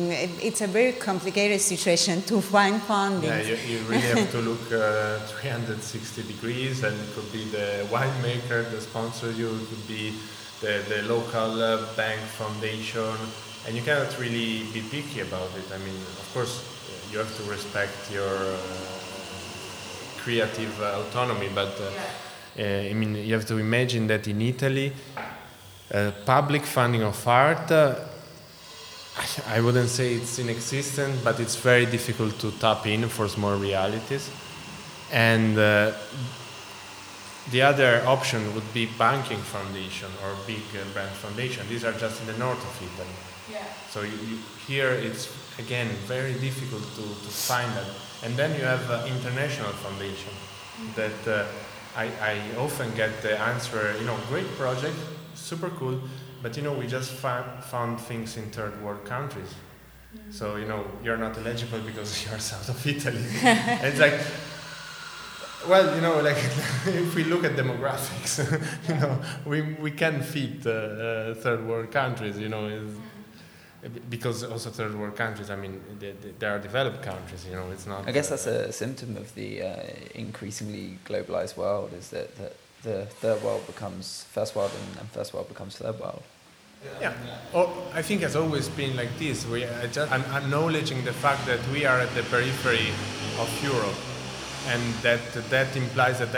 it's 0.48 0.60
a 0.60 0.66
very 0.66 0.92
complicated 0.92 1.60
situation 1.60 2.22
to 2.22 2.40
find 2.40 2.80
funding. 2.82 3.30
Yeah, 3.30 3.42
you, 3.42 3.56
you 3.72 3.78
really 3.90 4.08
have 4.14 4.30
to 4.30 4.40
look 4.50 4.64
uh, 4.72 5.18
360 5.26 6.22
degrees, 6.22 6.84
and 6.84 6.94
it 6.94 7.08
could 7.14 7.30
be 7.32 7.44
the 7.58 7.86
winemaker 7.90 8.70
that 8.70 8.80
sponsors 8.80 9.36
you, 9.38 9.48
it 9.48 9.68
could 9.70 9.86
be 9.88 10.14
the, 10.60 10.74
the 10.88 11.02
local 11.14 11.62
uh, 11.62 11.94
bank 11.96 12.20
foundation, 12.20 13.16
and 13.66 13.76
you 13.76 13.82
cannot 13.82 14.18
really 14.18 14.64
be 14.72 14.80
picky 14.80 15.20
about 15.20 15.50
it. 15.56 15.64
I 15.72 15.78
mean, 15.78 15.96
of 15.96 16.30
course, 16.32 16.64
uh, 16.64 17.12
you 17.12 17.18
have 17.18 17.36
to 17.36 17.42
respect 17.50 18.10
your 18.12 18.26
uh, 18.26 18.56
creative 20.18 20.80
uh, 20.80 21.02
autonomy, 21.02 21.48
but 21.54 21.78
uh, 21.80 22.62
I 22.62 22.92
mean, 22.94 23.14
you 23.14 23.34
have 23.34 23.46
to 23.46 23.58
imagine 23.58 24.06
that 24.08 24.26
in 24.26 24.40
Italy, 24.40 24.92
public 26.26 26.64
funding 26.64 27.02
of 27.02 27.26
art 27.26 27.70
I 29.48 29.60
wouldn't 29.60 29.88
say 29.88 30.14
it's 30.14 30.38
inexistent, 30.38 31.24
but 31.24 31.40
it's 31.40 31.56
very 31.56 31.86
difficult 31.86 32.38
to 32.38 32.52
tap 32.52 32.86
in 32.86 33.08
for 33.08 33.28
small 33.28 33.56
realities. 33.56 34.30
And 35.10 35.58
uh, 35.58 35.92
the 37.50 37.62
other 37.62 38.02
option 38.06 38.54
would 38.54 38.72
be 38.72 38.86
banking 38.98 39.38
foundation 39.38 40.08
or 40.22 40.36
big 40.46 40.62
uh, 40.74 40.84
brand 40.92 41.10
foundation. 41.16 41.66
These 41.68 41.84
are 41.84 41.92
just 41.92 42.20
in 42.20 42.26
the 42.28 42.38
north 42.38 42.62
of 42.62 42.76
Italy. 42.76 43.16
Yeah. 43.50 43.64
So 43.90 44.02
you, 44.02 44.16
you, 44.28 44.38
here 44.66 44.90
it's 44.90 45.28
again 45.58 45.88
very 46.06 46.34
difficult 46.34 46.82
to, 46.94 47.02
to 47.02 47.30
find 47.30 47.70
that. 47.74 47.86
And 48.22 48.36
then 48.36 48.54
you 48.58 48.64
have 48.64 48.90
uh, 48.90 49.06
international 49.06 49.72
foundation 49.72 50.32
mm-hmm. 50.32 50.94
that 50.96 51.28
uh, 51.28 51.46
I, 51.96 52.06
I 52.22 52.56
often 52.58 52.94
get 52.94 53.22
the 53.22 53.38
answer, 53.38 53.94
you 53.98 54.04
know, 54.06 54.16
great 54.28 54.46
project, 54.56 54.96
super 55.34 55.70
cool, 55.70 56.00
but 56.42 56.56
you 56.56 56.62
know, 56.62 56.72
we 56.72 56.86
just 56.86 57.12
found, 57.12 57.64
found 57.64 58.00
things 58.00 58.36
in 58.36 58.50
third 58.50 58.80
world 58.82 59.04
countries. 59.04 59.54
Mm. 60.16 60.32
So 60.32 60.56
you 60.56 60.66
know, 60.66 60.84
you're 61.02 61.16
not 61.16 61.36
eligible 61.38 61.80
because 61.80 62.26
you're 62.30 62.38
south 62.38 62.68
of 62.68 62.86
Italy. 62.86 63.22
it's 63.42 63.98
like, 63.98 64.20
well, 65.68 65.94
you 65.94 66.00
know, 66.00 66.20
like 66.20 66.36
if 66.86 67.14
we 67.14 67.24
look 67.24 67.44
at 67.44 67.52
demographics, 67.52 68.38
you 68.88 68.94
know, 68.94 69.18
we 69.44 69.62
we 69.80 69.90
can 69.90 70.22
fit 70.22 70.66
uh, 70.66 70.70
uh, 70.70 71.34
third 71.34 71.66
world 71.66 71.90
countries. 71.90 72.38
You 72.38 72.48
know, 72.48 72.68
because 74.10 74.44
also 74.44 74.70
third 74.70 74.94
world 74.94 75.16
countries. 75.16 75.50
I 75.50 75.56
mean, 75.56 75.80
they, 76.00 76.12
they 76.38 76.46
are 76.46 76.58
developed 76.58 77.02
countries. 77.02 77.46
You 77.46 77.56
know, 77.56 77.70
it's 77.70 77.86
not. 77.86 78.08
I 78.08 78.12
guess 78.12 78.28
that's 78.28 78.46
a 78.46 78.72
symptom 78.72 79.16
of 79.16 79.34
the 79.34 79.62
uh, 79.62 79.76
increasingly 80.14 80.98
globalized 81.06 81.56
world. 81.56 81.92
Is 81.92 82.10
that, 82.10 82.36
that 82.36 82.56
the 82.82 83.06
third 83.06 83.42
world 83.42 83.66
becomes 83.66 84.24
first 84.32 84.56
world 84.56 84.72
and, 84.74 85.00
and 85.00 85.08
first 85.10 85.32
world 85.34 85.48
becomes 85.48 85.76
third 85.76 85.98
world. 86.00 86.22
Yeah, 87.00 87.12
oh, 87.54 87.72
I 87.92 88.02
think 88.02 88.22
it's 88.22 88.36
always 88.36 88.68
been 88.68 88.96
like 88.96 89.18
this. 89.18 89.44
We 89.46 89.64
are 89.64 89.88
just 89.88 90.12
I'm 90.12 90.22
acknowledging 90.32 91.04
the 91.04 91.12
fact 91.12 91.44
that 91.46 91.58
we 91.72 91.84
are 91.84 91.98
at 91.98 92.14
the 92.14 92.22
periphery 92.22 92.90
of 93.40 93.50
Europe, 93.62 93.96
and 94.68 94.94
that 95.02 95.20
that 95.50 95.76
implies 95.76 96.20
that, 96.20 96.30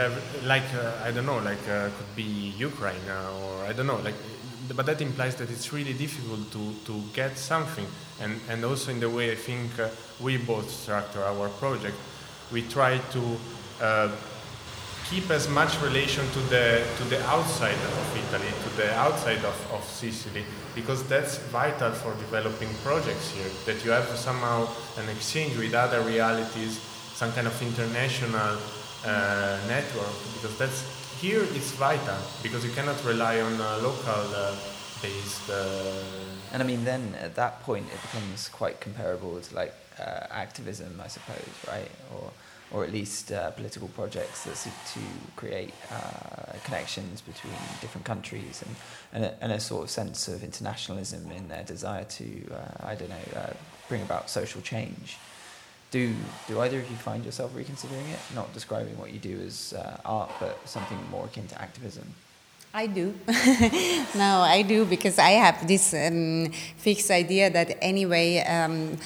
like 0.45 0.65
uh, 0.75 0.93
I 1.05 1.11
don't 1.11 1.27
know, 1.27 1.39
like 1.39 1.69
uh, 1.69 1.91
could 1.97 2.17
be 2.17 2.55
Ukraine 2.57 3.05
or 3.11 3.67
I 3.67 3.73
don't 3.75 3.87
know, 3.87 4.01
like 4.03 4.15
but 4.75 4.87
that 4.87 5.01
implies 5.01 5.37
that 5.37 5.51
it's 5.51 5.73
really 5.73 5.93
difficult 5.93 6.51
to, 6.53 6.73
to 6.85 7.03
get 7.13 7.37
something. 7.37 7.87
And, 8.21 8.41
and 8.49 8.65
also 8.65 8.91
in 8.91 9.01
the 9.01 9.09
way 9.09 9.33
I 9.33 9.35
think 9.35 9.79
uh, 9.79 9.89
we 10.21 10.37
both 10.37 10.71
structure 10.71 11.23
our 11.25 11.49
project, 11.49 11.97
we 12.53 12.63
try 12.63 12.99
to 12.99 13.37
uh, 13.81 14.11
keep 15.09 15.31
as 15.31 15.49
much 15.49 15.81
relation 15.83 16.25
to 16.31 16.41
the, 16.51 16.87
to 16.99 17.05
the 17.05 17.21
outside 17.27 17.75
of 17.75 18.17
Italy, 18.17 18.49
to 18.63 18.77
the 18.77 18.95
outside 18.95 19.39
of, 19.45 19.73
of 19.73 19.83
Sicily, 19.85 20.45
because 20.75 21.03
that's 21.09 21.39
vital 21.51 21.91
for 21.91 22.15
developing 22.15 22.69
projects 22.85 23.33
here, 23.33 23.51
that 23.67 23.85
you 23.85 23.91
have 23.91 24.07
somehow 24.17 24.69
an 24.99 25.09
exchange 25.09 25.57
with 25.57 25.75
other 25.75 26.01
realities, 26.03 26.79
some 27.15 27.33
kind 27.33 27.49
of 27.49 27.63
international 27.63 28.57
uh, 29.05 29.59
network, 29.67 30.15
because 30.35 30.57
that's 30.59 31.00
here 31.21 31.43
it's 31.43 31.73
vital 31.73 32.17
because 32.43 32.65
you 32.65 32.71
cannot 32.71 33.05
rely 33.05 33.41
on 33.43 33.53
a 33.53 33.77
local 33.79 34.25
uh, 34.35 34.57
based. 35.03 35.51
Uh, 35.51 36.03
and 36.53 36.63
I 36.63 36.67
mean, 36.67 36.85
then 36.85 37.15
at 37.21 37.35
that 37.35 37.63
point, 37.63 37.87
it 37.93 38.01
becomes 38.01 38.49
quite 38.49 38.81
comparable 38.81 39.39
to 39.39 39.55
like 39.55 39.75
uh, 39.99 40.27
activism, 40.31 40.99
I 41.05 41.09
suppose, 41.09 41.53
right? 41.69 41.91
Or, 42.15 42.33
or 42.73 42.85
at 42.85 42.93
least 42.93 43.33
uh, 43.33 43.51
political 43.51 43.89
projects 43.89 44.45
that 44.45 44.57
seek 44.57 44.73
to 44.95 45.01
create 45.37 45.75
connections 46.65 47.21
between 47.21 47.61
different 47.81 48.07
countries 48.07 48.63
and, 48.65 48.77
and 49.13 49.25
a, 49.25 49.45
and, 49.45 49.53
a, 49.53 49.59
sort 49.59 49.83
of 49.83 49.91
sense 49.91 50.29
of 50.29 50.45
internationalism 50.45 51.31
in 51.33 51.49
their 51.49 51.65
desire 51.65 52.05
to, 52.05 52.25
I 52.85 52.95
don't 52.95 53.09
know, 53.09 53.55
bring 53.89 54.03
about 54.03 54.31
social 54.31 54.61
change 54.61 55.19
do 55.91 56.15
do 56.47 56.61
either 56.61 56.79
of 56.79 56.91
you 56.91 56.97
find 56.97 57.25
yourself 57.25 57.55
reconsidering 57.55 58.07
it, 58.09 58.19
not 58.35 58.53
describing 58.53 58.97
what 58.99 59.13
you 59.13 59.19
do 59.19 59.41
as 59.45 59.73
uh, 59.73 60.01
art, 60.05 60.31
but 60.41 60.59
something 60.69 60.99
more 61.11 61.25
akin 61.27 61.47
to 61.49 61.61
activism? 61.61 62.07
I 62.73 62.87
do. 62.87 63.15
no, 64.15 64.43
I 64.43 64.63
do 64.67 64.85
because 64.85 65.19
I 65.19 65.31
have 65.31 65.67
this 65.67 65.93
um, 65.93 66.53
fixed 66.77 67.11
idea 67.11 67.51
that 67.51 67.77
anyway, 67.83 68.39
um, 68.45 68.97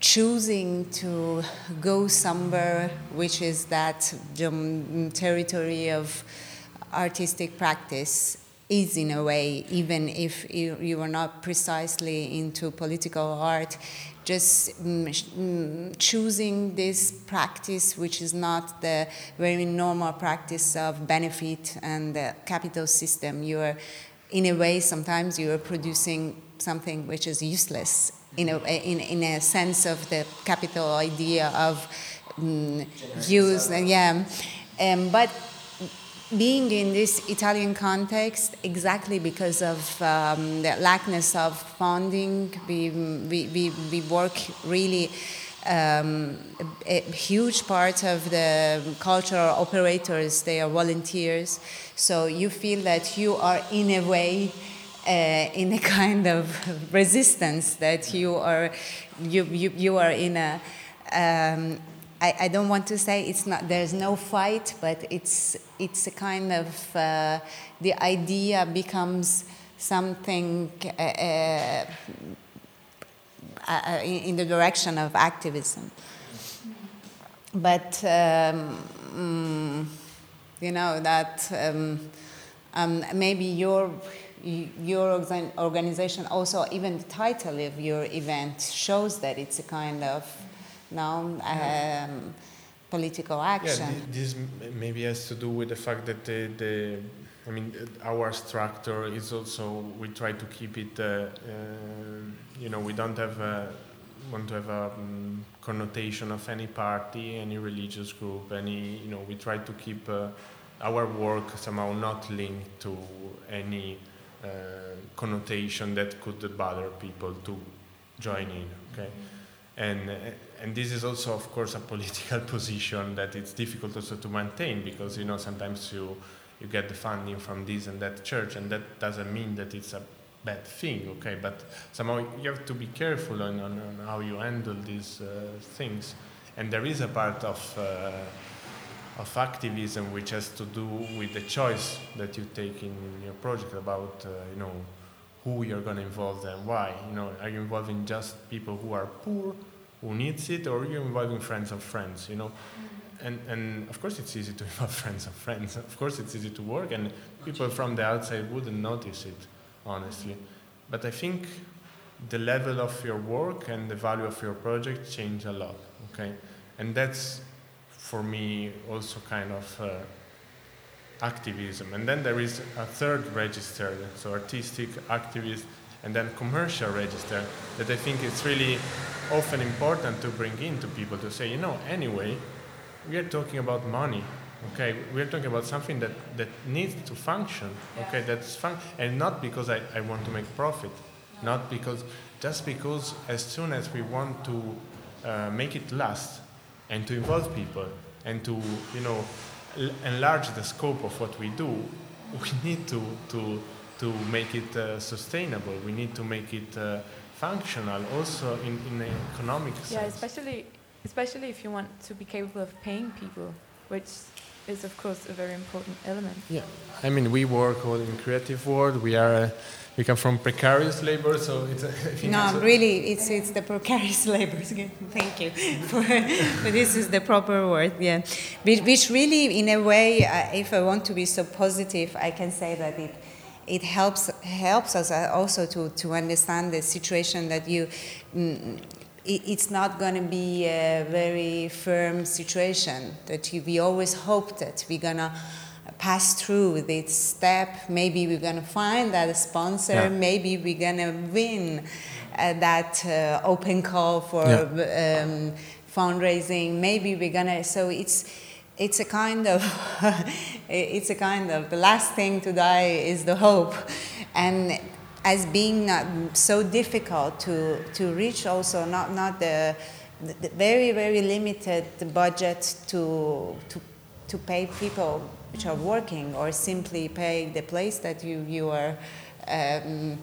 choosing 0.00 0.88
to 0.90 1.42
go 1.80 2.06
somewhere 2.06 2.90
which 3.14 3.42
is 3.42 3.64
that 3.66 4.14
um, 4.44 5.10
territory 5.12 5.90
of 5.90 6.22
artistic 6.92 7.58
practice 7.58 8.38
is 8.68 8.96
in 8.96 9.10
a 9.10 9.24
way, 9.24 9.64
even 9.70 10.08
if 10.08 10.52
you, 10.54 10.76
you 10.80 11.00
are 11.00 11.08
not 11.08 11.42
precisely 11.42 12.38
into 12.38 12.70
political 12.70 13.32
art, 13.32 13.78
just 14.24 14.84
mm, 14.84 15.94
choosing 15.98 16.74
this 16.74 17.12
practice, 17.26 17.96
which 17.96 18.20
is 18.20 18.34
not 18.34 18.82
the 18.82 19.08
very 19.38 19.64
normal 19.64 20.12
practice 20.12 20.76
of 20.76 21.06
benefit 21.06 21.78
and 21.82 22.14
the 22.14 22.34
capital 22.44 22.86
system. 22.86 23.42
You 23.42 23.60
are, 23.60 23.78
in 24.30 24.44
a 24.46 24.52
way, 24.52 24.80
sometimes 24.80 25.38
you 25.38 25.50
are 25.52 25.58
producing 25.58 26.42
something 26.58 27.06
which 27.06 27.26
is 27.26 27.40
useless 27.40 28.12
in 28.36 28.50
a, 28.50 28.58
in, 28.58 29.00
in 29.00 29.22
a 29.22 29.40
sense 29.40 29.86
of 29.86 30.08
the 30.10 30.26
capital 30.44 30.94
idea 30.94 31.48
of 31.54 31.88
um, 32.36 32.84
views. 33.16 33.70
And, 33.70 33.88
yeah. 33.88 34.24
Um, 34.78 35.08
but 35.08 35.30
being 36.36 36.70
in 36.70 36.92
this 36.92 37.26
Italian 37.28 37.74
context, 37.74 38.54
exactly 38.62 39.18
because 39.18 39.62
of 39.62 40.02
um, 40.02 40.62
the 40.62 40.76
lackness 40.80 41.34
of 41.34 41.58
funding, 41.78 42.52
we, 42.68 42.90
we, 42.90 43.46
we, 43.46 43.72
we 43.90 44.00
work 44.02 44.36
really 44.64 45.10
um, 45.66 46.36
a, 46.86 46.98
a, 46.98 47.00
huge 47.12 47.66
part 47.66 48.04
of 48.04 48.28
the 48.30 48.82
cultural 49.00 49.54
operators, 49.56 50.42
they 50.42 50.60
are 50.60 50.68
volunteers. 50.68 51.60
So 51.96 52.26
you 52.26 52.50
feel 52.50 52.82
that 52.82 53.16
you 53.16 53.36
are 53.36 53.60
in 53.72 53.90
a 53.90 54.00
way 54.00 54.52
uh, 55.06 55.10
in 55.54 55.72
a 55.72 55.78
kind 55.96 56.26
of 56.26 56.92
resistance 56.92 57.74
that 57.76 58.12
you 58.12 58.36
are 58.36 58.70
you, 59.22 59.44
you, 59.44 59.72
you 59.76 59.96
are 59.96 60.10
in 60.10 60.36
a 60.36 60.60
um, 61.12 61.80
I, 62.20 62.34
I, 62.40 62.48
don't 62.48 62.68
want 62.68 62.86
to 62.88 62.98
say 62.98 63.28
it's 63.28 63.46
not 63.46 63.68
there's 63.68 63.92
no 63.92 64.16
fight, 64.16 64.74
but 64.80 65.04
it's 65.10 65.56
it's 65.78 66.06
a 66.08 66.10
kind 66.10 66.52
of 66.52 66.96
uh, 66.96 67.38
the 67.80 67.94
idea 68.02 68.66
becomes 68.66 69.44
something 69.76 70.72
uh, 70.98 71.02
uh, 71.02 71.84
uh 73.68 74.00
in, 74.02 74.34
the 74.34 74.44
direction 74.44 74.98
of 74.98 75.14
activism. 75.14 75.90
But 77.54 78.02
um, 78.02 78.78
mm, 79.14 79.86
you 80.60 80.72
know 80.72 81.00
that 81.00 81.48
um, 81.52 82.00
um, 82.74 83.04
maybe 83.14 83.44
your 83.44 83.92
your 84.42 85.24
organization 85.58 86.26
also 86.26 86.64
even 86.72 86.98
the 86.98 87.04
title 87.04 87.58
of 87.60 87.78
your 87.80 88.04
event 88.04 88.60
shows 88.60 89.20
that 89.20 89.38
it's 89.38 89.58
a 89.58 89.64
kind 89.64 90.02
of 90.02 90.24
no, 90.90 91.40
um, 91.44 92.34
political 92.90 93.40
action. 93.42 93.88
Yeah, 93.88 94.06
this 94.10 94.34
maybe 94.74 95.02
has 95.04 95.28
to 95.28 95.34
do 95.34 95.48
with 95.48 95.68
the 95.68 95.76
fact 95.76 96.06
that 96.06 96.24
the, 96.24 96.50
the 96.56 96.98
I 97.46 97.50
mean, 97.50 97.72
our 98.02 98.32
structure 98.32 99.06
is 99.06 99.32
also 99.32 99.84
we 99.98 100.08
try 100.08 100.32
to 100.32 100.44
keep 100.46 100.76
it. 100.76 100.98
Uh, 100.98 101.02
uh, 101.02 101.28
you 102.60 102.68
know, 102.68 102.80
we 102.80 102.92
don't 102.92 103.16
have 103.16 103.40
a, 103.40 103.72
want 104.30 104.48
to 104.48 104.54
have 104.54 104.68
a 104.68 104.92
um, 104.94 105.44
connotation 105.62 106.32
of 106.32 106.46
any 106.48 106.66
party, 106.66 107.36
any 107.36 107.58
religious 107.58 108.12
group, 108.12 108.52
any. 108.52 108.98
You 108.98 109.10
know, 109.10 109.20
we 109.26 109.34
try 109.34 109.58
to 109.58 109.72
keep 109.72 110.08
uh, 110.08 110.28
our 110.80 111.06
work 111.06 111.56
somehow 111.56 111.92
not 111.92 112.28
linked 112.30 112.80
to 112.80 112.96
any 113.50 113.98
uh, 114.44 114.48
connotation 115.16 115.94
that 115.94 116.20
could 116.20 116.56
bother 116.56 116.90
people 117.00 117.34
to 117.44 117.56
join 118.20 118.50
in. 118.50 118.68
Okay, 118.92 119.10
and 119.78 120.10
and 120.60 120.74
this 120.74 120.90
is 120.90 121.04
also, 121.04 121.32
of 121.32 121.50
course, 121.52 121.76
a 121.76 121.80
political 121.80 122.40
position 122.54 123.14
that 123.14 123.36
it's 123.36 123.52
difficult 123.52 123.94
also 123.96 124.16
to 124.16 124.28
maintain 124.28 124.84
because 124.84 125.16
you 125.16 125.24
know 125.24 125.36
sometimes 125.38 125.92
you 125.92 126.16
you 126.60 126.66
get 126.66 126.88
the 126.88 126.94
funding 126.94 127.38
from 127.38 127.64
this 127.64 127.86
and 127.86 128.00
that 128.00 128.24
church, 128.24 128.56
and 128.56 128.68
that 128.70 128.98
doesn't 128.98 129.32
mean 129.32 129.54
that 129.54 129.74
it's 129.74 129.92
a 129.92 130.02
bad 130.44 130.64
thing, 130.64 131.08
okay? 131.18 131.38
But 131.40 131.64
somehow 131.92 132.24
you 132.42 132.50
have 132.50 132.66
to 132.66 132.74
be 132.74 132.86
careful 132.86 133.40
on, 133.42 133.60
on, 133.60 133.72
on 133.80 134.00
how 134.04 134.18
you 134.18 134.38
handle 134.38 134.74
these 134.74 135.20
uh, 135.20 135.46
things, 135.60 136.16
and 136.56 136.72
there 136.72 136.84
is 136.84 137.00
a 137.00 137.08
part 137.08 137.44
of 137.44 137.78
uh, 137.78 138.10
of 139.18 139.36
activism 139.36 140.12
which 140.12 140.30
has 140.30 140.48
to 140.50 140.64
do 140.64 140.86
with 141.18 141.32
the 141.32 141.42
choice 141.42 141.98
that 142.16 142.36
you 142.36 142.46
take 142.54 142.82
in 142.82 142.94
your 143.24 143.34
project 143.34 143.74
about 143.74 144.24
uh, 144.26 144.30
you 144.52 144.58
know 144.58 144.72
who 145.44 145.62
you're 145.62 145.80
going 145.80 145.96
to 145.96 146.02
involve 146.02 146.44
and 146.44 146.66
why. 146.66 146.94
You 147.08 147.14
know, 147.14 147.32
are 147.40 147.48
you 147.48 147.60
involving 147.60 148.04
just 148.04 148.48
people 148.50 148.76
who 148.76 148.92
are 148.92 149.06
poor? 149.06 149.54
Who 150.00 150.14
needs 150.14 150.48
it, 150.50 150.66
or 150.66 150.84
you're 150.84 151.02
involving 151.02 151.40
friends 151.40 151.72
of 151.72 151.82
friends, 151.82 152.28
you 152.28 152.36
know. 152.36 152.52
And, 153.20 153.40
and 153.48 153.88
of 153.90 154.00
course, 154.00 154.18
it's 154.18 154.36
easy 154.36 154.52
to 154.52 154.64
involve 154.70 154.92
friends 154.92 155.26
of 155.26 155.32
friends. 155.32 155.76
Of 155.76 155.98
course, 155.98 156.18
it's 156.18 156.34
easy 156.34 156.50
to 156.50 156.62
work, 156.62 156.92
and 156.92 157.12
people 157.44 157.68
from 157.68 157.96
the 157.96 158.04
outside 158.04 158.50
wouldn't 158.52 158.78
notice 158.78 159.26
it, 159.26 159.46
honestly. 159.84 160.36
But 160.90 161.04
I 161.04 161.10
think 161.10 161.46
the 162.30 162.38
level 162.38 162.80
of 162.80 163.04
your 163.04 163.18
work 163.18 163.68
and 163.68 163.90
the 163.90 163.94
value 163.94 164.24
of 164.24 164.40
your 164.42 164.54
project 164.54 165.10
change 165.10 165.44
a 165.44 165.52
lot, 165.52 165.76
okay? 166.12 166.32
And 166.78 166.94
that's, 166.94 167.40
for 167.90 168.22
me, 168.22 168.72
also 168.88 169.20
kind 169.28 169.52
of 169.52 169.80
uh, 169.80 169.90
activism. 171.22 171.94
And 171.94 172.08
then 172.08 172.22
there 172.22 172.40
is 172.40 172.60
a 172.78 172.86
third 172.86 173.26
register, 173.34 173.96
so 174.16 174.32
artistic, 174.32 174.88
activist, 175.08 175.64
and 176.04 176.14
then 176.14 176.30
commercial 176.36 176.90
register 176.92 177.44
that 177.76 177.90
I 177.90 177.96
think 177.96 178.22
it's 178.22 178.44
really 178.44 178.78
often 179.32 179.60
important 179.60 180.20
to 180.22 180.28
bring 180.28 180.56
in 180.62 180.78
to 180.80 180.86
people 180.88 181.18
to 181.18 181.30
say, 181.30 181.48
you 181.50 181.56
know, 181.58 181.76
anyway, 181.88 182.36
we 183.08 183.16
are 183.16 183.28
talking 183.28 183.58
about 183.58 183.86
money. 183.86 184.22
Okay, 184.74 184.96
we're 185.14 185.26
talking 185.26 185.46
about 185.46 185.64
something 185.64 186.00
that, 186.00 186.10
that 186.36 186.48
needs 186.66 186.94
to 187.08 187.14
function. 187.14 187.70
Okay, 188.00 188.22
that's 188.22 188.56
fun, 188.56 188.76
and 188.98 189.16
not 189.16 189.40
because 189.40 189.70
I, 189.70 189.80
I 189.94 190.00
want 190.00 190.24
to 190.24 190.30
make 190.32 190.44
profit, 190.56 190.90
not 191.42 191.70
because 191.70 192.02
just 192.40 192.66
because 192.66 193.14
as 193.28 193.44
soon 193.44 193.72
as 193.72 193.92
we 193.92 194.02
want 194.02 194.44
to 194.44 194.76
uh, 195.24 195.50
make 195.50 195.76
it 195.76 195.92
last 195.92 196.40
and 196.90 197.06
to 197.06 197.14
involve 197.14 197.54
people 197.54 197.86
and 198.24 198.44
to 198.44 198.60
you 198.94 199.00
know 199.00 199.24
l- 199.76 199.90
enlarge 200.04 200.48
the 200.54 200.62
scope 200.64 201.04
of 201.04 201.20
what 201.20 201.38
we 201.38 201.50
do, 201.50 201.68
we 202.32 202.50
need 202.64 202.88
to 202.88 203.00
to 203.28 203.62
to 203.98 204.12
make 204.30 204.54
it 204.54 204.76
uh, 204.76 205.00
sustainable. 205.00 205.74
We 205.84 205.92
need 205.92 206.14
to 206.14 206.24
make 206.24 206.54
it 206.54 206.76
uh, 206.76 207.00
functional, 207.34 208.02
also 208.16 208.58
in, 208.60 208.78
in 208.88 209.02
an 209.02 209.14
economic 209.34 209.74
sense. 209.76 209.92
Yeah, 209.92 210.04
especially 210.04 210.66
especially 211.04 211.48
if 211.48 211.64
you 211.64 211.70
want 211.70 211.88
to 212.02 212.14
be 212.14 212.24
capable 212.24 212.62
of 212.62 212.72
paying 212.82 213.10
people, 213.12 213.54
which 213.88 214.10
is 214.66 214.84
of 214.84 214.96
course 214.96 215.28
a 215.28 215.32
very 215.32 215.54
important 215.54 215.96
element. 216.06 216.36
Yeah, 216.50 216.62
I 217.02 217.10
mean 217.10 217.30
we 217.30 217.44
work 217.44 217.86
all 217.86 218.00
in 218.00 218.16
creative 218.18 218.66
world. 218.66 219.02
We 219.02 219.16
are. 219.16 219.34
Uh, 219.34 219.50
we 219.96 220.04
come 220.04 220.16
from 220.16 220.38
precarious 220.38 221.02
labor, 221.02 221.36
so 221.38 221.66
it's. 221.72 221.82
A, 221.82 221.88
no, 222.28 222.44
it's 222.44 222.62
really, 222.62 223.10
it's 223.10 223.28
it's 223.30 223.50
the 223.50 223.62
precarious 223.62 224.26
labor. 224.36 224.56
Thank 225.18 225.40
you, 225.40 225.50
for, 225.88 226.02
for 226.02 226.70
this 226.70 226.94
is 226.94 227.08
the 227.08 227.20
proper 227.20 227.66
word. 227.68 227.94
Yeah, 227.98 228.22
which, 228.62 228.80
which 228.82 229.10
really, 229.10 229.58
in 229.58 229.68
a 229.68 229.78
way, 229.82 230.24
uh, 230.24 230.54
if 230.54 230.72
I 230.72 230.82
want 230.82 231.04
to 231.06 231.14
be 231.14 231.24
so 231.24 231.42
positive, 231.42 232.14
I 232.14 232.30
can 232.30 232.52
say 232.52 232.76
that 232.76 232.96
it 232.96 233.12
it 233.68 233.82
helps 233.82 234.30
helps 234.42 234.96
us 234.96 235.10
uh, 235.10 235.30
also 235.32 235.66
to 235.66 235.90
to 235.90 236.14
understand 236.14 236.72
the 236.72 236.82
situation 236.82 237.48
that 237.48 237.68
you. 237.68 237.88
Mm, 238.34 238.80
it's 239.30 239.70
not 239.70 239.98
going 239.98 240.14
to 240.14 240.22
be 240.22 240.64
a 240.64 241.06
very 241.10 241.68
firm 241.68 242.24
situation 242.24 243.14
that 243.26 243.52
you, 243.52 243.62
we 243.66 243.78
always 243.78 244.14
hope 244.14 244.58
that 244.58 244.86
we're 244.88 244.98
going 244.98 245.18
to 245.18 245.30
pass 245.98 246.40
through 246.40 246.82
this 246.82 247.14
step. 247.14 247.90
Maybe 247.90 248.26
we're 248.26 248.38
going 248.38 248.56
to 248.56 248.62
find 248.62 249.12
that 249.12 249.36
sponsor. 249.36 249.92
Yeah. 249.92 250.08
Maybe 250.08 250.56
we're 250.56 250.78
going 250.78 250.96
to 250.96 251.32
win 251.32 251.84
uh, 252.38 252.54
that 252.54 253.04
uh, 253.04 253.40
open 253.44 253.82
call 253.82 254.20
for 254.20 254.46
yeah. 254.46 255.24
um, 255.24 255.52
fundraising. 255.94 256.74
Maybe 256.74 257.16
we're 257.16 257.32
going 257.32 257.46
to. 257.46 257.64
So 257.64 257.90
it's 257.90 258.32
it's 258.78 259.00
a 259.00 259.04
kind 259.04 259.46
of 259.46 259.62
it's 260.68 261.10
a 261.10 261.14
kind 261.14 261.50
of 261.50 261.70
the 261.70 261.76
last 261.76 262.14
thing 262.14 262.40
to 262.42 262.52
die 262.52 262.86
is 262.86 263.24
the 263.24 263.36
hope, 263.36 263.74
and 264.34 264.78
as 265.24 265.46
being 265.46 265.90
so 266.34 266.62
difficult 266.62 267.40
to 267.40 267.82
to 267.94 268.14
reach 268.14 268.46
also 268.46 268.84
not 268.84 269.12
not 269.12 269.40
the, 269.40 269.74
the 270.40 270.48
very 270.50 270.92
very 270.92 271.22
limited 271.22 271.84
budget 272.14 272.76
to 272.86 273.56
to 273.68 273.80
to 274.28 274.38
pay 274.38 274.66
people 274.78 275.22
which 275.52 275.66
are 275.66 275.74
working 275.74 276.34
or 276.34 276.52
simply 276.52 277.08
pay 277.08 277.46
the 277.46 277.62
place 277.62 277.98
that 277.98 278.22
you, 278.22 278.44
you 278.46 278.68
are 278.68 278.96
um, 279.48 280.18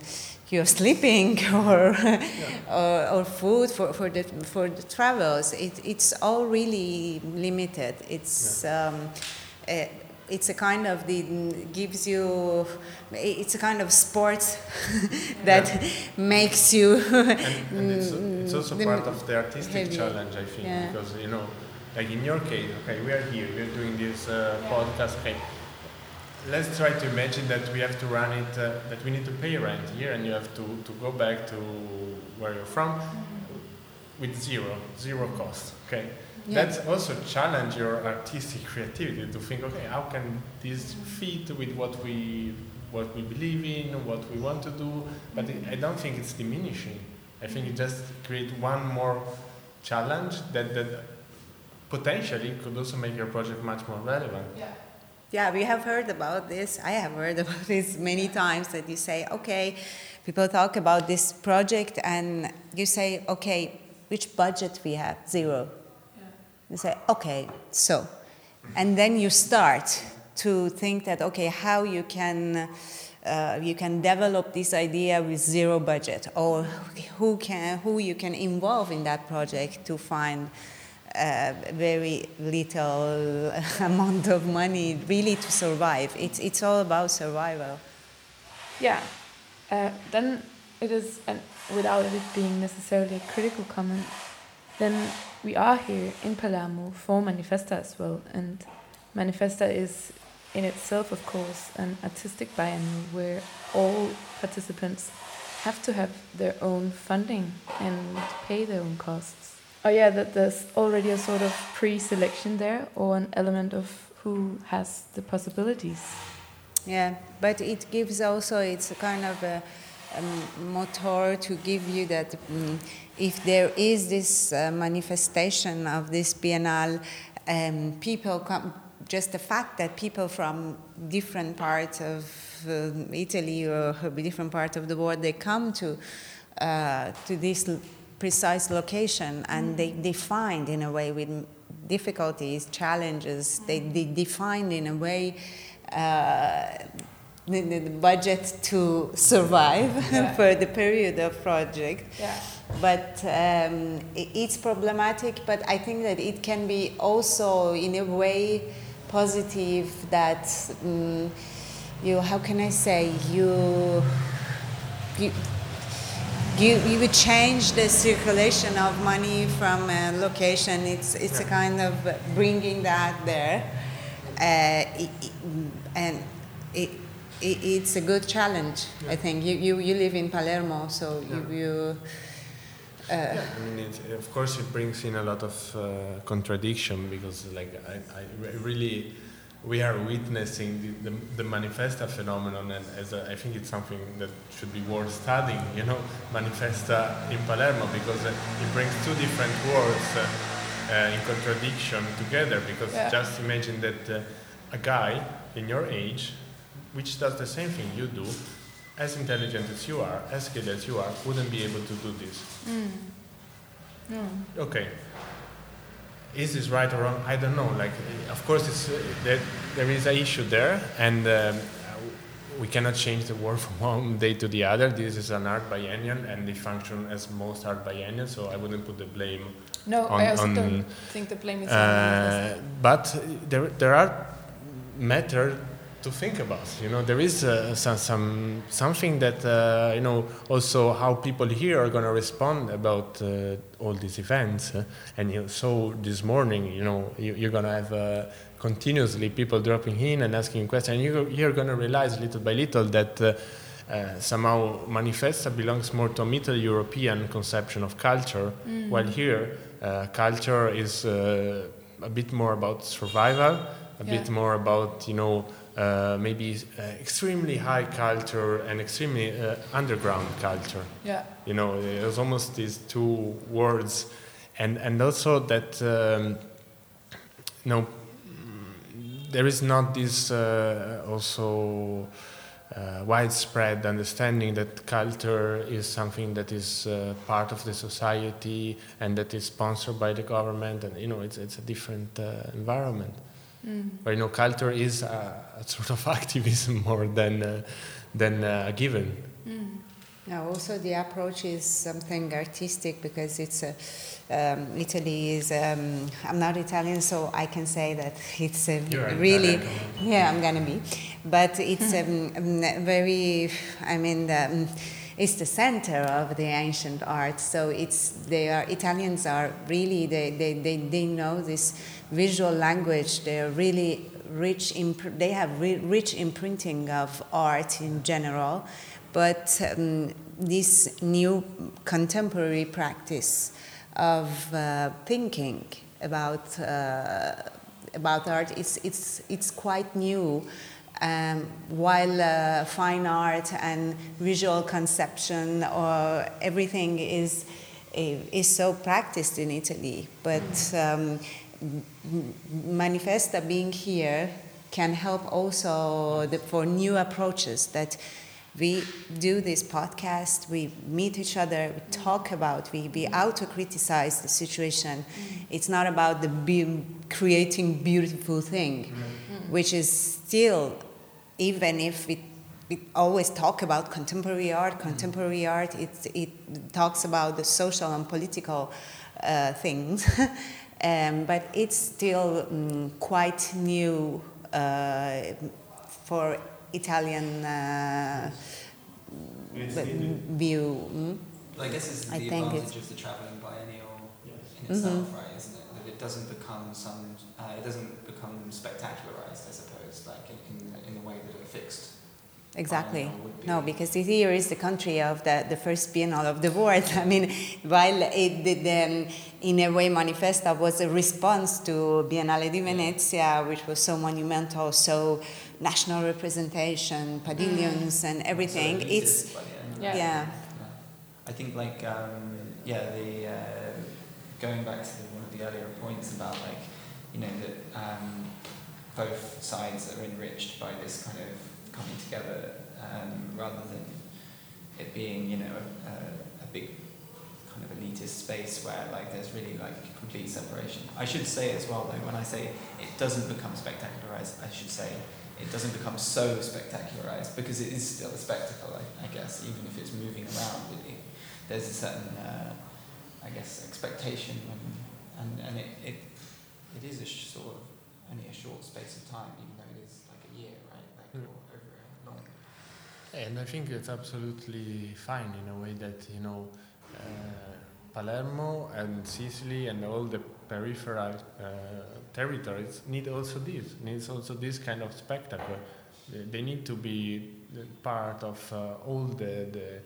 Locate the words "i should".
440.98-441.26, 444.44-444.70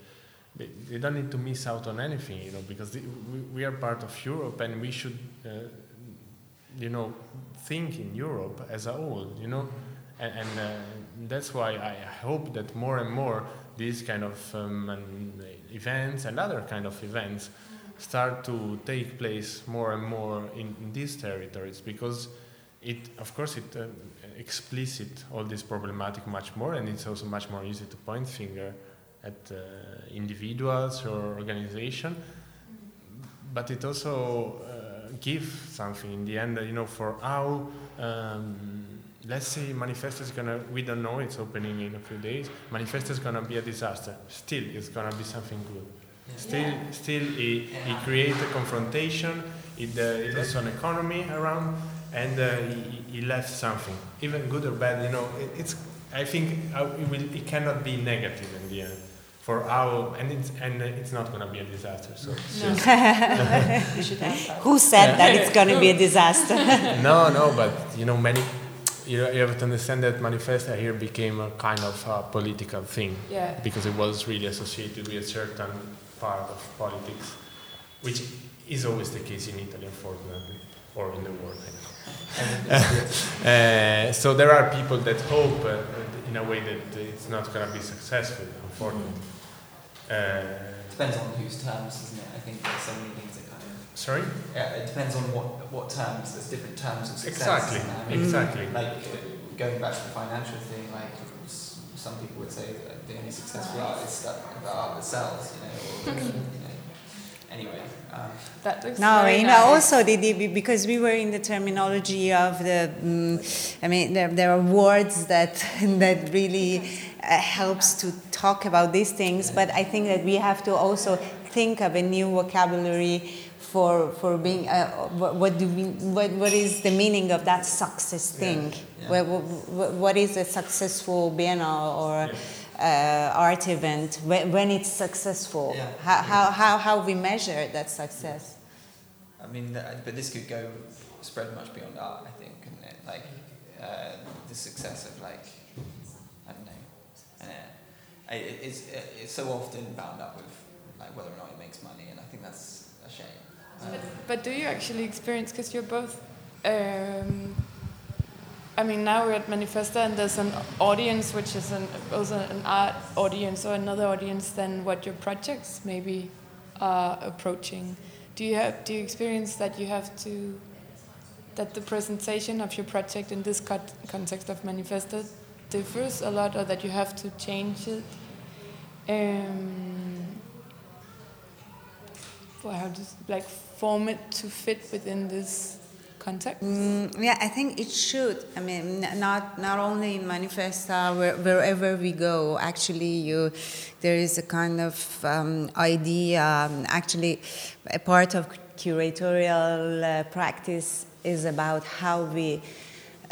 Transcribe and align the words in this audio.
they, 0.56 0.68
they 0.90 0.98
don't 0.98 1.16
need 1.16 1.32
to 1.32 1.38
miss 1.38 1.66
out 1.66 1.88
on 1.88 2.00
anything, 2.02 2.42
you 2.44 2.52
know, 2.52 2.62
because 2.68 2.92
the, 2.92 3.00
we, 3.32 3.40
we 3.56 3.64
are 3.64 3.72
part 3.72 4.04
of 4.04 4.26
Europe 4.26 4.60
and 4.60 4.82
we 4.82 4.92
should, 4.92 5.18
uh, 5.46 5.50
you 6.78 6.90
know, 6.90 7.14
think 7.66 8.00
in 8.00 8.16
Europe 8.16 8.68
as 8.70 8.88
a 8.88 8.94
whole, 8.94 9.34
you 9.40 9.48
know, 9.48 9.68
and, 10.20 10.34
and 10.40 10.60
uh, 10.60 10.72
that's 11.28 11.54
why 11.54 11.72
I 11.72 11.96
hope 12.22 12.54
that 12.54 12.76
more 12.76 12.98
and 13.00 13.10
more 13.12 13.46
these 13.78 14.02
kind 14.02 14.24
of 14.24 14.56
um, 14.56 14.90
and 14.90 15.44
events 15.72 16.26
and 16.26 16.40
other 16.40 16.62
kind 16.70 16.86
of 16.86 17.02
events 17.04 17.50
start 17.98 18.44
to 18.46 18.80
take 18.86 19.18
place 19.18 19.64
more 19.68 19.94
and 19.94 20.04
more 20.04 20.50
in, 20.56 20.76
in 20.82 20.94
these 20.94 21.16
territories 21.16 21.82
because 21.82 22.30
it, 22.82 23.10
of 23.18 23.34
course, 23.36 23.58
it 23.58 23.76
uh, 23.76 23.88
explicit 24.38 25.26
all 25.34 25.44
this 25.44 25.62
problematic 25.62 26.26
much 26.28 26.56
more, 26.56 26.76
and 26.76 26.88
it's 26.88 27.06
also 27.08 27.26
much 27.26 27.50
more 27.50 27.64
easy 27.66 27.86
to 27.86 27.98
point 27.98 28.28
finger 28.28 28.74
at 29.24 29.52
uh, 29.52 29.56
individuals 30.14 31.06
or 31.06 31.36
organization. 31.38 32.16
But 33.54 33.70
it 33.72 33.84
also 33.84 34.62
gives 35.22 35.52
something 35.74 36.12
in 36.14 36.26
the 36.26 36.38
end, 36.38 36.58
you 36.58 36.72
know, 36.74 36.86
for 36.86 37.16
how 37.22 37.68
um, 38.00 38.56
let's 39.28 39.48
say 39.48 39.74
Manifesta 39.74 40.22
is 40.22 40.32
gonna 40.32 40.60
we 40.72 40.82
don't 40.82 41.02
know 41.04 41.20
it's 41.20 41.38
opening 41.40 41.82
in 41.82 41.94
a 41.96 42.00
few 42.00 42.18
days 42.18 42.50
Manifesta 42.72 43.12
is 43.12 43.20
gonna 43.20 43.42
be 43.42 43.58
a 43.58 43.62
disaster. 43.62 44.16
Still 44.28 44.64
it's 44.74 44.90
gonna 44.90 45.14
be 45.16 45.24
something 45.24 45.60
good. 45.74 45.86
Still 46.38 46.62
Yeah. 46.62 46.92
still 46.92 47.24
it, 47.38 47.70
it 47.92 47.98
creates 48.04 48.40
a 48.42 48.46
confrontation 48.54 49.44
it, 49.78 49.98
uh, 49.98 50.02
it 50.28 50.34
has 50.36 50.56
an 50.56 50.68
economy 50.68 51.26
around 51.32 51.76
and 52.14 52.40
uh, 52.40 52.58
he, 52.58 53.04
he 53.20 53.22
left 53.22 53.50
something 53.50 53.96
even 54.22 54.48
good 54.50 54.66
or 54.66 54.72
bad 54.72 55.04
you 55.04 55.12
know 55.12 55.28
it, 55.40 55.50
it's 55.60 55.76
i 56.14 56.24
think 56.24 56.46
uh, 56.76 56.86
it, 57.02 57.08
will, 57.10 57.22
it 57.36 57.46
cannot 57.46 57.84
be 57.84 57.98
negative 57.98 58.50
in 58.62 58.70
the 58.70 58.82
end 58.84 58.98
for 59.50 59.64
our 59.80 60.16
and 60.20 60.32
it's 60.32 60.52
and 60.62 60.74
it's 61.02 61.12
not 61.18 61.26
going 61.34 61.44
to 61.48 61.52
be 61.56 61.60
a 61.66 61.68
disaster 61.76 62.14
so 62.24 62.30
it's 62.38 62.62
No. 62.62 62.68
just- 62.70 62.86
You 63.98 64.04
should 64.08 64.22
have 64.28 64.38
that. 64.48 64.58
Who 64.66 64.74
said 64.78 65.10
that 65.20 65.32
it's 65.38 65.52
going 65.58 65.70
to 65.76 65.80
be 65.86 65.90
a 65.96 65.98
disaster? 66.08 66.56
no, 67.10 67.18
no, 67.40 67.44
but 67.62 67.72
you 68.00 68.06
know, 68.10 68.18
many. 68.30 68.44
You, 69.12 69.18
know, 69.22 69.30
you 69.36 69.40
have 69.48 69.58
to 69.58 69.64
understand 69.70 70.00
that 70.04 70.16
Manifesta 70.26 70.74
here 70.84 70.94
became 71.08 71.36
a 71.48 71.50
kind 71.68 71.80
of 71.92 71.96
uh, 72.08 72.12
political 72.38 72.84
thing 72.84 73.12
Yeah. 73.38 73.60
because 73.68 73.88
it 73.92 73.96
was 74.04 74.28
really 74.32 74.46
associated 74.54 75.08
with 75.08 75.24
a 75.26 75.28
certain 75.38 75.72
part 76.24 76.46
of 76.56 76.60
politics, 76.78 77.28
which 78.06 78.20
is 78.76 78.86
always 78.86 79.10
the 79.18 79.24
case 79.32 79.48
in 79.52 79.56
Italy, 79.66 79.88
unfortunately, 79.94 80.58
or 80.94 81.06
in 81.18 81.24
the 81.24 81.34
world. 81.42 81.58
I 81.68 81.72
know. 81.74 82.84
Uh, 83.52 84.12
so 84.22 84.28
there 84.40 84.52
are 84.58 84.66
people 84.78 84.98
that 85.08 85.20
hope, 85.34 85.60
uh, 85.66 86.30
in 86.30 86.36
a 86.38 86.44
way, 86.44 86.60
that 86.70 86.82
it's 87.14 87.28
not 87.36 87.44
going 87.54 87.66
to 87.68 87.74
be 87.74 87.84
successful, 87.94 88.46
unfortunately. 88.70 89.22
Uh, 89.24 89.39
Depends 90.10 91.18
on 91.18 91.28
whose 91.40 91.64
terms, 91.64 91.94
doesn't 92.02 92.20
it? 92.20 92.26
I 92.36 92.40
think 92.40 92.62
there's 92.64 92.82
so 92.82 92.94
many 93.00 93.14
things 93.16 93.38
that 93.38 93.46
kind 93.52 93.64
of. 93.64 93.98
sorry? 93.98 94.24
Yeah, 94.56 94.74
it 94.82 94.88
depends 94.88 95.16
on 95.16 95.24
what 95.32 95.72
what 95.72 95.90
terms. 95.90 96.34
There's 96.34 96.50
different 96.50 96.78
terms 96.78 97.12
of 97.12 97.18
success. 97.18 97.46
Exactly. 97.48 97.80
I 97.80 98.10
mean, 98.10 98.20
Exactly. 98.26 98.66
Like 98.74 98.98
uh, 98.98 99.18
going 99.56 99.80
back 99.80 99.94
to 99.94 100.04
the 100.04 100.14
financial 100.18 100.58
thing, 100.58 100.92
like 100.92 101.14
some 101.96 102.16
people 102.18 102.40
would 102.42 102.52
say 102.52 102.74
that 102.88 103.08
the 103.08 103.18
only 103.20 103.32
successful 103.32 103.82
art 103.82 104.02
is 104.04 104.10
stuff 104.10 104.40
the 104.64 104.72
art 104.74 104.96
that 104.96 105.04
sells. 105.04 105.54
You 105.54 105.62
know. 105.64 106.18
Or, 106.18 106.22
you 106.22 106.34
know. 106.34 106.59
Anyway. 107.52 107.82
Um, 108.14 108.32
That 108.64 108.84
looks 108.84 109.00
No, 109.00 109.22
very 109.22 109.38
you 109.38 109.44
know, 109.44 109.50
nice. 109.50 109.92
also 109.92 110.04
the, 110.04 110.16
the, 110.16 110.48
because 110.48 110.86
we 110.88 111.00
were 111.00 111.12
in 111.12 111.32
the 111.32 111.40
terminology 111.40 112.34
of 112.34 112.60
the, 112.60 112.90
mm 113.04 113.40
I 113.84 113.88
mean, 113.88 114.14
there, 114.14 114.28
there 114.28 114.52
are 114.52 114.62
words 114.62 115.26
that 115.28 115.64
that 116.04 116.34
really 116.34 116.80
uh, 117.24 117.38
helps 117.38 117.94
to 118.02 118.12
talk 118.32 118.66
about 118.66 118.92
these 118.94 119.12
things, 119.12 119.52
but 119.52 119.70
I 119.72 119.84
think 119.84 120.08
that 120.08 120.26
we 120.26 120.36
have 120.36 120.64
to 120.64 120.76
also 120.76 121.16
think 121.52 121.82
of 121.82 121.96
a 121.96 122.02
new 122.02 122.30
vocabulary 122.30 123.20
for 123.60 124.12
for 124.20 124.38
being. 124.38 124.68
Uh, 124.68 124.90
what, 125.22 125.36
what 125.36 125.58
do 125.58 125.68
we? 125.68 125.84
What, 126.18 126.32
what 126.32 126.54
is 126.54 126.82
the 126.82 126.92
meaning 126.92 127.32
of 127.32 127.46
that 127.46 127.66
success 127.66 128.32
thing? 128.32 128.74
yeah. 129.02 129.10
What, 129.10 129.26
what, 129.70 129.92
what 129.94 130.18
is 130.18 130.38
a 130.38 130.46
successful 130.46 131.32
biennale 131.32 131.96
or? 131.98 132.30
Uh, 132.80 133.34
art 133.36 133.68
event 133.68 134.22
when, 134.24 134.52
when 134.54 134.72
it's 134.72 134.90
successful 135.06 135.74
Yeah. 135.76 135.92
how, 136.08 136.22
how, 136.32 136.52
how, 136.52 136.78
how 136.78 137.06
we 137.06 137.14
measure 137.14 137.68
that 137.74 137.90
success 137.90 138.56
I 139.44 139.48
mean, 139.48 139.74
but 140.06 140.16
this 140.16 140.30
could 140.34 140.48
go 140.48 140.62
spread 141.22 141.54
much 141.56 141.74
beyond 141.74 141.98
art. 142.00 142.24
I 142.32 142.32
think, 142.42 142.54
couldn't 142.64 142.84
it? 142.92 142.96
Like 143.06 143.26
uh, 143.82 144.12
the 144.48 144.56
success 144.56 145.00
of 145.10 145.22
like 145.22 145.46
I 146.48 146.52
don't 146.54 146.66
know. 146.66 146.82
Uh, 147.42 148.36
it, 148.36 148.60
it's 148.68 148.82
it's 149.24 149.34
so 149.34 149.44
often 149.50 149.84
bound 149.96 150.22
up 150.22 150.36
with 150.38 150.52
like 151.00 151.12
whether 151.18 151.30
or 151.30 151.38
not 151.38 151.50
it 151.54 151.60
makes 151.66 151.82
money, 151.84 152.06
and 152.12 152.20
I 152.20 152.24
think 152.30 152.44
that's 152.44 152.90
a 153.06 153.10
shame. 153.10 153.26
Um, 153.82 153.92
But, 153.92 154.02
but 154.28 154.44
do 154.44 154.52
you 154.52 154.66
actually 154.66 155.04
experience, 155.04 155.52
because 155.52 155.74
you're 155.74 155.90
both, 156.00 156.22
um, 156.66 157.56
I 158.80 158.84
mean, 158.84 159.04
now 159.04 159.26
we're 159.26 159.34
at 159.34 159.48
Manifesta 159.48 159.98
and 159.98 160.16
there's 160.16 160.38
an 160.38 160.54
audience 160.80 161.34
which 161.34 161.54
is 161.54 161.74
an, 161.74 161.86
also 162.14 162.40
an 162.40 162.62
art 162.64 162.96
audience 163.18 163.66
or 163.66 163.74
another 163.74 164.06
audience 164.06 164.52
than 164.52 164.86
what 164.86 165.06
your 165.06 165.16
projects 165.16 165.82
maybe 165.84 166.32
are 166.80 167.20
approaching. 167.22 167.98
Do 168.36 168.46
you 168.46 168.56
have, 168.56 168.86
do 168.86 168.94
you 168.94 169.04
experience 169.04 169.56
that 169.56 169.78
you 169.78 169.88
have 169.88 170.16
to, 170.24 170.58
that 171.56 171.74
the 171.74 171.82
presentation 171.82 172.62
of 172.62 172.78
your 172.78 172.86
project 172.86 173.34
in 173.34 173.44
this 173.44 173.60
cont- 173.60 173.92
context 174.08 174.48
of 174.48 174.64
Manifesta 174.64 175.28
differs 175.70 176.22
a 176.22 176.32
lot 176.32 176.56
or 176.56 176.64
that 176.64 176.82
you 176.82 176.90
have 176.90 177.14
to 177.18 177.30
change 177.32 177.86
it? 177.86 178.04
Um, 179.10 180.26
for 182.62 182.72
how 182.72 182.88
to 182.88 183.02
like 183.28 183.44
form 183.44 184.08
it 184.08 184.32
to 184.32 184.48
fit 184.48 184.88
within 184.94 185.28
this 185.28 185.79
context? 186.30 186.64
Mm, 186.64 187.24
yeah, 187.28 187.38
I 187.48 187.50
think 187.56 187.80
it 187.80 187.92
should. 187.92 188.38
I 188.58 188.62
mean, 188.70 188.86
not 189.26 189.44
not 189.68 189.78
only 189.80 190.12
in 190.18 190.24
Manifesta, 190.34 190.98
where, 191.18 191.36
wherever 191.48 191.90
we 192.06 192.12
go. 192.12 192.58
Actually, 192.72 193.16
you 193.30 193.52
there 194.02 194.20
is 194.26 194.38
a 194.38 194.46
kind 194.60 194.80
of 194.90 194.96
um, 195.24 195.70
idea. 195.94 196.42
Um, 196.44 196.86
actually, 197.00 197.34
a 198.00 198.00
part 198.00 198.36
of 198.36 198.44
curatorial 198.78 200.04
uh, 200.04 200.24
practice 200.38 201.06
is 201.24 201.46
about 201.46 201.84
how 202.00 202.18
we. 202.36 202.62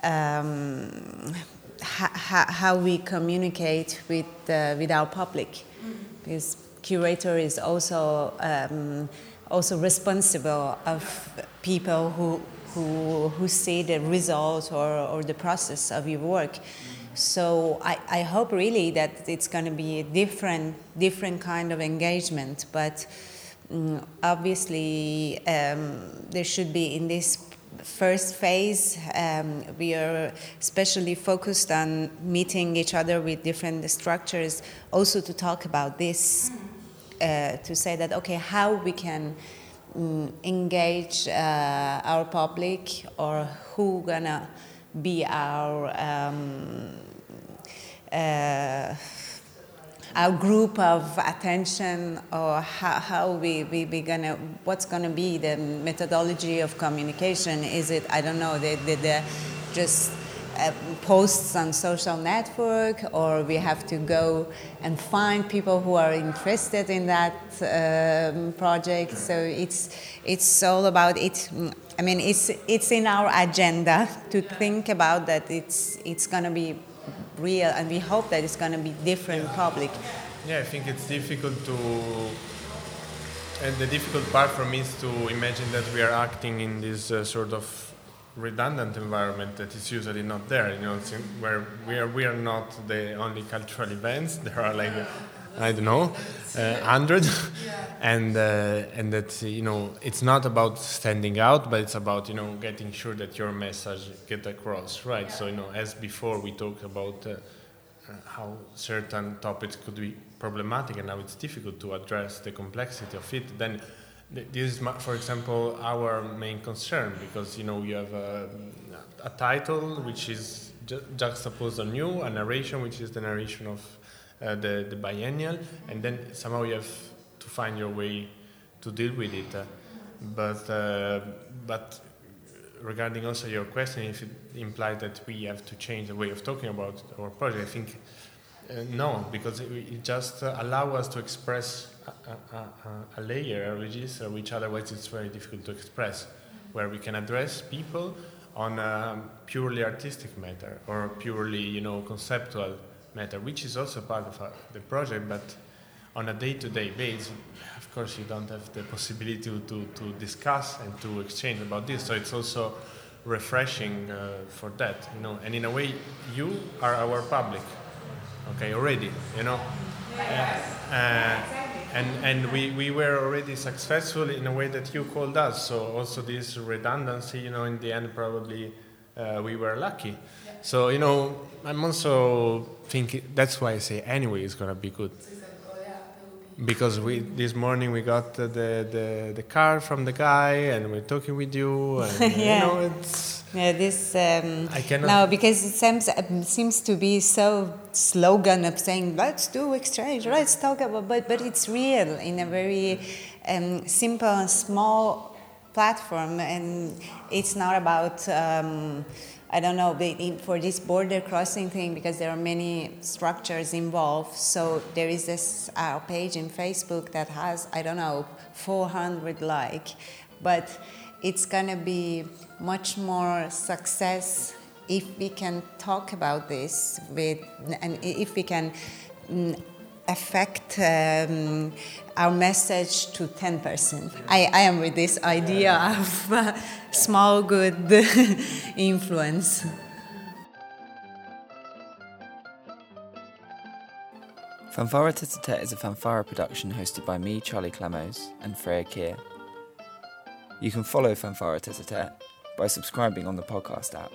Um, 0.03 1.35
ha- 1.81 2.51
how 2.61 2.75
we 2.87 2.97
communicate 3.13 4.01
with 4.09 4.31
uh, 4.49 4.75
with 4.79 4.91
our 4.91 5.07
public, 5.21 5.63
because 6.23 6.57
curator 6.81 7.37
is 7.37 7.59
also 7.59 8.33
um, 8.39 9.09
also 9.49 9.77
responsible 9.77 10.77
of 10.85 11.03
people 11.61 12.11
who 12.17 12.41
who 12.73 13.29
who 13.29 13.47
see 13.47 13.83
the 13.83 13.99
result 13.99 14.71
or, 14.71 14.97
or 14.97 15.23
the 15.23 15.33
process 15.33 15.91
of 15.91 16.07
your 16.07 16.19
work. 16.19 16.59
So 17.13 17.79
I, 17.83 17.97
I 18.09 18.21
hope 18.21 18.51
really 18.51 18.91
that 18.91 19.27
it's 19.27 19.47
going 19.47 19.65
to 19.65 19.71
be 19.71 19.99
a 19.99 20.03
different 20.03 20.75
different 20.97 21.41
kind 21.41 21.71
of 21.73 21.81
engagement, 21.81 22.65
but 22.71 23.07
mm, 23.71 24.05
obviously 24.21 25.39
um, 25.47 26.01
there 26.29 26.43
should 26.43 26.71
be 26.73 26.95
in 26.95 27.07
this 27.07 27.47
first 27.83 28.35
phase 28.35 28.97
um, 29.15 29.63
we 29.77 29.93
are 29.93 30.31
especially 30.59 31.15
focused 31.15 31.71
on 31.71 32.09
meeting 32.21 32.75
each 32.75 32.93
other 32.93 33.21
with 33.21 33.43
different 33.43 33.89
structures 33.89 34.61
also 34.91 35.21
to 35.21 35.33
talk 35.33 35.65
about 35.65 35.97
this 35.97 36.51
uh, 37.21 37.57
to 37.57 37.75
say 37.75 37.95
that 37.95 38.13
okay 38.13 38.35
how 38.35 38.73
we 38.73 38.91
can 38.91 39.35
mm, 39.95 40.31
engage 40.43 41.27
uh, 41.27 42.01
our 42.03 42.25
public 42.25 43.05
or 43.17 43.45
who 43.75 44.03
gonna 44.05 44.47
be 45.01 45.25
our 45.25 45.93
um, 45.99 46.93
uh, 48.11 48.95
our 50.15 50.31
group 50.31 50.79
of 50.79 51.15
attention 51.19 52.19
or 52.33 52.59
how, 52.61 52.99
how 52.99 53.31
we, 53.33 53.63
we, 53.65 53.85
we 53.85 54.01
gonna 54.01 54.35
what's 54.63 54.85
gonna 54.85 55.09
be 55.09 55.37
the 55.37 55.57
methodology 55.57 56.59
of 56.61 56.77
communication? 56.77 57.63
Is 57.63 57.91
it 57.91 58.03
i 58.09 58.21
don't 58.21 58.39
know 58.39 58.57
the, 58.57 58.75
the, 58.85 58.95
the 58.95 59.23
just 59.73 60.11
uh, 60.57 60.71
posts 61.01 61.55
on 61.55 61.73
social 61.73 62.17
network 62.17 63.03
or 63.13 63.43
we 63.43 63.55
have 63.55 63.85
to 63.87 63.97
go 63.97 64.47
and 64.81 64.99
find 64.99 65.47
people 65.49 65.81
who 65.81 65.95
are 65.95 66.13
interested 66.13 66.89
in 66.89 67.07
that 67.07 67.35
um, 67.61 68.53
project. 68.53 69.17
So 69.17 69.33
it's 69.33 69.89
it's 70.25 70.63
all 70.63 70.85
about 70.85 71.17
it 71.17 71.49
i 71.99 72.01
mean 72.01 72.19
it's 72.19 72.51
it's 72.67 72.91
in 72.91 73.07
our 73.07 73.31
agenda 73.33 74.07
to 74.29 74.41
think 74.41 74.89
about 74.89 75.25
that 75.25 75.49
it's 75.49 75.97
it's 76.05 76.27
gonna 76.27 76.51
be 76.51 76.75
real 77.39 77.69
and 77.69 77.89
we 77.89 77.99
hope 77.99 78.29
that 78.29 78.43
it's 78.43 78.55
going 78.55 78.71
to 78.71 78.77
be 78.77 78.93
different 79.03 79.47
public. 79.53 79.91
Yeah, 80.47 80.59
I 80.59 80.63
think 80.63 80.87
it's 80.87 81.07
difficult 81.07 81.53
to. 81.65 81.77
And 83.63 83.75
the 83.77 83.87
difficult 83.87 84.31
part 84.31 84.51
for 84.51 84.65
me 84.65 84.81
is 84.81 85.01
to 85.01 85.27
imagine 85.29 85.71
that 85.71 85.83
we 85.93 86.01
are 86.01 86.11
acting 86.11 86.61
in 86.61 86.79
this 86.79 87.09
uh, 87.09 87.23
sort 87.23 87.53
of 87.53 87.86
redundant 88.37 88.95
environment 88.95 89.55
that 89.57 89.75
is 89.75 89.91
usually 89.91 90.23
not 90.23 90.47
there. 90.47 90.73
You 90.73 90.81
know, 90.81 90.97
where 91.39 91.65
we 91.87 91.97
are. 91.97 92.07
We 92.07 92.25
are 92.25 92.35
not 92.35 92.87
the 92.87 93.15
only 93.15 93.43
cultural 93.43 93.91
events. 93.91 94.37
There 94.43 94.61
are 94.61 94.73
like, 94.73 94.93
I 95.59 95.71
don't 95.71 95.85
know, 95.85 96.13
uh, 96.55 96.79
hundred, 96.85 97.27
and 98.01 98.37
uh, 98.37 98.83
and 98.95 99.11
that 99.11 99.41
you 99.41 99.63
know 99.63 99.93
it's 100.01 100.21
not 100.21 100.45
about 100.45 100.77
standing 100.77 101.39
out, 101.39 101.69
but 101.69 101.81
it's 101.81 101.95
about 101.95 102.29
you 102.29 102.35
know 102.35 102.55
getting 102.61 102.91
sure 102.91 103.15
that 103.15 103.37
your 103.37 103.51
message 103.51 104.11
get 104.27 104.45
across, 104.45 105.05
right? 105.05 105.31
So 105.31 105.47
you 105.47 105.55
know, 105.55 105.69
as 105.73 105.93
before 105.93 106.39
we 106.39 106.51
talked 106.51 106.83
about. 106.83 107.25
Uh, 107.25 107.35
uh, 108.09 108.13
how 108.25 108.55
certain 108.73 109.35
topics 109.41 109.75
could 109.75 109.95
be 109.95 110.15
problematic 110.39 110.95
and 110.97 111.09
how 111.09 111.19
it's 111.19 111.35
difficult 111.35 111.77
to 111.77 111.93
address 111.93 112.39
the 112.39 112.51
complexity 112.51 113.17
of 113.17 113.33
it, 113.33 113.57
then 113.57 113.71
th- 113.71 113.83
this 114.31 114.73
is, 114.73 114.79
for 114.99 115.15
example, 115.15 115.77
our 115.81 116.21
main 116.21 116.59
concern 116.61 117.13
because 117.19 117.57
you 117.57 117.63
know 117.63 117.81
you 117.81 117.95
have 117.95 118.13
a, 118.13 118.49
a 119.23 119.29
title 119.29 120.01
which 120.01 120.29
is 120.29 120.73
ju- 120.85 121.03
juxtaposed 121.15 121.79
on 121.79 121.95
you, 121.95 122.21
a 122.21 122.29
narration 122.29 122.81
which 122.81 122.99
is 122.99 123.11
the 123.11 123.21
narration 123.21 123.67
of 123.67 123.97
uh, 124.41 124.55
the, 124.55 124.85
the 124.89 124.95
biennial, 124.95 125.57
and 125.87 126.03
then 126.03 126.33
somehow 126.33 126.63
you 126.63 126.73
have 126.73 126.91
to 127.39 127.47
find 127.47 127.77
your 127.77 127.89
way 127.89 128.27
to 128.81 128.91
deal 128.91 129.13
with 129.15 129.33
it. 129.33 129.55
Uh, 129.55 129.63
but 130.35 130.69
uh, 130.69 131.21
but 131.65 131.99
regarding 132.81 133.25
also 133.25 133.47
your 133.47 133.65
question, 133.65 134.03
if 134.03 134.23
it 134.23 134.29
implies 134.55 134.99
that 134.99 135.21
we 135.25 135.45
have 135.45 135.65
to 135.65 135.75
change 135.75 136.09
the 136.09 136.15
way 136.15 136.29
of 136.31 136.43
talking 136.43 136.69
about 136.69 137.01
our 137.17 137.29
project, 137.29 137.63
I 137.63 137.71
think 137.71 137.97
uh, 138.69 138.83
no, 138.89 139.25
because 139.31 139.61
it, 139.61 139.71
it 139.71 140.03
just 140.03 140.41
allows 140.41 140.93
us 140.95 141.07
to 141.09 141.19
express 141.19 141.87
a, 142.07 142.55
a, 142.55 143.05
a, 143.17 143.21
layer, 143.21 143.73
a 143.73 143.75
register, 143.75 144.29
which 144.29 144.51
otherwise 144.53 144.91
it's 144.91 145.07
very 145.07 145.29
difficult 145.29 145.65
to 145.65 145.71
express, 145.71 146.27
where 146.73 146.89
we 146.89 146.97
can 146.97 147.15
address 147.15 147.61
people 147.61 148.15
on 148.55 148.79
a 148.79 149.21
purely 149.45 149.83
artistic 149.83 150.35
matter 150.37 150.79
or 150.87 151.09
purely, 151.19 151.61
you 151.61 151.81
know, 151.81 152.01
conceptual 152.01 152.75
matter, 153.13 153.39
which 153.39 153.65
is 153.65 153.77
also 153.77 154.01
part 154.01 154.25
of 154.25 154.41
uh, 154.41 154.49
the 154.73 154.79
project, 154.79 155.27
but 155.29 155.55
on 156.15 156.29
a 156.29 156.33
day-to-day 156.33 156.89
basis, 156.91 157.31
of 157.75 157.93
course, 157.93 158.17
you 158.17 158.23
don't 158.23 158.49
have 158.49 158.73
the 158.73 158.81
possibility 158.83 159.37
to, 159.37 159.59
to, 159.61 159.85
to 159.95 160.11
discuss 160.13 160.79
and 160.81 160.99
to 161.01 161.19
exchange 161.19 161.61
about 161.61 161.85
this. 161.85 162.03
So 162.03 162.15
it's 162.15 162.33
also 162.33 162.73
refreshing 163.23 164.09
uh, 164.09 164.37
for 164.47 164.71
that, 164.77 165.07
you 165.15 165.21
know. 165.21 165.37
And 165.43 165.53
in 165.53 165.65
a 165.65 165.69
way, 165.69 165.93
you 166.35 166.59
are 166.81 166.95
our 166.95 167.21
public 167.23 167.61
okay, 168.55 168.73
already, 168.73 169.11
you 169.35 169.43
know. 169.43 169.59
Uh, 170.91 171.66
and 171.93 172.07
and 172.23 172.51
we, 172.51 172.71
we 172.71 172.91
were 172.91 173.19
already 173.19 173.55
successful 173.55 174.29
in 174.29 174.45
a 174.47 174.51
way 174.51 174.67
that 174.67 174.93
you 174.93 175.05
called 175.05 175.37
us. 175.37 175.67
So 175.67 175.97
also 175.97 176.21
this 176.21 176.57
redundancy, 176.57 177.39
you 177.39 177.49
know, 177.49 177.63
in 177.63 177.79
the 177.79 177.91
end 177.93 178.13
probably 178.13 178.73
uh, 179.15 179.41
we 179.43 179.55
were 179.55 179.75
lucky. 179.75 180.17
So 180.61 180.89
you 180.89 180.99
know, 180.99 181.35
I'm 181.63 181.83
also 181.83 182.67
thinking 182.87 183.21
that's 183.33 183.61
why 183.61 183.73
I 183.73 183.77
say 183.79 184.01
anyway 184.01 184.43
it's 184.43 184.55
gonna 184.55 184.75
be 184.75 184.89
good. 184.89 185.11
Because 186.65 186.99
we 186.99 187.19
this 187.19 187.53
morning 187.53 187.91
we 187.91 188.01
got 188.01 188.33
the 188.33 188.47
the, 188.47 189.33
the 189.35 189.43
card 189.43 189.83
from 189.83 190.05
the 190.05 190.11
guy 190.11 190.53
and 190.73 190.91
we're 190.91 191.01
talking 191.01 191.35
with 191.35 191.53
you 191.53 191.99
and 192.01 192.19
yeah. 192.35 192.55
you 192.55 192.59
know 192.61 192.79
it's 192.99 193.37
yeah, 193.53 193.71
this 193.71 194.13
um, 194.15 194.67
I 194.73 194.81
cannot. 194.81 195.07
no 195.07 195.27
because 195.27 195.63
it 195.63 195.71
seems 195.73 196.09
um, 196.09 196.43
seems 196.43 196.81
to 196.81 196.95
be 196.95 197.19
so 197.21 197.73
slogan 197.91 198.65
of 198.65 198.77
saying 198.77 199.15
let's 199.15 199.47
do 199.47 199.73
exchange, 199.73 200.25
let's 200.25 200.55
talk 200.55 200.81
about, 200.81 201.07
but 201.07 201.27
but 201.27 201.41
it's 201.41 201.69
real 201.69 202.09
in 202.19 202.39
a 202.39 202.45
very 202.45 202.99
um, 203.47 203.87
simple 203.87 204.27
and 204.27 204.49
small 204.49 205.35
platform, 205.73 206.39
and 206.39 206.99
it's 207.31 207.55
not 207.55 207.75
about. 207.75 208.27
Um, 208.29 209.05
I 209.49 209.61
don't 209.61 209.77
know 209.77 209.95
for 210.39 210.59
this 210.59 210.79
border 210.79 211.21
crossing 211.21 211.69
thing 211.69 211.93
because 211.93 212.17
there 212.19 212.29
are 212.29 212.35
many 212.35 212.97
structures 213.01 213.73
involved. 213.73 214.35
So 214.35 214.81
there 214.93 215.07
is 215.07 215.25
this 215.25 215.69
uh, 215.75 215.99
page 215.99 216.35
in 216.35 216.49
Facebook 216.49 217.11
that 217.13 217.29
has 217.29 217.67
I 217.71 217.81
don't 217.81 217.95
know 217.95 218.25
400 218.53 219.41
like, 219.41 219.87
but 220.41 220.69
it's 221.21 221.45
gonna 221.45 221.77
be 221.77 222.25
much 222.59 222.97
more 222.97 223.49
success 223.49 224.53
if 224.89 225.17
we 225.17 225.29
can 225.29 225.63
talk 225.77 226.13
about 226.13 226.49
this 226.49 226.99
with 227.11 227.39
and 227.81 227.99
if 228.03 228.35
we 228.35 228.43
can 228.43 228.73
mm, 229.29 229.61
affect 230.07 230.79
um, 230.79 231.73
our 232.15 232.31
message 232.31 233.11
to 233.13 233.27
10%. 233.27 234.13
I, 234.27 234.49
I 234.53 234.59
am 234.61 234.79
with 234.79 234.95
this 234.95 235.21
idea 235.23 235.73
of 235.73 236.31
uh, 236.31 236.53
small 236.91 237.43
good 237.43 237.91
influence. 238.77 239.65
Fanfare 244.71 245.11
Tete 245.11 245.59
is 245.61 245.71
a 245.71 245.75
fanfare 245.75 246.23
production 246.23 246.71
hosted 246.71 247.03
by 247.03 247.17
me, 247.17 247.41
Charlie 247.41 247.71
Clemos, 247.71 248.29
and 248.41 248.55
Freya 248.55 248.83
Keir. 248.83 249.17
You 250.61 250.71
can 250.71 250.83
follow 250.83 251.15
Fanfare 251.15 251.59
Tete 251.59 252.11
by 252.57 252.67
subscribing 252.67 253.25
on 253.25 253.35
the 253.35 253.41
podcast 253.41 253.95
app. 253.95 254.11